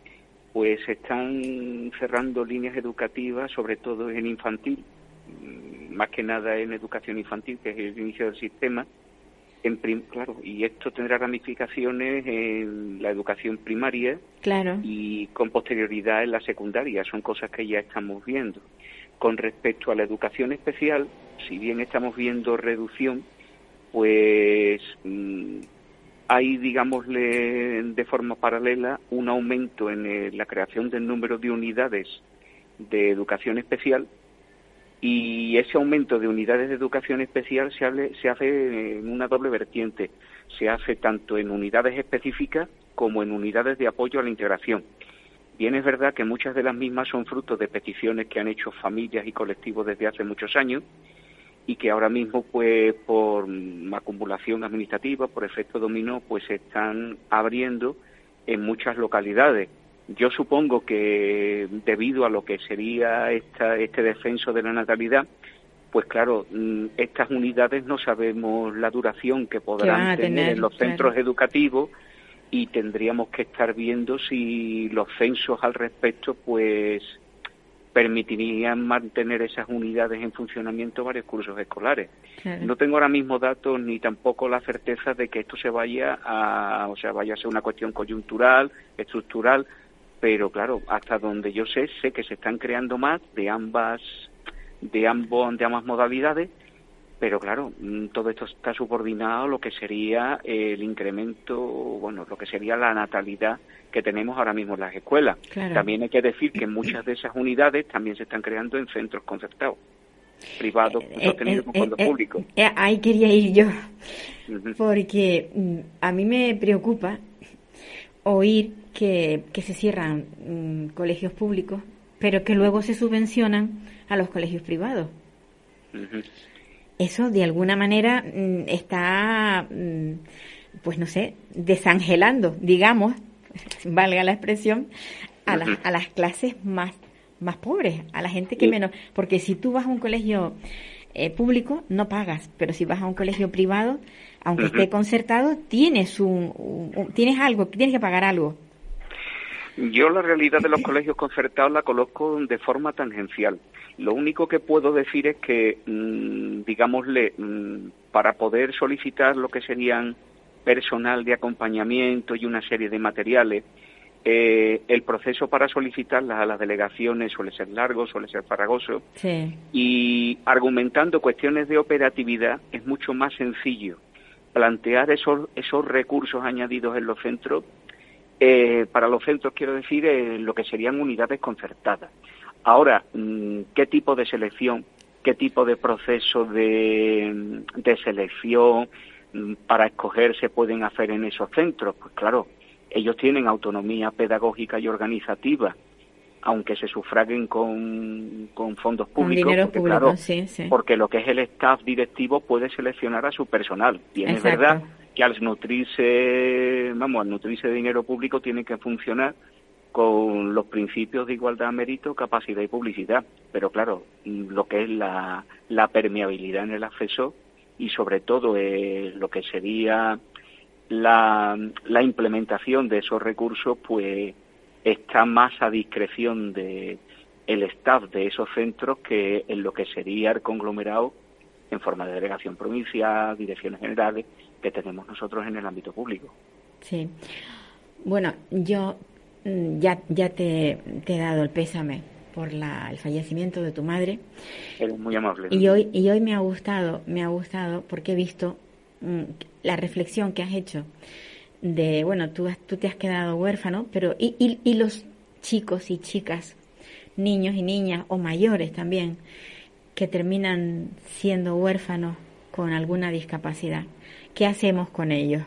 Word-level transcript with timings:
pues 0.53 0.81
se 0.85 0.93
están 0.93 1.93
cerrando 1.99 2.45
líneas 2.45 2.77
educativas, 2.77 3.51
sobre 3.51 3.77
todo 3.77 4.11
en 4.11 4.27
infantil, 4.27 4.85
mm, 5.29 5.95
más 5.95 6.09
que 6.11 6.23
nada 6.23 6.57
en 6.57 6.73
educación 6.73 7.19
infantil, 7.19 7.59
que 7.63 7.71
es 7.71 7.79
el 7.79 7.99
inicio 7.99 8.27
del 8.27 8.37
sistema. 8.37 8.87
En 9.63 9.77
claro, 9.77 10.37
y 10.45 10.65
esto 10.65 10.93
tendrá 10.93 11.19
ramificaciones 11.19 12.25
en 12.27 13.03
la 13.03 13.11
educación 13.11 13.57
primaria 13.57 14.17
claro. 14.41 14.79
y 14.83 15.27
con 15.29 15.51
posterioridad 15.51 16.23
en 16.23 16.31
la 16.31 16.41
secundaria. 16.41 17.03
Son 17.05 17.21
cosas 17.21 17.51
que 17.51 17.67
ya 17.67 17.81
estamos 17.81 18.25
viendo. 18.25 18.61
Con 19.19 19.37
respecto 19.37 19.91
a 19.91 19.95
la 19.95 20.03
educación 20.03 20.53
especial, 20.53 21.09
si 21.49 21.59
bien 21.59 21.81
estamos 21.81 22.15
viendo 22.17 22.57
reducción, 22.57 23.25
pues 23.93 24.81
mm, 25.05 25.61
hay, 26.29 26.57
digámosle, 26.59 27.83
de 27.83 28.05
forma 28.05 28.35
paralela, 28.35 29.01
un 29.11 29.29
aumento 29.29 29.91
en 29.91 30.37
la 30.37 30.47
creación 30.47 30.91
del 30.91 31.07
número 31.07 31.39
de 31.39 31.51
unidades 31.51 32.09
de 32.79 33.11
educación 33.11 33.59
especial 33.59 34.07
y 35.01 35.59
ese 35.59 35.77
aumento 35.77 36.19
de 36.19 36.29
unidades 36.29 36.69
de 36.69 36.75
educación 36.75 37.21
especial 37.21 37.73
se 37.73 38.29
hace 38.29 38.99
en 38.99 39.09
una 39.09 39.29
doble 39.29 39.51
vertiente. 39.51 40.11
Se 40.59 40.69
hace 40.69 40.97
tanto 40.97 41.39
en 41.39 41.51
unidades 41.51 41.99
específicas 41.99 42.69
como 42.95 43.23
en 43.23 43.31
unidades 43.31 43.79
de 43.79 43.87
apoyo 43.87 44.21
a 44.21 44.23
la 44.23 44.31
integración. 44.31 44.85
Bien 45.59 45.75
es 45.75 45.85
verdad 45.85 46.13
que 46.13 46.25
muchas 46.25 46.55
de 46.55 46.63
las 46.63 46.75
mismas 46.75 47.09
son 47.09 47.25
fruto 47.25 47.57
de 47.57 47.69
peticiones 47.69 48.27
que 48.27 48.41
han 48.41 48.49
hecho 48.49 48.71
familias 48.73 49.27
y 49.27 49.33
colectivos 49.33 49.87
desde 49.87 50.07
hace 50.07 50.23
muchos 50.23 50.55
años 50.57 50.83
y 51.67 51.77
que 51.77 51.91
ahora 51.91 52.09
mismo, 52.09 52.43
pues, 52.43 52.95
por 53.07 53.47
acumulación 53.93 54.63
administrativa, 54.63 55.27
por 55.27 55.45
efecto 55.45 55.79
dominó, 55.79 56.21
pues 56.21 56.45
se 56.45 56.57
están 56.57 57.17
abriendo 57.31 57.97
en 58.47 58.63
muchas 58.63 58.97
localidades. 58.97 59.69
Yo 60.09 60.31
supongo 60.31 60.85
que 60.85 61.67
debido 61.85 62.25
a 62.25 62.31
lo 62.31 62.45
que 62.45 62.59
sería 62.59 63.33
esta, 63.33 63.77
este 63.77 64.03
descenso 64.03 64.53
de 64.53 64.63
la 64.63 64.73
natalidad, 64.73 65.27
pues 65.91 66.07
claro, 66.07 66.47
mm, 66.51 66.87
estas 66.97 67.31
unidades 67.31 67.85
no 67.87 67.99
sabemos 67.99 68.77
la 68.77 68.91
duración 68.91 69.49
que 69.49 69.61
podrán 69.61 70.17
tener, 70.17 70.51
en 70.51 70.61
los 70.61 70.77
centros 70.77 71.17
educativos 71.17 71.91
y 72.51 72.69
tendríamos 72.69 73.29
que 73.29 73.43
estar 73.43 73.75
viendo 73.75 74.19
si 74.19 74.89
los 74.91 75.09
censos 75.19 75.59
al 75.63 75.75
respecto, 75.75 76.35
pues 76.35 77.03
permitirían 77.93 78.87
mantener 78.87 79.41
esas 79.41 79.69
unidades 79.71 80.23
en 80.23 80.31
funcionamiento 80.31 81.03
varios 81.03 81.25
cursos 81.25 81.59
escolares. 81.59 82.11
No 82.61 82.77
tengo 82.77 82.97
ahora 82.97 83.09
mismo 83.09 83.39
datos 83.39 83.81
ni 83.81 83.99
tampoco 83.99 84.51
la 84.51 84.61
certeza 84.61 85.15
de 85.15 85.29
que 85.29 85.41
esto 85.41 85.57
se 85.57 85.71
vaya 85.71 86.19
a, 86.23 86.89
o 86.91 86.97
sea, 86.97 87.13
vaya 87.13 87.33
a 87.33 87.37
ser 87.39 87.49
una 87.49 87.63
cuestión 87.63 87.93
coyuntural, 87.93 88.71
estructural, 88.99 89.67
pero 90.21 90.51
claro, 90.51 90.83
hasta 90.89 91.19
donde 91.19 91.55
yo 91.55 91.65
sé, 91.65 91.89
sé 92.03 92.13
que 92.13 92.23
se 92.23 92.35
están 92.35 92.59
creando 92.59 92.99
más 92.99 93.23
de 93.35 93.49
ambas, 93.49 94.03
de 94.83 95.09
ambos, 95.09 95.57
de 95.57 95.65
ambas 95.65 95.85
modalidades 95.87 96.51
pero 97.19 97.41
claro, 97.41 97.73
mm, 97.79 98.09
todo 98.09 98.31
esto 98.31 98.45
está 98.45 98.75
subordinado 98.75 99.45
a 99.45 99.49
lo 99.49 99.59
que 99.59 99.71
sería 99.71 100.39
el 100.45 100.83
incremento, 100.83 101.59
bueno, 101.59 102.27
lo 102.29 102.37
que 102.37 102.47
sería 102.47 102.77
la 102.77 102.93
natalidad 102.93 103.59
que 103.91 104.03
tenemos 104.03 104.37
ahora 104.37 104.53
mismo 104.53 104.75
en 104.75 104.81
las 104.81 104.95
escuelas. 104.95 105.39
También 105.73 106.03
hay 106.03 106.11
que 106.11 106.21
decir 106.21 106.53
que 106.53 106.67
muchas 106.67 107.05
de 107.07 107.13
esas 107.13 107.35
unidades 107.35 107.89
también 107.89 108.15
se 108.17 108.25
están 108.25 108.43
creando 108.43 108.77
en 108.77 108.87
centros 108.89 109.23
concertados, 109.23 109.79
privados, 110.59 111.03
eh, 111.05 111.25
sostenidos 111.25 111.65
con 111.65 111.77
eh, 111.77 111.79
fondos 111.79 111.99
eh, 111.99 112.07
públicos. 112.07 112.45
ahí 112.77 112.99
quería 112.99 113.33
ir 113.33 113.55
yo, 113.55 113.67
porque 114.77 115.49
mm, 115.55 115.79
a 116.03 116.13
mí 116.13 116.27
me 116.27 116.55
preocupa 116.61 117.19
oír 118.25 118.75
que, 118.93 119.45
que 119.51 119.63
se 119.63 119.73
cierran 119.73 120.27
mm, 120.47 120.89
colegios 120.89 121.33
públicos, 121.33 121.81
pero 122.19 122.45
que 122.45 122.55
luego 122.55 122.83
se 122.83 122.93
subvencionan 122.93 123.81
a 124.09 124.17
los 124.17 124.29
colegios 124.29 124.61
privados 124.61 125.09
eso 126.99 127.31
de 127.31 127.45
alguna 127.45 127.77
manera 127.77 128.23
mm, 128.23 128.69
está, 128.69 129.67
mm, 129.71 130.13
pues 130.83 130.99
no 130.99 131.07
sé, 131.07 131.35
desangelando, 131.55 132.57
digamos, 132.61 133.15
valga 133.85 134.25
la 134.25 134.33
expresión, 134.33 134.89
a, 135.45 135.57
las, 135.57 135.69
a 135.85 135.91
las 135.91 136.09
clases 136.09 136.57
más, 136.65 136.93
más 137.41 137.57
pobres, 137.57 138.03
a 138.13 138.23
la 138.23 138.29
gente 138.29 138.57
que 138.57 138.69
menos. 138.69 138.91
Porque 139.15 139.39
si 139.39 139.55
tú 139.55 139.73
vas 139.73 139.87
a 139.87 139.89
un 139.89 139.99
colegio 139.99 140.55
eh, 141.15 141.31
público, 141.31 141.85
no 141.89 142.09
pagas, 142.09 142.51
pero 142.57 142.73
si 142.73 142.85
vas 142.85 143.01
a 143.01 143.07
un 143.07 143.15
colegio 143.15 143.51
privado, 143.51 143.99
aunque 144.45 144.67
esté 144.67 144.89
concertado, 144.89 145.57
tienes, 145.57 146.21
un, 146.21 147.11
tienes 147.15 147.41
algo, 147.41 147.67
tienes 147.67 147.95
que 147.95 148.01
pagar 148.01 148.23
algo. 148.23 148.57
Yo 149.77 150.09
la 150.09 150.23
realidad 150.23 150.61
de 150.61 150.69
los 150.69 150.83
colegios 150.83 151.17
concertados 151.17 151.71
la 151.71 151.83
coloco 151.83 152.39
de 152.41 152.59
forma 152.59 152.93
tangencial. 152.93 153.59
Lo 153.99 154.15
único 154.15 154.49
que 154.49 154.59
puedo 154.61 154.93
decir 154.93 155.27
es 155.27 155.37
que, 155.37 155.79
mm, 155.87 156.63
digámosle, 156.65 157.35
mm, 157.37 157.89
para 158.11 158.35
poder 158.35 158.73
solicitar 158.75 159.37
lo 159.37 159.49
que 159.49 159.61
serían 159.61 160.17
personal 160.65 161.25
de 161.25 161.35
acompañamiento 161.35 162.35
y 162.35 162.47
una 162.47 162.61
serie 162.63 162.89
de 162.89 162.99
materiales, 162.99 163.65
eh, 164.25 164.83
el 164.89 165.03
proceso 165.03 165.47
para 165.47 165.69
solicitarlas 165.69 166.41
a 166.41 166.47
las 166.47 166.59
delegaciones 166.59 167.31
suele 167.31 167.53
ser 167.53 167.69
largo, 167.69 168.09
suele 168.09 168.27
ser 168.27 168.43
farragoso. 168.43 169.03
Y 169.73 170.39
argumentando 170.45 171.21
cuestiones 171.21 171.69
de 171.69 171.79
operatividad 171.79 172.61
es 172.73 172.85
mucho 172.85 173.15
más 173.15 173.35
sencillo 173.35 173.99
plantear 174.53 175.11
esos, 175.11 175.49
esos 175.55 175.85
recursos 175.85 176.43
añadidos 176.43 176.97
en 176.97 177.07
los 177.07 177.21
centros. 177.21 177.63
Eh, 178.39 178.87
para 178.93 179.09
los 179.09 179.25
centros, 179.25 179.55
quiero 179.55 179.75
decir, 179.75 180.05
eh, 180.05 180.39
lo 180.39 180.53
que 180.53 180.65
serían 180.65 181.01
unidades 181.01 181.41
concertadas. 181.41 182.11
Ahora, 182.65 183.03
mm, 183.15 183.61
¿qué 183.75 183.87
tipo 183.87 184.15
de 184.15 184.27
selección, 184.27 184.85
qué 185.23 185.35
tipo 185.35 185.65
de 185.65 185.77
proceso 185.77 186.45
de, 186.45 187.63
selección 188.05 188.89
mm, 189.33 189.55
para 189.67 189.87
escoger 189.87 190.37
se 190.37 190.51
pueden 190.51 190.83
hacer 190.83 191.13
en 191.13 191.25
esos 191.25 191.49
centros? 191.51 191.95
Pues 191.99 192.13
claro, 192.13 192.47
ellos 192.91 193.17
tienen 193.17 193.47
autonomía 193.47 194.11
pedagógica 194.11 194.79
y 194.79 194.87
organizativa, 194.87 195.75
aunque 196.43 196.77
se 196.77 196.89
sufraguen 196.89 197.47
con, 197.47 198.51
fondos 198.77 199.09
públicos, 199.09 199.57
porque, 199.63 199.83
claro, 199.83 200.15
porque 200.69 200.97
lo 200.97 201.09
que 201.09 201.19
es 201.19 201.29
el 201.29 201.39
staff 201.39 201.83
directivo 201.85 202.41
puede 202.41 202.69
seleccionar 202.69 203.25
a 203.25 203.33
su 203.33 203.47
personal. 203.47 203.99
Y 204.15 204.25
es 204.25 204.43
verdad 204.43 204.83
que 205.17 205.25
al 205.25 205.43
nutrirse, 205.43 206.93
vamos, 206.95 207.23
al 207.23 207.31
nutrirse 207.31 207.67
de 207.67 207.75
dinero 207.75 208.03
público 208.03 208.41
tiene 208.41 208.65
que 208.65 208.77
funcionar 208.77 209.35
con 209.91 210.55
los 210.55 210.67
principios 210.67 211.27
de 211.27 211.33
igualdad, 211.33 211.73
mérito, 211.73 212.15
capacidad 212.15 212.61
y 212.61 212.69
publicidad. 212.69 213.25
Pero 213.51 213.71
claro, 213.71 214.05
lo 214.27 214.69
que 214.69 214.83
es 214.83 214.91
la, 214.91 215.43
permeabilidad 215.91 216.65
en 216.65 216.73
el 216.73 216.85
acceso 216.85 217.35
y 217.79 217.89
sobre 217.89 218.21
todo 218.21 218.59
eh, 218.59 219.15
lo 219.17 219.29
que 219.29 219.43
sería 219.43 220.21
la, 220.91 221.59
implementación 222.03 222.89
de 222.89 222.99
esos 222.99 223.23
recursos, 223.23 223.79
pues 223.79 224.35
está 224.85 225.25
más 225.25 225.55
a 225.61 225.71
discreción 225.71 226.53
de 226.53 226.99
staff 227.47 228.11
de 228.11 228.27
esos 228.27 228.51
centros 228.55 228.99
que 228.99 229.47
en 229.49 229.63
lo 229.63 229.73
que 229.73 229.87
sería 229.87 230.33
el 230.33 230.43
conglomerado 230.43 231.15
en 231.71 231.81
forma 231.81 232.07
de 232.07 232.13
delegación 232.13 232.57
provincial, 232.57 233.37
direcciones 233.39 233.81
generales 233.81 234.27
que 234.63 234.71
tenemos 234.71 235.07
nosotros 235.07 235.47
en 235.47 235.57
el 235.57 235.67
ámbito 235.67 235.93
público. 235.93 236.33
Sí. 236.81 237.09
Bueno, 238.05 238.35
yo 238.51 238.97
Mm, 239.47 239.79
ya, 239.79 240.03
ya 240.09 240.29
te, 240.31 240.79
he 241.07 241.19
dado 241.19 241.45
el 241.45 241.51
pésame 241.51 242.03
por 242.35 242.53
la, 242.53 242.89
el 242.91 242.99
fallecimiento 242.99 243.63
de 243.63 243.71
tu 243.71 243.85
madre. 243.85 244.19
Eres 244.81 244.99
muy 244.99 245.15
amable. 245.15 245.47
Y 245.53 245.69
hoy, 245.69 245.89
y 245.93 246.11
hoy 246.11 246.21
me 246.21 246.35
ha 246.35 246.41
gustado, 246.41 247.03
me 247.07 247.23
ha 247.23 247.29
gustado 247.29 247.83
porque 247.83 248.13
he 248.13 248.15
visto 248.17 248.57
mm, 249.03 249.23
la 249.63 249.77
reflexión 249.77 250.33
que 250.33 250.43
has 250.43 250.53
hecho 250.53 250.85
de, 251.63 252.03
bueno, 252.03 252.31
tú, 252.31 252.49
tú 252.67 252.77
te 252.77 252.89
has 252.89 252.97
quedado 252.97 253.37
huérfano, 253.37 253.87
pero 253.93 254.17
y, 254.19 254.35
y, 254.41 254.59
y 254.65 254.75
los 254.75 255.05
chicos 255.43 255.93
y 255.93 255.99
chicas, 255.99 256.57
niños 257.17 257.55
y 257.55 257.63
niñas 257.63 258.05
o 258.09 258.19
mayores 258.19 258.73
también, 258.73 259.17
que 259.95 260.09
terminan 260.09 260.89
siendo 261.07 261.55
huérfanos 261.55 262.17
con 262.51 262.73
alguna 262.73 263.13
discapacidad. 263.13 263.85
¿Qué 264.37 264.45
hacemos 264.45 264.91
con 264.91 265.13
ellos? 265.13 265.45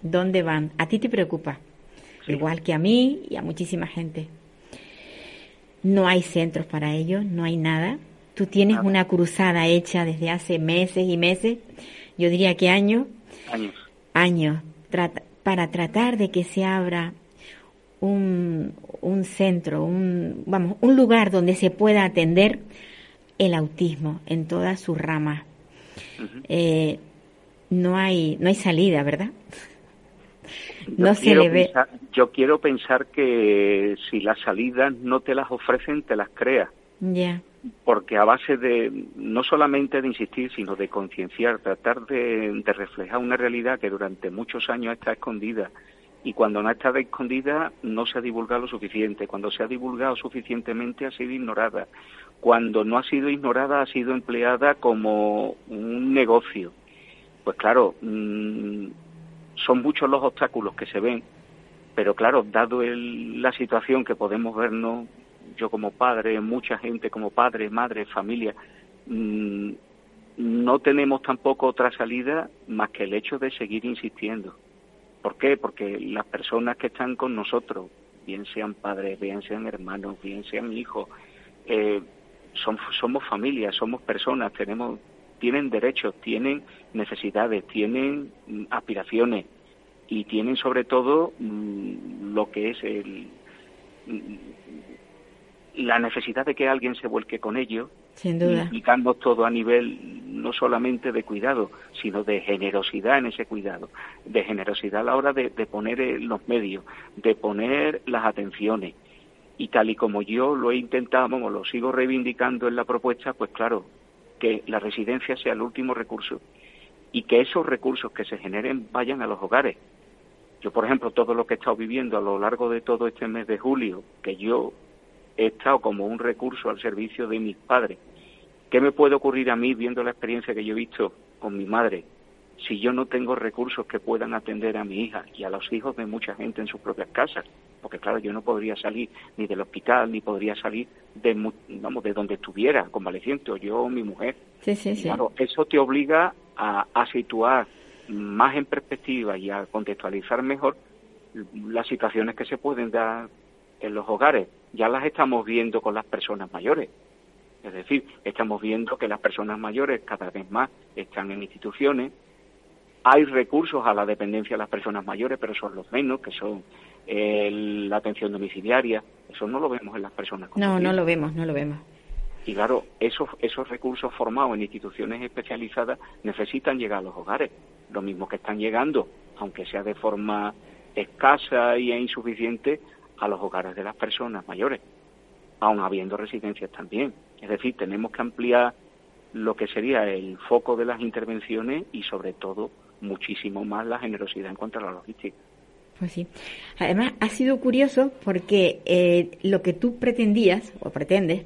¿Dónde 0.00 0.44
van? 0.44 0.70
¿A 0.78 0.86
ti 0.86 1.00
te 1.00 1.08
preocupa? 1.08 1.58
igual 2.28 2.62
que 2.62 2.72
a 2.72 2.78
mí 2.78 3.22
y 3.28 3.34
a 3.34 3.42
muchísima 3.42 3.88
gente. 3.88 4.28
No 5.82 6.06
hay 6.06 6.22
centros 6.22 6.64
para 6.64 6.94
ellos, 6.94 7.24
no 7.24 7.42
hay 7.42 7.56
nada. 7.56 7.98
Tú 8.34 8.46
tienes 8.46 8.78
una 8.84 9.06
cruzada 9.06 9.66
hecha 9.66 10.04
desde 10.04 10.30
hace 10.30 10.60
meses 10.60 11.08
y 11.08 11.16
meses, 11.16 11.58
yo 12.16 12.30
diría 12.30 12.56
que 12.56 12.68
años. 12.68 13.08
Años. 13.50 13.74
Años, 14.14 14.62
para 15.42 15.70
tratar 15.72 16.16
de 16.16 16.30
que 16.30 16.44
se 16.44 16.64
abra 16.64 17.14
un, 17.98 18.74
un 19.00 19.24
centro, 19.24 19.82
un, 19.82 20.44
vamos, 20.46 20.76
un 20.80 20.94
lugar 20.94 21.32
donde 21.32 21.56
se 21.56 21.70
pueda 21.70 22.04
atender 22.04 22.60
el 23.38 23.54
autismo 23.54 24.20
en 24.26 24.46
todas 24.46 24.78
sus 24.78 24.96
ramas. 24.96 25.42
Eh, 26.48 27.00
no 27.70 27.96
hay 27.96 28.36
no 28.40 28.48
hay 28.48 28.54
salida, 28.54 29.02
¿verdad? 29.02 29.30
no 30.96 31.14
se 31.14 31.34
le 31.34 31.48
ve. 31.48 31.70
yo 32.12 32.30
quiero 32.30 32.58
pensar 32.60 33.06
que 33.06 33.96
si 34.10 34.20
las 34.20 34.40
salidas 34.40 34.92
no 34.94 35.20
te 35.20 35.34
las 35.34 35.50
ofrecen, 35.50 36.02
te 36.02 36.16
las 36.16 36.28
creas. 36.30 36.70
Ya. 37.00 37.42
Porque 37.84 38.16
a 38.16 38.24
base 38.24 38.56
de, 38.56 38.90
no 39.16 39.42
solamente 39.42 40.00
de 40.00 40.08
insistir, 40.08 40.50
sino 40.52 40.76
de 40.76 40.88
concienciar, 40.88 41.58
tratar 41.58 42.06
de, 42.06 42.62
de 42.64 42.72
reflejar 42.72 43.18
una 43.18 43.36
realidad 43.36 43.78
que 43.78 43.90
durante 43.90 44.30
muchos 44.30 44.70
años 44.70 44.94
está 44.94 45.12
escondida, 45.12 45.70
y 46.24 46.32
cuando 46.32 46.62
no 46.62 46.68
ha 46.68 46.72
estado 46.72 46.98
escondida 46.98 47.72
no 47.82 48.06
se 48.06 48.18
ha 48.18 48.22
divulgado 48.22 48.62
lo 48.62 48.68
suficiente, 48.68 49.26
cuando 49.26 49.50
se 49.50 49.62
ha 49.62 49.66
divulgado 49.66 50.16
suficientemente 50.16 51.06
ha 51.06 51.10
sido 51.10 51.32
ignorada, 51.32 51.86
cuando 52.40 52.84
no 52.84 52.98
ha 52.98 53.02
sido 53.02 53.28
ignorada 53.28 53.82
ha 53.82 53.86
sido 53.86 54.12
empleada 54.12 54.74
como 54.74 55.56
un 55.68 56.14
negocio. 56.14 56.72
Pues 57.48 57.56
claro, 57.56 57.94
mm, 58.02 58.88
son 59.54 59.80
muchos 59.80 60.10
los 60.10 60.22
obstáculos 60.22 60.74
que 60.74 60.84
se 60.84 61.00
ven, 61.00 61.22
pero 61.94 62.12
claro, 62.14 62.42
dado 62.42 62.82
la 62.82 63.52
situación 63.52 64.04
que 64.04 64.14
podemos 64.14 64.54
vernos, 64.54 65.08
yo 65.56 65.70
como 65.70 65.90
padre, 65.90 66.38
mucha 66.42 66.76
gente 66.76 67.08
como 67.08 67.30
padre, 67.30 67.70
madre, 67.70 68.04
familia, 68.04 68.54
mm, 69.06 69.70
no 70.36 70.78
tenemos 70.80 71.22
tampoco 71.22 71.68
otra 71.68 71.90
salida 71.92 72.50
más 72.66 72.90
que 72.90 73.04
el 73.04 73.14
hecho 73.14 73.38
de 73.38 73.50
seguir 73.52 73.86
insistiendo. 73.86 74.54
¿Por 75.22 75.38
qué? 75.38 75.56
Porque 75.56 75.98
las 75.98 76.26
personas 76.26 76.76
que 76.76 76.88
están 76.88 77.16
con 77.16 77.34
nosotros, 77.34 77.86
bien 78.26 78.44
sean 78.44 78.74
padres, 78.74 79.18
bien 79.18 79.40
sean 79.40 79.66
hermanos, 79.66 80.20
bien 80.22 80.44
sean 80.44 80.70
hijos, 80.74 81.08
eh, 81.64 82.02
somos 83.00 83.24
familias, 83.24 83.74
somos 83.74 84.02
personas, 84.02 84.52
tenemos, 84.52 85.00
tienen 85.38 85.70
derechos, 85.70 86.14
tienen 86.20 86.62
necesidades, 86.92 87.66
tienen 87.68 88.32
mm, 88.46 88.64
aspiraciones 88.70 89.46
y 90.08 90.24
tienen 90.24 90.56
sobre 90.56 90.84
todo 90.84 91.32
mm, 91.38 92.34
lo 92.34 92.50
que 92.50 92.70
es 92.70 92.82
el, 92.82 93.28
mm, 94.06 94.36
la 95.78 95.98
necesidad 95.98 96.44
de 96.44 96.54
que 96.54 96.68
alguien 96.68 96.94
se 96.96 97.06
vuelque 97.06 97.38
con 97.38 97.56
ellos, 97.56 97.88
Sin 98.14 98.38
duda. 98.38 98.64
implicando 98.64 99.14
todo 99.14 99.44
a 99.44 99.50
nivel 99.50 99.98
no 100.26 100.52
solamente 100.52 101.12
de 101.12 101.22
cuidado, 101.22 101.70
sino 102.00 102.24
de 102.24 102.40
generosidad 102.40 103.18
en 103.18 103.26
ese 103.26 103.46
cuidado, 103.46 103.90
de 104.24 104.44
generosidad 104.44 105.02
a 105.02 105.04
la 105.04 105.16
hora 105.16 105.32
de, 105.32 105.50
poner 105.66 106.00
eh, 106.00 106.18
los 106.18 106.46
medios, 106.48 106.84
de 107.16 107.34
poner 107.34 108.02
las 108.06 108.24
atenciones. 108.24 108.94
Y 109.56 109.68
tal 109.68 109.90
y 109.90 109.96
como 109.96 110.22
yo 110.22 110.54
lo 110.54 110.70
he 110.70 110.76
intentado, 110.76 111.28
como 111.28 111.50
lo 111.50 111.64
sigo 111.64 111.90
reivindicando 111.90 112.68
en 112.68 112.76
la 112.76 112.84
propuesta, 112.84 113.32
pues 113.32 113.50
claro, 113.50 113.84
que 114.38 114.62
la 114.66 114.78
residencia 114.78 115.36
sea 115.36 115.52
el 115.52 115.62
último 115.62 115.94
recurso 115.94 116.40
y 117.12 117.22
que 117.22 117.40
esos 117.40 117.64
recursos 117.64 118.12
que 118.12 118.24
se 118.24 118.38
generen 118.38 118.88
vayan 118.92 119.22
a 119.22 119.26
los 119.26 119.42
hogares. 119.42 119.76
Yo, 120.60 120.72
por 120.72 120.84
ejemplo, 120.84 121.10
todo 121.12 121.34
lo 121.34 121.46
que 121.46 121.54
he 121.54 121.56
estado 121.56 121.76
viviendo 121.76 122.18
a 122.18 122.20
lo 122.20 122.38
largo 122.38 122.68
de 122.68 122.80
todo 122.80 123.06
este 123.06 123.28
mes 123.28 123.46
de 123.46 123.58
julio, 123.58 124.02
que 124.22 124.36
yo 124.36 124.72
he 125.36 125.46
estado 125.46 125.78
como 125.80 126.06
un 126.06 126.18
recurso 126.18 126.68
al 126.68 126.80
servicio 126.80 127.28
de 127.28 127.38
mis 127.38 127.56
padres, 127.56 127.98
¿Qué 128.70 128.82
me 128.82 128.92
puede 128.92 129.14
ocurrir 129.14 129.50
a 129.50 129.56
mí 129.56 129.74
viendo 129.74 130.02
la 130.02 130.10
experiencia 130.10 130.54
que 130.54 130.64
yo 130.64 130.72
he 130.72 130.76
visto 130.76 131.12
con 131.38 131.56
mi 131.56 131.64
madre 131.64 132.04
si 132.66 132.80
yo 132.80 132.92
no 132.92 133.06
tengo 133.06 133.34
recursos 133.34 133.86
que 133.86 134.00
puedan 134.00 134.34
atender 134.34 134.76
a 134.76 134.84
mi 134.84 135.04
hija 135.04 135.24
y 135.34 135.44
a 135.44 135.50
los 135.50 135.72
hijos 135.72 135.96
de 135.96 136.04
mucha 136.04 136.34
gente 136.34 136.60
en 136.60 136.66
sus 136.66 136.80
propias 136.80 137.08
casas? 137.08 137.46
Porque 137.80 137.98
claro, 137.98 138.18
yo 138.18 138.32
no 138.32 138.42
podría 138.42 138.76
salir 138.76 139.08
ni 139.36 139.46
del 139.46 139.60
hospital 139.60 140.10
ni 140.10 140.20
podría 140.20 140.54
salir 140.56 140.88
de, 141.14 141.52
vamos, 141.68 142.02
de 142.02 142.12
donde 142.12 142.34
estuviera, 142.34 142.84
convaleciente, 142.84 143.50
o 143.52 143.56
yo 143.56 143.82
o 143.82 143.88
mi 143.88 144.02
mujer. 144.02 144.36
Sí, 144.62 144.74
sí, 144.74 144.96
sí. 144.96 145.04
Claro, 145.04 145.32
eso 145.36 145.64
te 145.64 145.78
obliga 145.78 146.34
a, 146.56 146.86
a 146.92 147.06
situar 147.06 147.66
más 148.08 148.56
en 148.56 148.64
perspectiva 148.64 149.36
y 149.38 149.50
a 149.50 149.66
contextualizar 149.66 150.42
mejor 150.42 150.76
las 151.66 151.86
situaciones 151.86 152.34
que 152.34 152.44
se 152.44 152.58
pueden 152.58 152.90
dar 152.90 153.28
en 153.80 153.94
los 153.94 154.08
hogares. 154.08 154.48
Ya 154.72 154.88
las 154.88 155.04
estamos 155.04 155.44
viendo 155.44 155.80
con 155.80 155.94
las 155.94 156.04
personas 156.04 156.52
mayores. 156.52 156.88
Es 157.62 157.72
decir, 157.72 158.04
estamos 158.24 158.60
viendo 158.60 158.96
que 158.96 159.08
las 159.08 159.20
personas 159.20 159.58
mayores 159.58 160.02
cada 160.04 160.30
vez 160.30 160.50
más 160.50 160.70
están 160.94 161.30
en 161.30 161.42
instituciones. 161.42 162.12
Hay 163.04 163.24
recursos 163.24 163.86
a 163.86 163.94
la 163.94 164.06
dependencia 164.06 164.54
de 164.54 164.58
las 164.58 164.68
personas 164.68 165.04
mayores, 165.04 165.38
pero 165.38 165.54
son 165.54 165.74
los 165.74 165.90
menos, 165.92 166.20
que 166.20 166.30
son 166.30 166.62
la 167.08 167.96
atención 167.96 168.32
domiciliaria. 168.32 169.02
Eso 169.28 169.46
no 169.46 169.60
lo 169.60 169.68
vemos 169.68 169.96
en 169.96 170.02
las 170.02 170.12
personas. 170.12 170.50
No, 170.56 170.78
no 170.78 170.92
lo 170.92 171.04
vemos, 171.04 171.32
no 171.34 171.44
lo 171.44 171.52
vemos. 171.52 171.78
Y 172.46 172.54
claro, 172.54 172.84
esos, 173.00 173.28
esos 173.40 173.68
recursos 173.68 174.12
formados 174.14 174.54
en 174.54 174.62
instituciones 174.62 175.22
especializadas 175.22 175.98
necesitan 176.22 176.78
llegar 176.78 177.00
a 177.00 177.02
los 177.02 177.16
hogares. 177.16 177.50
Lo 177.92 178.00
mismo 178.02 178.28
que 178.28 178.36
están 178.36 178.58
llegando, 178.58 179.08
aunque 179.38 179.66
sea 179.66 179.82
de 179.82 179.94
forma 179.94 180.54
escasa 180.94 181.78
y 181.78 181.92
insuficiente, 181.92 182.80
a 183.18 183.28
los 183.28 183.40
hogares 183.40 183.74
de 183.74 183.82
las 183.84 183.96
personas 183.96 184.46
mayores, 184.46 184.80
aun 185.60 185.80
habiendo 185.80 186.16
residencias 186.16 186.70
también. 186.70 187.12
Es 187.40 187.48
decir, 187.48 187.76
tenemos 187.76 188.12
que 188.12 188.22
ampliar 188.22 188.74
lo 189.32 189.54
que 189.54 189.66
sería 189.66 190.08
el 190.08 190.38
foco 190.48 190.76
de 190.76 190.84
las 190.84 191.00
intervenciones 191.00 191.84
y 191.92 192.02
sobre 192.04 192.32
todo 192.32 192.70
muchísimo 193.00 193.64
más 193.64 193.86
la 193.86 193.98
generosidad 193.98 194.50
en 194.50 194.56
cuanto 194.56 194.78
a 194.78 194.82
la 194.82 194.92
logística. 194.92 195.36
Pues 195.98 196.12
sí. 196.12 196.26
Además, 196.78 197.12
ha 197.20 197.28
sido 197.28 197.58
curioso 197.58 198.12
porque 198.24 198.80
eh, 198.84 199.30
lo 199.42 199.62
que 199.62 199.72
tú 199.72 199.96
pretendías 199.96 200.72
o 200.80 200.90
pretendes 200.90 201.42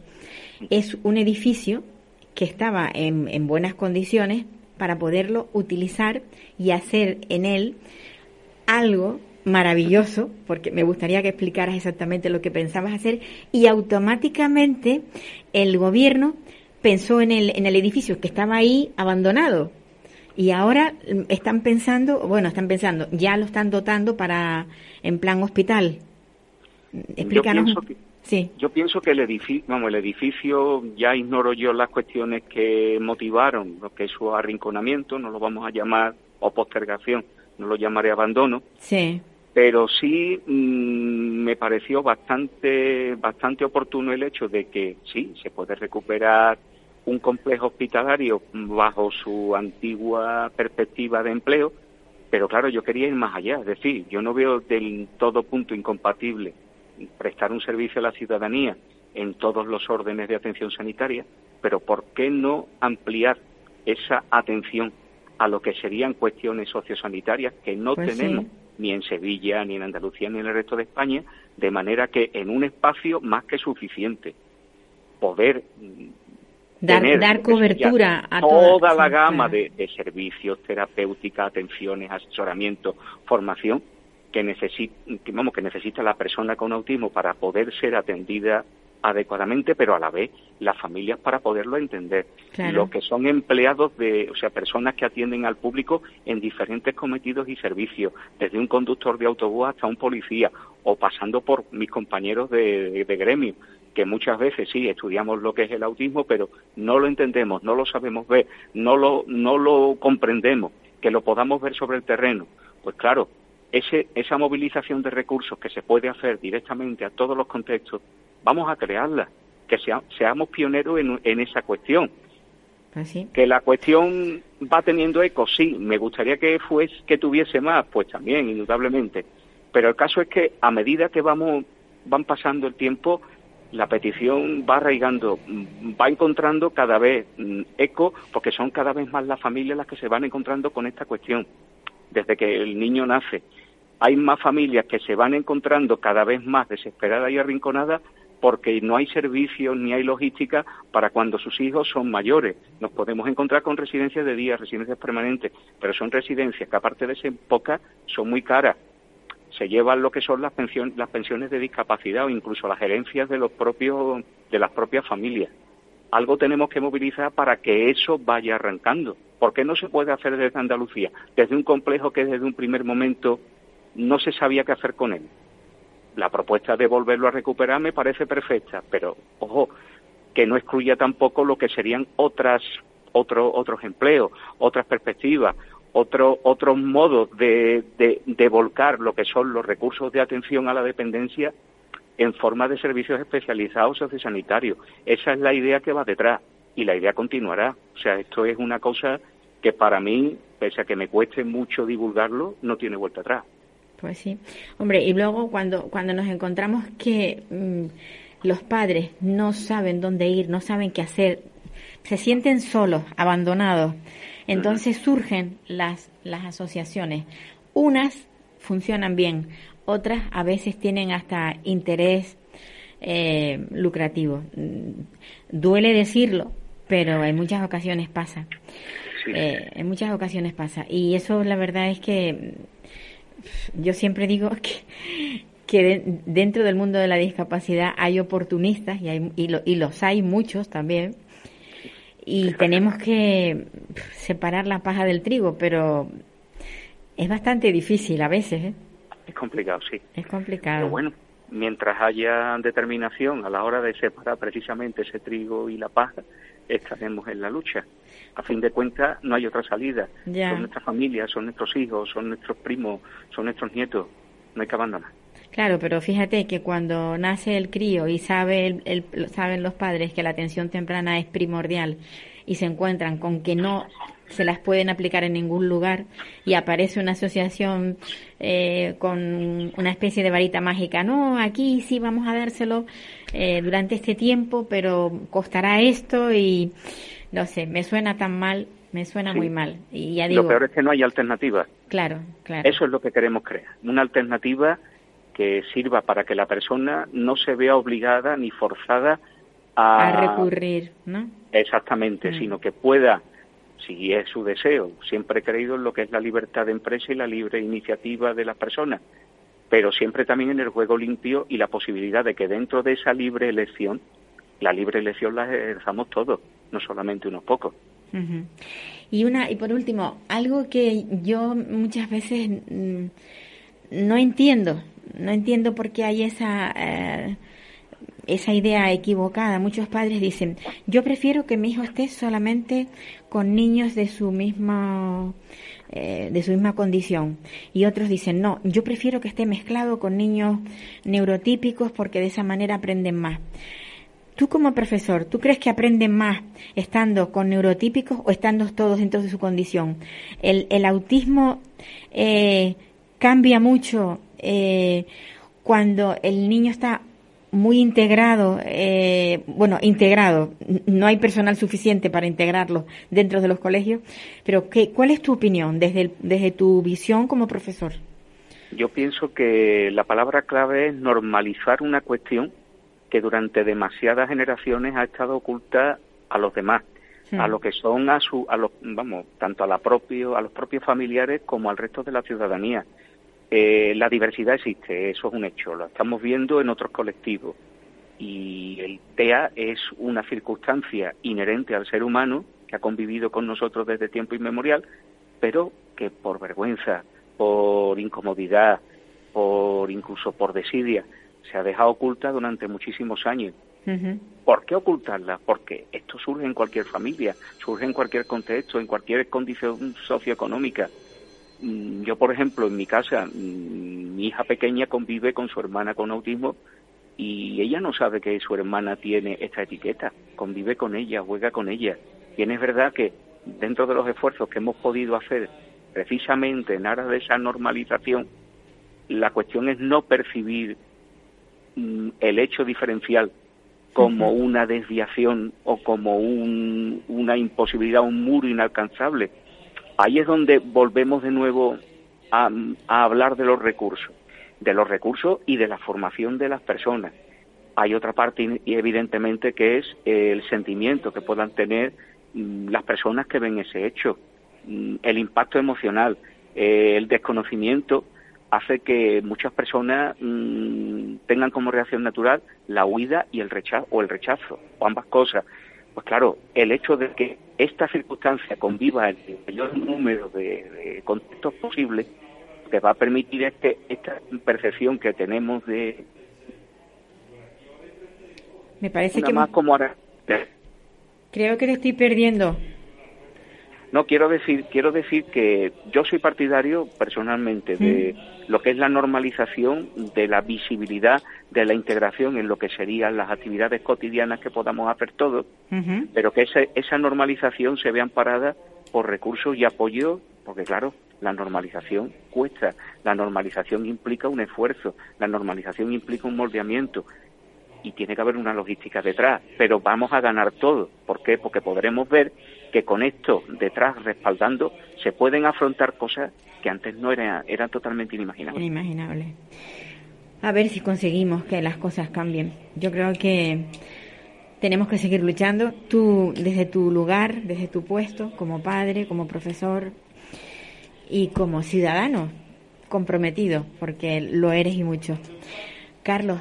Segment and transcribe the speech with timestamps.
[0.70, 1.82] es un edificio
[2.34, 4.44] que estaba en, en buenas condiciones
[4.76, 6.22] para poderlo utilizar
[6.58, 7.76] y hacer en él
[8.66, 15.02] algo maravilloso, porque me gustaría que explicaras exactamente lo que pensabas hacer, y automáticamente
[15.52, 16.36] el gobierno
[16.80, 19.72] pensó en el, en el edificio que estaba ahí abandonado.
[20.36, 20.94] Y ahora
[21.28, 24.66] están pensando, bueno, están pensando, ya lo están dotando para
[25.02, 25.98] en plan hospital.
[27.16, 27.74] Explícanos.
[27.74, 28.50] Yo pienso que, sí.
[28.58, 33.78] yo pienso que el edificio, vamos, el edificio, ya ignoro yo las cuestiones que motivaron
[33.80, 37.24] lo que es su arrinconamiento, no lo vamos a llamar o postergación,
[37.58, 38.62] no lo llamaré abandono.
[38.78, 39.20] Sí
[39.52, 45.74] pero sí mm, me pareció bastante bastante oportuno el hecho de que sí se puede
[45.74, 46.58] recuperar
[47.04, 51.72] un complejo hospitalario bajo su antigua perspectiva de empleo,
[52.30, 55.74] pero claro, yo quería ir más allá, es decir, yo no veo del todo punto
[55.74, 56.54] incompatible
[57.18, 58.76] prestar un servicio a la ciudadanía
[59.14, 61.24] en todos los órdenes de atención sanitaria,
[61.60, 63.38] pero ¿por qué no ampliar
[63.84, 64.92] esa atención
[65.38, 68.46] a lo que serían cuestiones sociosanitarias que no pues tenemos?
[68.78, 71.22] ni en Sevilla, ni en Andalucía, ni en el resto de España,
[71.56, 74.34] de manera que en un espacio más que suficiente
[75.20, 75.62] poder
[76.82, 83.82] dar, dar cobertura a toda, la gama de, servicios, terapéutica, atenciones, asesoramiento, formación
[84.30, 84.94] que, necesita,
[85.32, 88.64] vamos, que necesita la persona con autismo para poder ser atendida
[89.02, 90.30] adecuadamente, pero a la vez
[90.60, 92.26] las familias para poderlo entender.
[92.72, 97.48] Lo que son empleados de, o sea, personas que atienden al público en diferentes cometidos
[97.48, 100.50] y servicios, desde un conductor de autobús hasta un policía,
[100.84, 103.54] o pasando por mis compañeros de, gremio,
[103.94, 107.74] que muchas veces sí estudiamos lo que es el autismo, pero no lo entendemos, no
[107.74, 112.46] lo sabemos ver, no lo, no lo comprendemos, que lo podamos ver sobre el terreno.
[112.82, 113.28] Pues claro,
[113.70, 118.00] ese, esa movilización de recursos que se puede hacer directamente a todos los contextos
[118.44, 119.28] vamos a crearla,
[119.68, 122.10] que seamos pioneros en, esa cuestión.
[122.92, 125.76] Pues que la cuestión va teniendo eco, sí.
[125.78, 129.24] Me gustaría que fuese, que tuviese más, pues también, indudablemente.
[129.72, 131.64] Pero el caso es que a medida que vamos,
[132.04, 133.22] van pasando el tiempo,
[133.72, 135.38] la petición va arraigando,
[136.00, 139.96] va encontrando cada vez mm, eco, porque son cada vez más las familias las que
[139.96, 141.46] se van encontrando con esta cuestión,
[142.10, 143.42] desde que el niño nace.
[143.98, 148.02] Hay más familias que se van encontrando cada vez más desesperadas y arrinconadas
[148.40, 152.56] porque no hay servicios ni hay logística para cuando sus hijos son mayores.
[152.80, 157.14] Nos podemos encontrar con residencias de día, residencias permanentes, pero son residencias que aparte de
[157.14, 158.76] ser pocas, son muy caras
[159.62, 163.28] se llevan lo que son las pensiones, las pensiones de discapacidad o incluso las gerencias
[163.28, 165.50] de los propios de las propias familias.
[166.10, 169.16] Algo tenemos que movilizar para que eso vaya arrancando.
[169.38, 171.12] ¿Por qué no se puede hacer desde Andalucía?
[171.36, 173.38] Desde un complejo que desde un primer momento
[173.94, 175.28] no se sabía qué hacer con él.
[176.16, 179.68] La propuesta de volverlo a recuperar me parece perfecta, pero ojo,
[180.34, 182.64] que no excluya tampoco lo que serían otras
[183.12, 185.54] otro, otros empleos, otras perspectivas,
[185.92, 190.82] otro, otros modos de, de, volcar lo que son los recursos de atención a la
[190.82, 191.52] dependencia
[192.18, 194.78] en forma de servicios especializados sociosanitarios.
[195.06, 196.40] Esa es la idea que va detrás
[196.74, 197.76] y la idea continuará.
[197.94, 199.20] O sea, esto es una cosa
[199.60, 203.44] que para mí, pese a que me cueste mucho divulgarlo, no tiene vuelta atrás.
[204.00, 204.38] Pues sí.
[204.78, 210.48] Hombre, y luego cuando, cuando nos encontramos que mm, los padres no saben dónde ir,
[210.48, 211.40] no saben qué hacer,
[212.02, 213.94] se sienten solos, abandonados,
[214.46, 217.24] entonces surgen las, las asociaciones.
[217.74, 218.26] Unas
[218.58, 219.48] funcionan bien,
[219.84, 222.36] otras a veces tienen hasta interés
[223.00, 224.42] eh, lucrativo.
[225.50, 226.52] Duele decirlo,
[226.88, 228.46] pero en muchas ocasiones pasa.
[229.26, 230.86] Eh, en muchas ocasiones pasa.
[230.88, 232.54] Y eso la verdad es que
[233.74, 239.32] yo siempre digo que, que dentro del mundo de la discapacidad hay oportunistas y, hay,
[239.36, 241.16] y, y los hay muchos también
[242.24, 243.66] y tenemos que
[244.12, 246.08] separar la paja del trigo, pero
[247.16, 248.64] es bastante difícil a veces.
[248.64, 248.74] ¿eh?
[249.26, 250.00] Es complicado, sí.
[250.14, 250.78] Es complicado.
[250.78, 251.12] Pero bueno,
[251.50, 256.22] mientras haya determinación a la hora de separar precisamente ese trigo y la paja,
[256.68, 257.84] estaremos en la lucha.
[258.34, 260.08] A fin de cuentas, no hay otra salida.
[260.24, 263.00] Son nuestras familias, son nuestros hijos, son nuestros primos,
[263.34, 264.06] son nuestros nietos.
[264.54, 265.10] No hay que abandonar.
[265.52, 270.22] Claro, pero fíjate que cuando nace el crío y sabe el, saben los padres que
[270.22, 271.98] la atención temprana es primordial
[272.46, 273.86] y se encuentran con que no
[274.28, 276.04] se las pueden aplicar en ningún lugar
[276.46, 277.98] y aparece una asociación
[278.40, 281.04] eh, con una especie de varita mágica.
[281.04, 282.86] No, aquí sí vamos a dárselo
[283.34, 286.72] eh, durante este tiempo, pero costará esto y
[287.30, 289.76] no sé, me suena tan mal, me suena muy mal.
[289.90, 291.66] Y ya digo, lo peor es que no hay alternativa.
[291.88, 292.66] Claro, claro.
[292.66, 294.78] Eso es lo que queremos crear, una alternativa
[295.32, 299.18] que sirva para que la persona no se vea obligada ni forzada
[299.74, 301.28] a, a recurrir, ¿no?
[301.52, 302.38] Exactamente, mm.
[302.38, 303.22] sino que pueda,
[303.86, 307.12] si es su deseo, siempre he creído en lo que es la libertad de empresa
[307.12, 309.00] y la libre iniciativa de las personas,
[309.68, 313.12] pero siempre también en el juego limpio y la posibilidad de que dentro de esa
[313.12, 314.00] libre elección,
[314.60, 317.74] la libre elección la ejerzamos todos, no solamente unos pocos.
[319.10, 323.06] Y una y por último, algo que yo muchas veces mm,
[323.90, 324.82] no entiendo,
[325.18, 327.36] no entiendo por qué hay esa, eh,
[328.26, 329.58] esa idea equivocada.
[329.58, 330.56] Muchos padres dicen,
[330.86, 332.88] yo prefiero que mi hijo esté solamente
[333.28, 335.32] con niños de su misma
[335.94, 337.36] eh, de su misma condición.
[337.74, 340.58] Y otros dicen, no, yo prefiero que esté mezclado con niños
[341.04, 343.38] neurotípicos porque de esa manera aprenden más.
[344.34, 346.40] Tú como profesor, ¿tú crees que aprenden más
[346.74, 349.98] estando con neurotípicos o estando todos dentro de su condición?
[350.40, 351.60] El, el autismo
[352.10, 352.76] eh,
[353.18, 355.06] cambia mucho eh,
[355.62, 357.00] cuando el niño está
[357.52, 360.54] muy integrado, eh, bueno, integrado,
[360.86, 364.00] no hay personal suficiente para integrarlo dentro de los colegios,
[364.44, 367.92] pero ¿qué, ¿cuál es tu opinión desde, desde tu visión como profesor?
[368.74, 372.52] Yo pienso que la palabra clave es normalizar una cuestión
[373.10, 375.98] que durante demasiadas generaciones ha estado oculta
[376.30, 376.82] a los demás,
[377.32, 380.52] a lo que son a su, a los, vamos, tanto a la propio, a los
[380.52, 382.84] propios familiares como al resto de la ciudadanía.
[383.54, 387.54] Eh, la diversidad existe, eso es un hecho, lo estamos viendo en otros colectivos.
[388.18, 393.86] Y el TEA es una circunstancia inherente al ser humano que ha convivido con nosotros
[393.86, 394.84] desde tiempo inmemorial,
[395.38, 397.04] pero que por vergüenza,
[397.36, 398.80] por incomodidad,
[399.34, 401.04] por incluso por desidia,
[401.50, 403.52] se ha dejado oculta durante muchísimos años.
[404.46, 405.38] ¿Por qué ocultarla?
[405.44, 410.88] Porque esto surge en cualquier familia, surge en cualquier contexto, en cualquier condición socioeconómica.
[411.62, 415.94] Mm, yo, por ejemplo, en mi casa, mm, mi hija pequeña convive con su hermana
[415.94, 416.56] con autismo
[417.16, 421.68] y ella no sabe que su hermana tiene esta etiqueta, convive con ella, juega con
[421.68, 421.96] ella.
[422.36, 423.12] Y es verdad que
[423.44, 425.48] dentro de los esfuerzos que hemos podido hacer
[425.92, 428.26] precisamente en aras de esa normalización,
[429.08, 430.76] la cuestión es no percibir
[431.76, 433.30] mm, el hecho diferencial
[433.92, 439.30] como una desviación o como una imposibilidad, un muro inalcanzable.
[439.96, 441.76] Ahí es donde volvemos de nuevo
[442.30, 442.50] a,
[442.88, 444.10] hablar de los recursos,
[444.60, 447.12] de los recursos y de la formación de las personas.
[447.76, 451.92] Hay otra parte, evidentemente, que es el sentimiento que puedan tener
[452.34, 454.18] mm, las personas que ven ese hecho,
[454.66, 456.16] mm, el impacto emocional,
[456.54, 458.04] eh, el desconocimiento
[458.50, 464.02] hace que muchas personas mm, tengan como reacción natural la huida y el rechazo o
[464.02, 465.44] el rechazo o ambas cosas.
[465.94, 471.54] Pues claro, el hecho de que esta circunstancia conviva en el mayor número de, contextos
[471.54, 472.06] posibles
[472.70, 476.04] te va a permitir este, esta percepción que tenemos de
[478.80, 479.94] me parece que más como ahora.
[481.30, 482.56] Creo que le estoy perdiendo
[483.92, 488.16] no, quiero decir, quiero decir que yo soy partidario personalmente de
[488.48, 493.18] lo que es la normalización de la visibilidad de la integración en lo que serían
[493.18, 495.44] las actividades cotidianas que podamos hacer todos,
[496.14, 498.56] pero que esa normalización se vea amparada
[498.92, 502.74] por recursos y apoyo, porque claro, la normalización cuesta,
[503.04, 507.04] la normalización implica un esfuerzo, la normalización implica un moldeamiento,
[507.82, 510.88] y tiene que haber una logística detrás, pero vamos a ganar todo.
[511.06, 511.38] ¿Por qué?
[511.38, 512.32] Porque podremos ver
[512.72, 514.72] que con esto detrás respaldando
[515.02, 518.62] se pueden afrontar cosas que antes no eran, eran totalmente inimaginables.
[518.62, 519.34] Inimaginable.
[520.42, 522.52] A ver si conseguimos que las cosas cambien.
[522.74, 523.66] Yo creo que
[524.60, 525.72] tenemos que seguir luchando.
[525.88, 529.92] Tú, desde tu lugar, desde tu puesto, como padre, como profesor
[531.08, 532.30] y como ciudadano
[532.88, 535.18] comprometido, porque lo eres y mucho.
[536.02, 536.40] Carlos,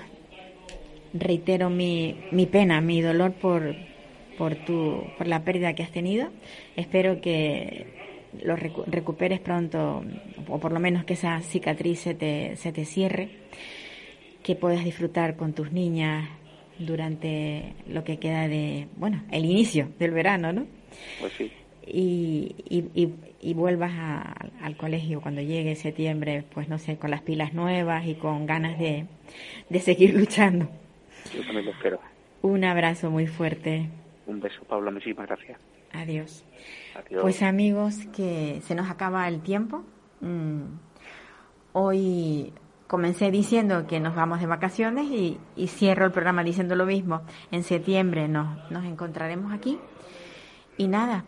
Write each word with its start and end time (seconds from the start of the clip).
reitero 1.14 1.70
mi, 1.70 2.16
mi 2.32 2.46
pena, 2.46 2.82
mi 2.82 3.02
dolor 3.02 3.34
por, 3.34 3.76
por, 4.38 4.56
tu, 4.56 5.04
por 5.18 5.28
la 5.28 5.44
pérdida 5.44 5.74
que 5.74 5.84
has 5.84 5.92
tenido. 5.92 6.30
Espero 6.76 7.22
que 7.22 7.88
lo 8.44 8.56
recuperes 8.56 9.40
pronto, 9.40 10.04
o 10.48 10.60
por 10.60 10.72
lo 10.72 10.80
menos 10.80 11.04
que 11.04 11.14
esa 11.14 11.42
cicatriz 11.42 12.00
se 12.00 12.14
te, 12.14 12.56
se 12.56 12.72
te 12.72 12.86
cierre, 12.86 13.30
que 14.44 14.56
puedas 14.56 14.84
disfrutar 14.84 15.36
con 15.36 15.54
tus 15.54 15.72
niñas 15.72 16.30
durante 16.80 17.74
lo 17.88 18.04
que 18.04 18.18
queda 18.18 18.48
de, 18.48 18.88
bueno, 18.96 19.24
el 19.32 19.46
inicio 19.46 19.90
del 20.00 20.12
verano, 20.12 20.54
¿no? 20.54 20.66
Pues 21.20 21.34
sí. 21.34 21.52
Y, 21.86 22.56
y, 22.70 23.10
y, 23.42 23.54
vuelvas 23.54 23.92
al 24.62 24.78
colegio 24.78 25.20
cuando 25.20 25.42
llegue 25.42 25.76
septiembre, 25.76 26.44
pues 26.54 26.70
no 26.70 26.78
sé, 26.78 26.98
con 26.98 27.10
las 27.12 27.22
pilas 27.22 27.54
nuevas 27.54 28.06
y 28.08 28.14
con 28.14 28.46
ganas 28.46 28.80
de, 28.80 29.08
de 29.70 29.80
seguir 29.80 30.14
luchando. 30.18 30.70
Yo 31.34 31.44
también 31.44 31.66
lo 31.66 31.72
espero. 31.72 32.00
Un 32.42 32.64
abrazo 32.64 33.10
muy 33.10 33.28
fuerte. 33.28 33.90
Un 34.26 34.40
beso, 34.40 34.64
Pablo. 34.66 34.92
Muchísimas 34.92 35.28
gracias. 35.28 35.60
Adiós. 35.94 36.46
Pues 37.22 37.42
amigos, 37.42 37.96
que 38.16 38.62
se 38.62 38.76
nos 38.76 38.90
acaba 38.90 39.28
el 39.28 39.42
tiempo. 39.42 39.84
Mm. 40.22 40.64
Hoy 41.74 42.54
comencé 42.88 43.32
diciendo 43.32 43.88
que 43.88 44.00
nos 44.00 44.16
vamos 44.16 44.42
de 44.42 44.48
vacaciones 44.48 45.06
y, 45.06 45.40
cierro 45.68 46.06
el 46.06 46.12
programa 46.12 46.44
diciendo 46.44 46.76
lo 46.76 46.86
mismo. 46.86 47.22
En 47.52 47.64
septiembre 47.64 48.28
nos, 48.28 48.70
nos 48.72 48.86
encontraremos 48.86 49.54
aquí. 49.54 49.80
Y 50.78 50.88
nada, 50.88 51.26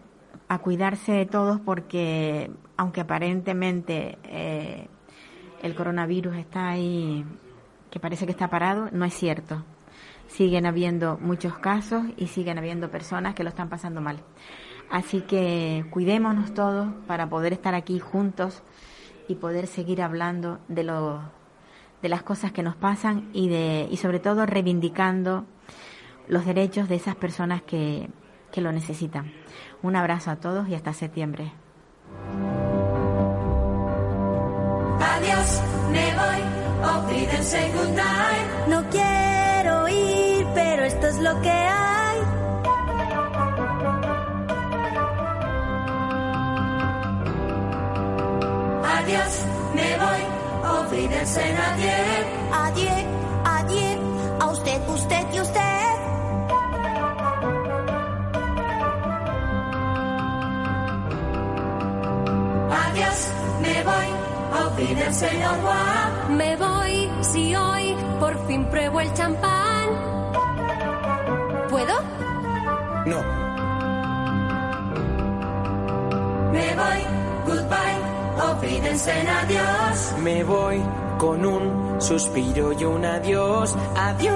a 0.47 0.59
cuidarse 0.59 1.13
de 1.13 1.25
todos 1.25 1.59
porque 1.61 2.49
aunque 2.75 3.01
aparentemente 3.01 4.17
eh, 4.23 4.87
el 5.61 5.75
coronavirus 5.75 6.35
está 6.37 6.69
ahí, 6.69 7.23
que 7.91 7.99
parece 7.99 8.25
que 8.25 8.31
está 8.31 8.49
parado, 8.49 8.89
no 8.91 9.05
es 9.05 9.13
cierto 9.13 9.63
siguen 10.35 10.65
habiendo 10.65 11.17
muchos 11.21 11.57
casos 11.59 12.03
y 12.17 12.27
siguen 12.27 12.57
habiendo 12.57 12.89
personas 12.89 13.35
que 13.35 13.43
lo 13.43 13.49
están 13.49 13.69
pasando 13.69 14.01
mal. 14.01 14.23
Así 14.89 15.21
que 15.21 15.85
cuidémonos 15.91 16.53
todos 16.53 16.91
para 17.07 17.29
poder 17.29 17.53
estar 17.53 17.75
aquí 17.75 17.99
juntos 17.99 18.63
y 19.27 19.35
poder 19.35 19.67
seguir 19.67 20.01
hablando 20.01 20.59
de 20.67 20.83
de 22.01 22.09
las 22.09 22.23
cosas 22.23 22.51
que 22.51 22.63
nos 22.63 22.75
pasan 22.75 23.29
y 23.31 23.47
de 23.47 23.87
y 23.89 23.97
sobre 23.97 24.19
todo 24.19 24.45
reivindicando 24.45 25.45
los 26.27 26.45
derechos 26.45 26.89
de 26.89 26.95
esas 26.95 27.15
personas 27.15 27.61
que, 27.61 28.09
que 28.51 28.61
lo 28.61 28.71
necesitan. 28.71 29.31
Un 29.81 29.95
abrazo 29.95 30.31
a 30.31 30.37
todos 30.37 30.67
y 30.67 30.75
hasta 30.75 30.93
septiembre. 30.93 31.51
Adiós, 34.99 35.61
voy, 36.15 36.41
No 38.67 38.89
quiero 38.89 39.32
pero 40.75 40.85
esto 40.85 41.05
es 41.05 41.19
lo 41.19 41.39
que 41.41 41.51
hay. 41.51 42.17
Adiós, 48.97 49.45
me 49.75 49.97
voy, 50.03 50.21
olvídense 50.79 51.53
nadie. 51.53 51.93
Adiós, 52.65 53.03
adiós, 53.45 53.97
a 54.39 54.45
usted, 54.47 54.89
usted 54.89 55.25
y 55.33 55.39
usted. 55.41 55.95
Adiós, 62.83 63.27
me 63.61 63.83
voy, 63.83 64.09
olvídense 64.65 65.29
no 65.37 66.35
Me 66.35 66.55
voy, 66.55 67.11
si 67.21 67.55
hoy 67.55 67.95
por 68.19 68.47
fin 68.47 68.65
pruebo 68.65 69.01
el 69.01 69.13
champán. 69.13 69.72
¿Puedo? 71.73 71.99
No. 73.07 73.19
Me 76.51 76.75
voy, 76.75 77.01
goodbye, 77.47 77.99
olvídense 78.47 79.19
en 79.19 79.27
adiós. 79.27 80.13
Me 80.21 80.43
voy 80.43 80.83
con 81.17 81.43
un 81.43 81.99
suspiro 81.99 82.73
y 82.79 82.83
un 82.83 83.03
adiós. 83.03 83.75
Adiós. 83.95 84.35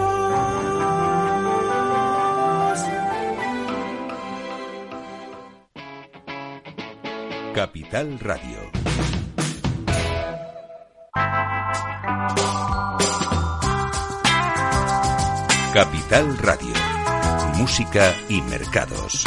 Capital 7.53 8.19
Radio. 8.19 8.57
Capital 15.71 16.37
Radio 16.39 16.86
música 17.57 18.15
y 18.29 18.41
mercados. 18.41 19.25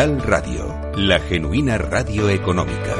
Radio, 0.00 0.80
la 0.96 1.20
genuina 1.20 1.76
radio 1.76 2.30
económica. 2.30 2.99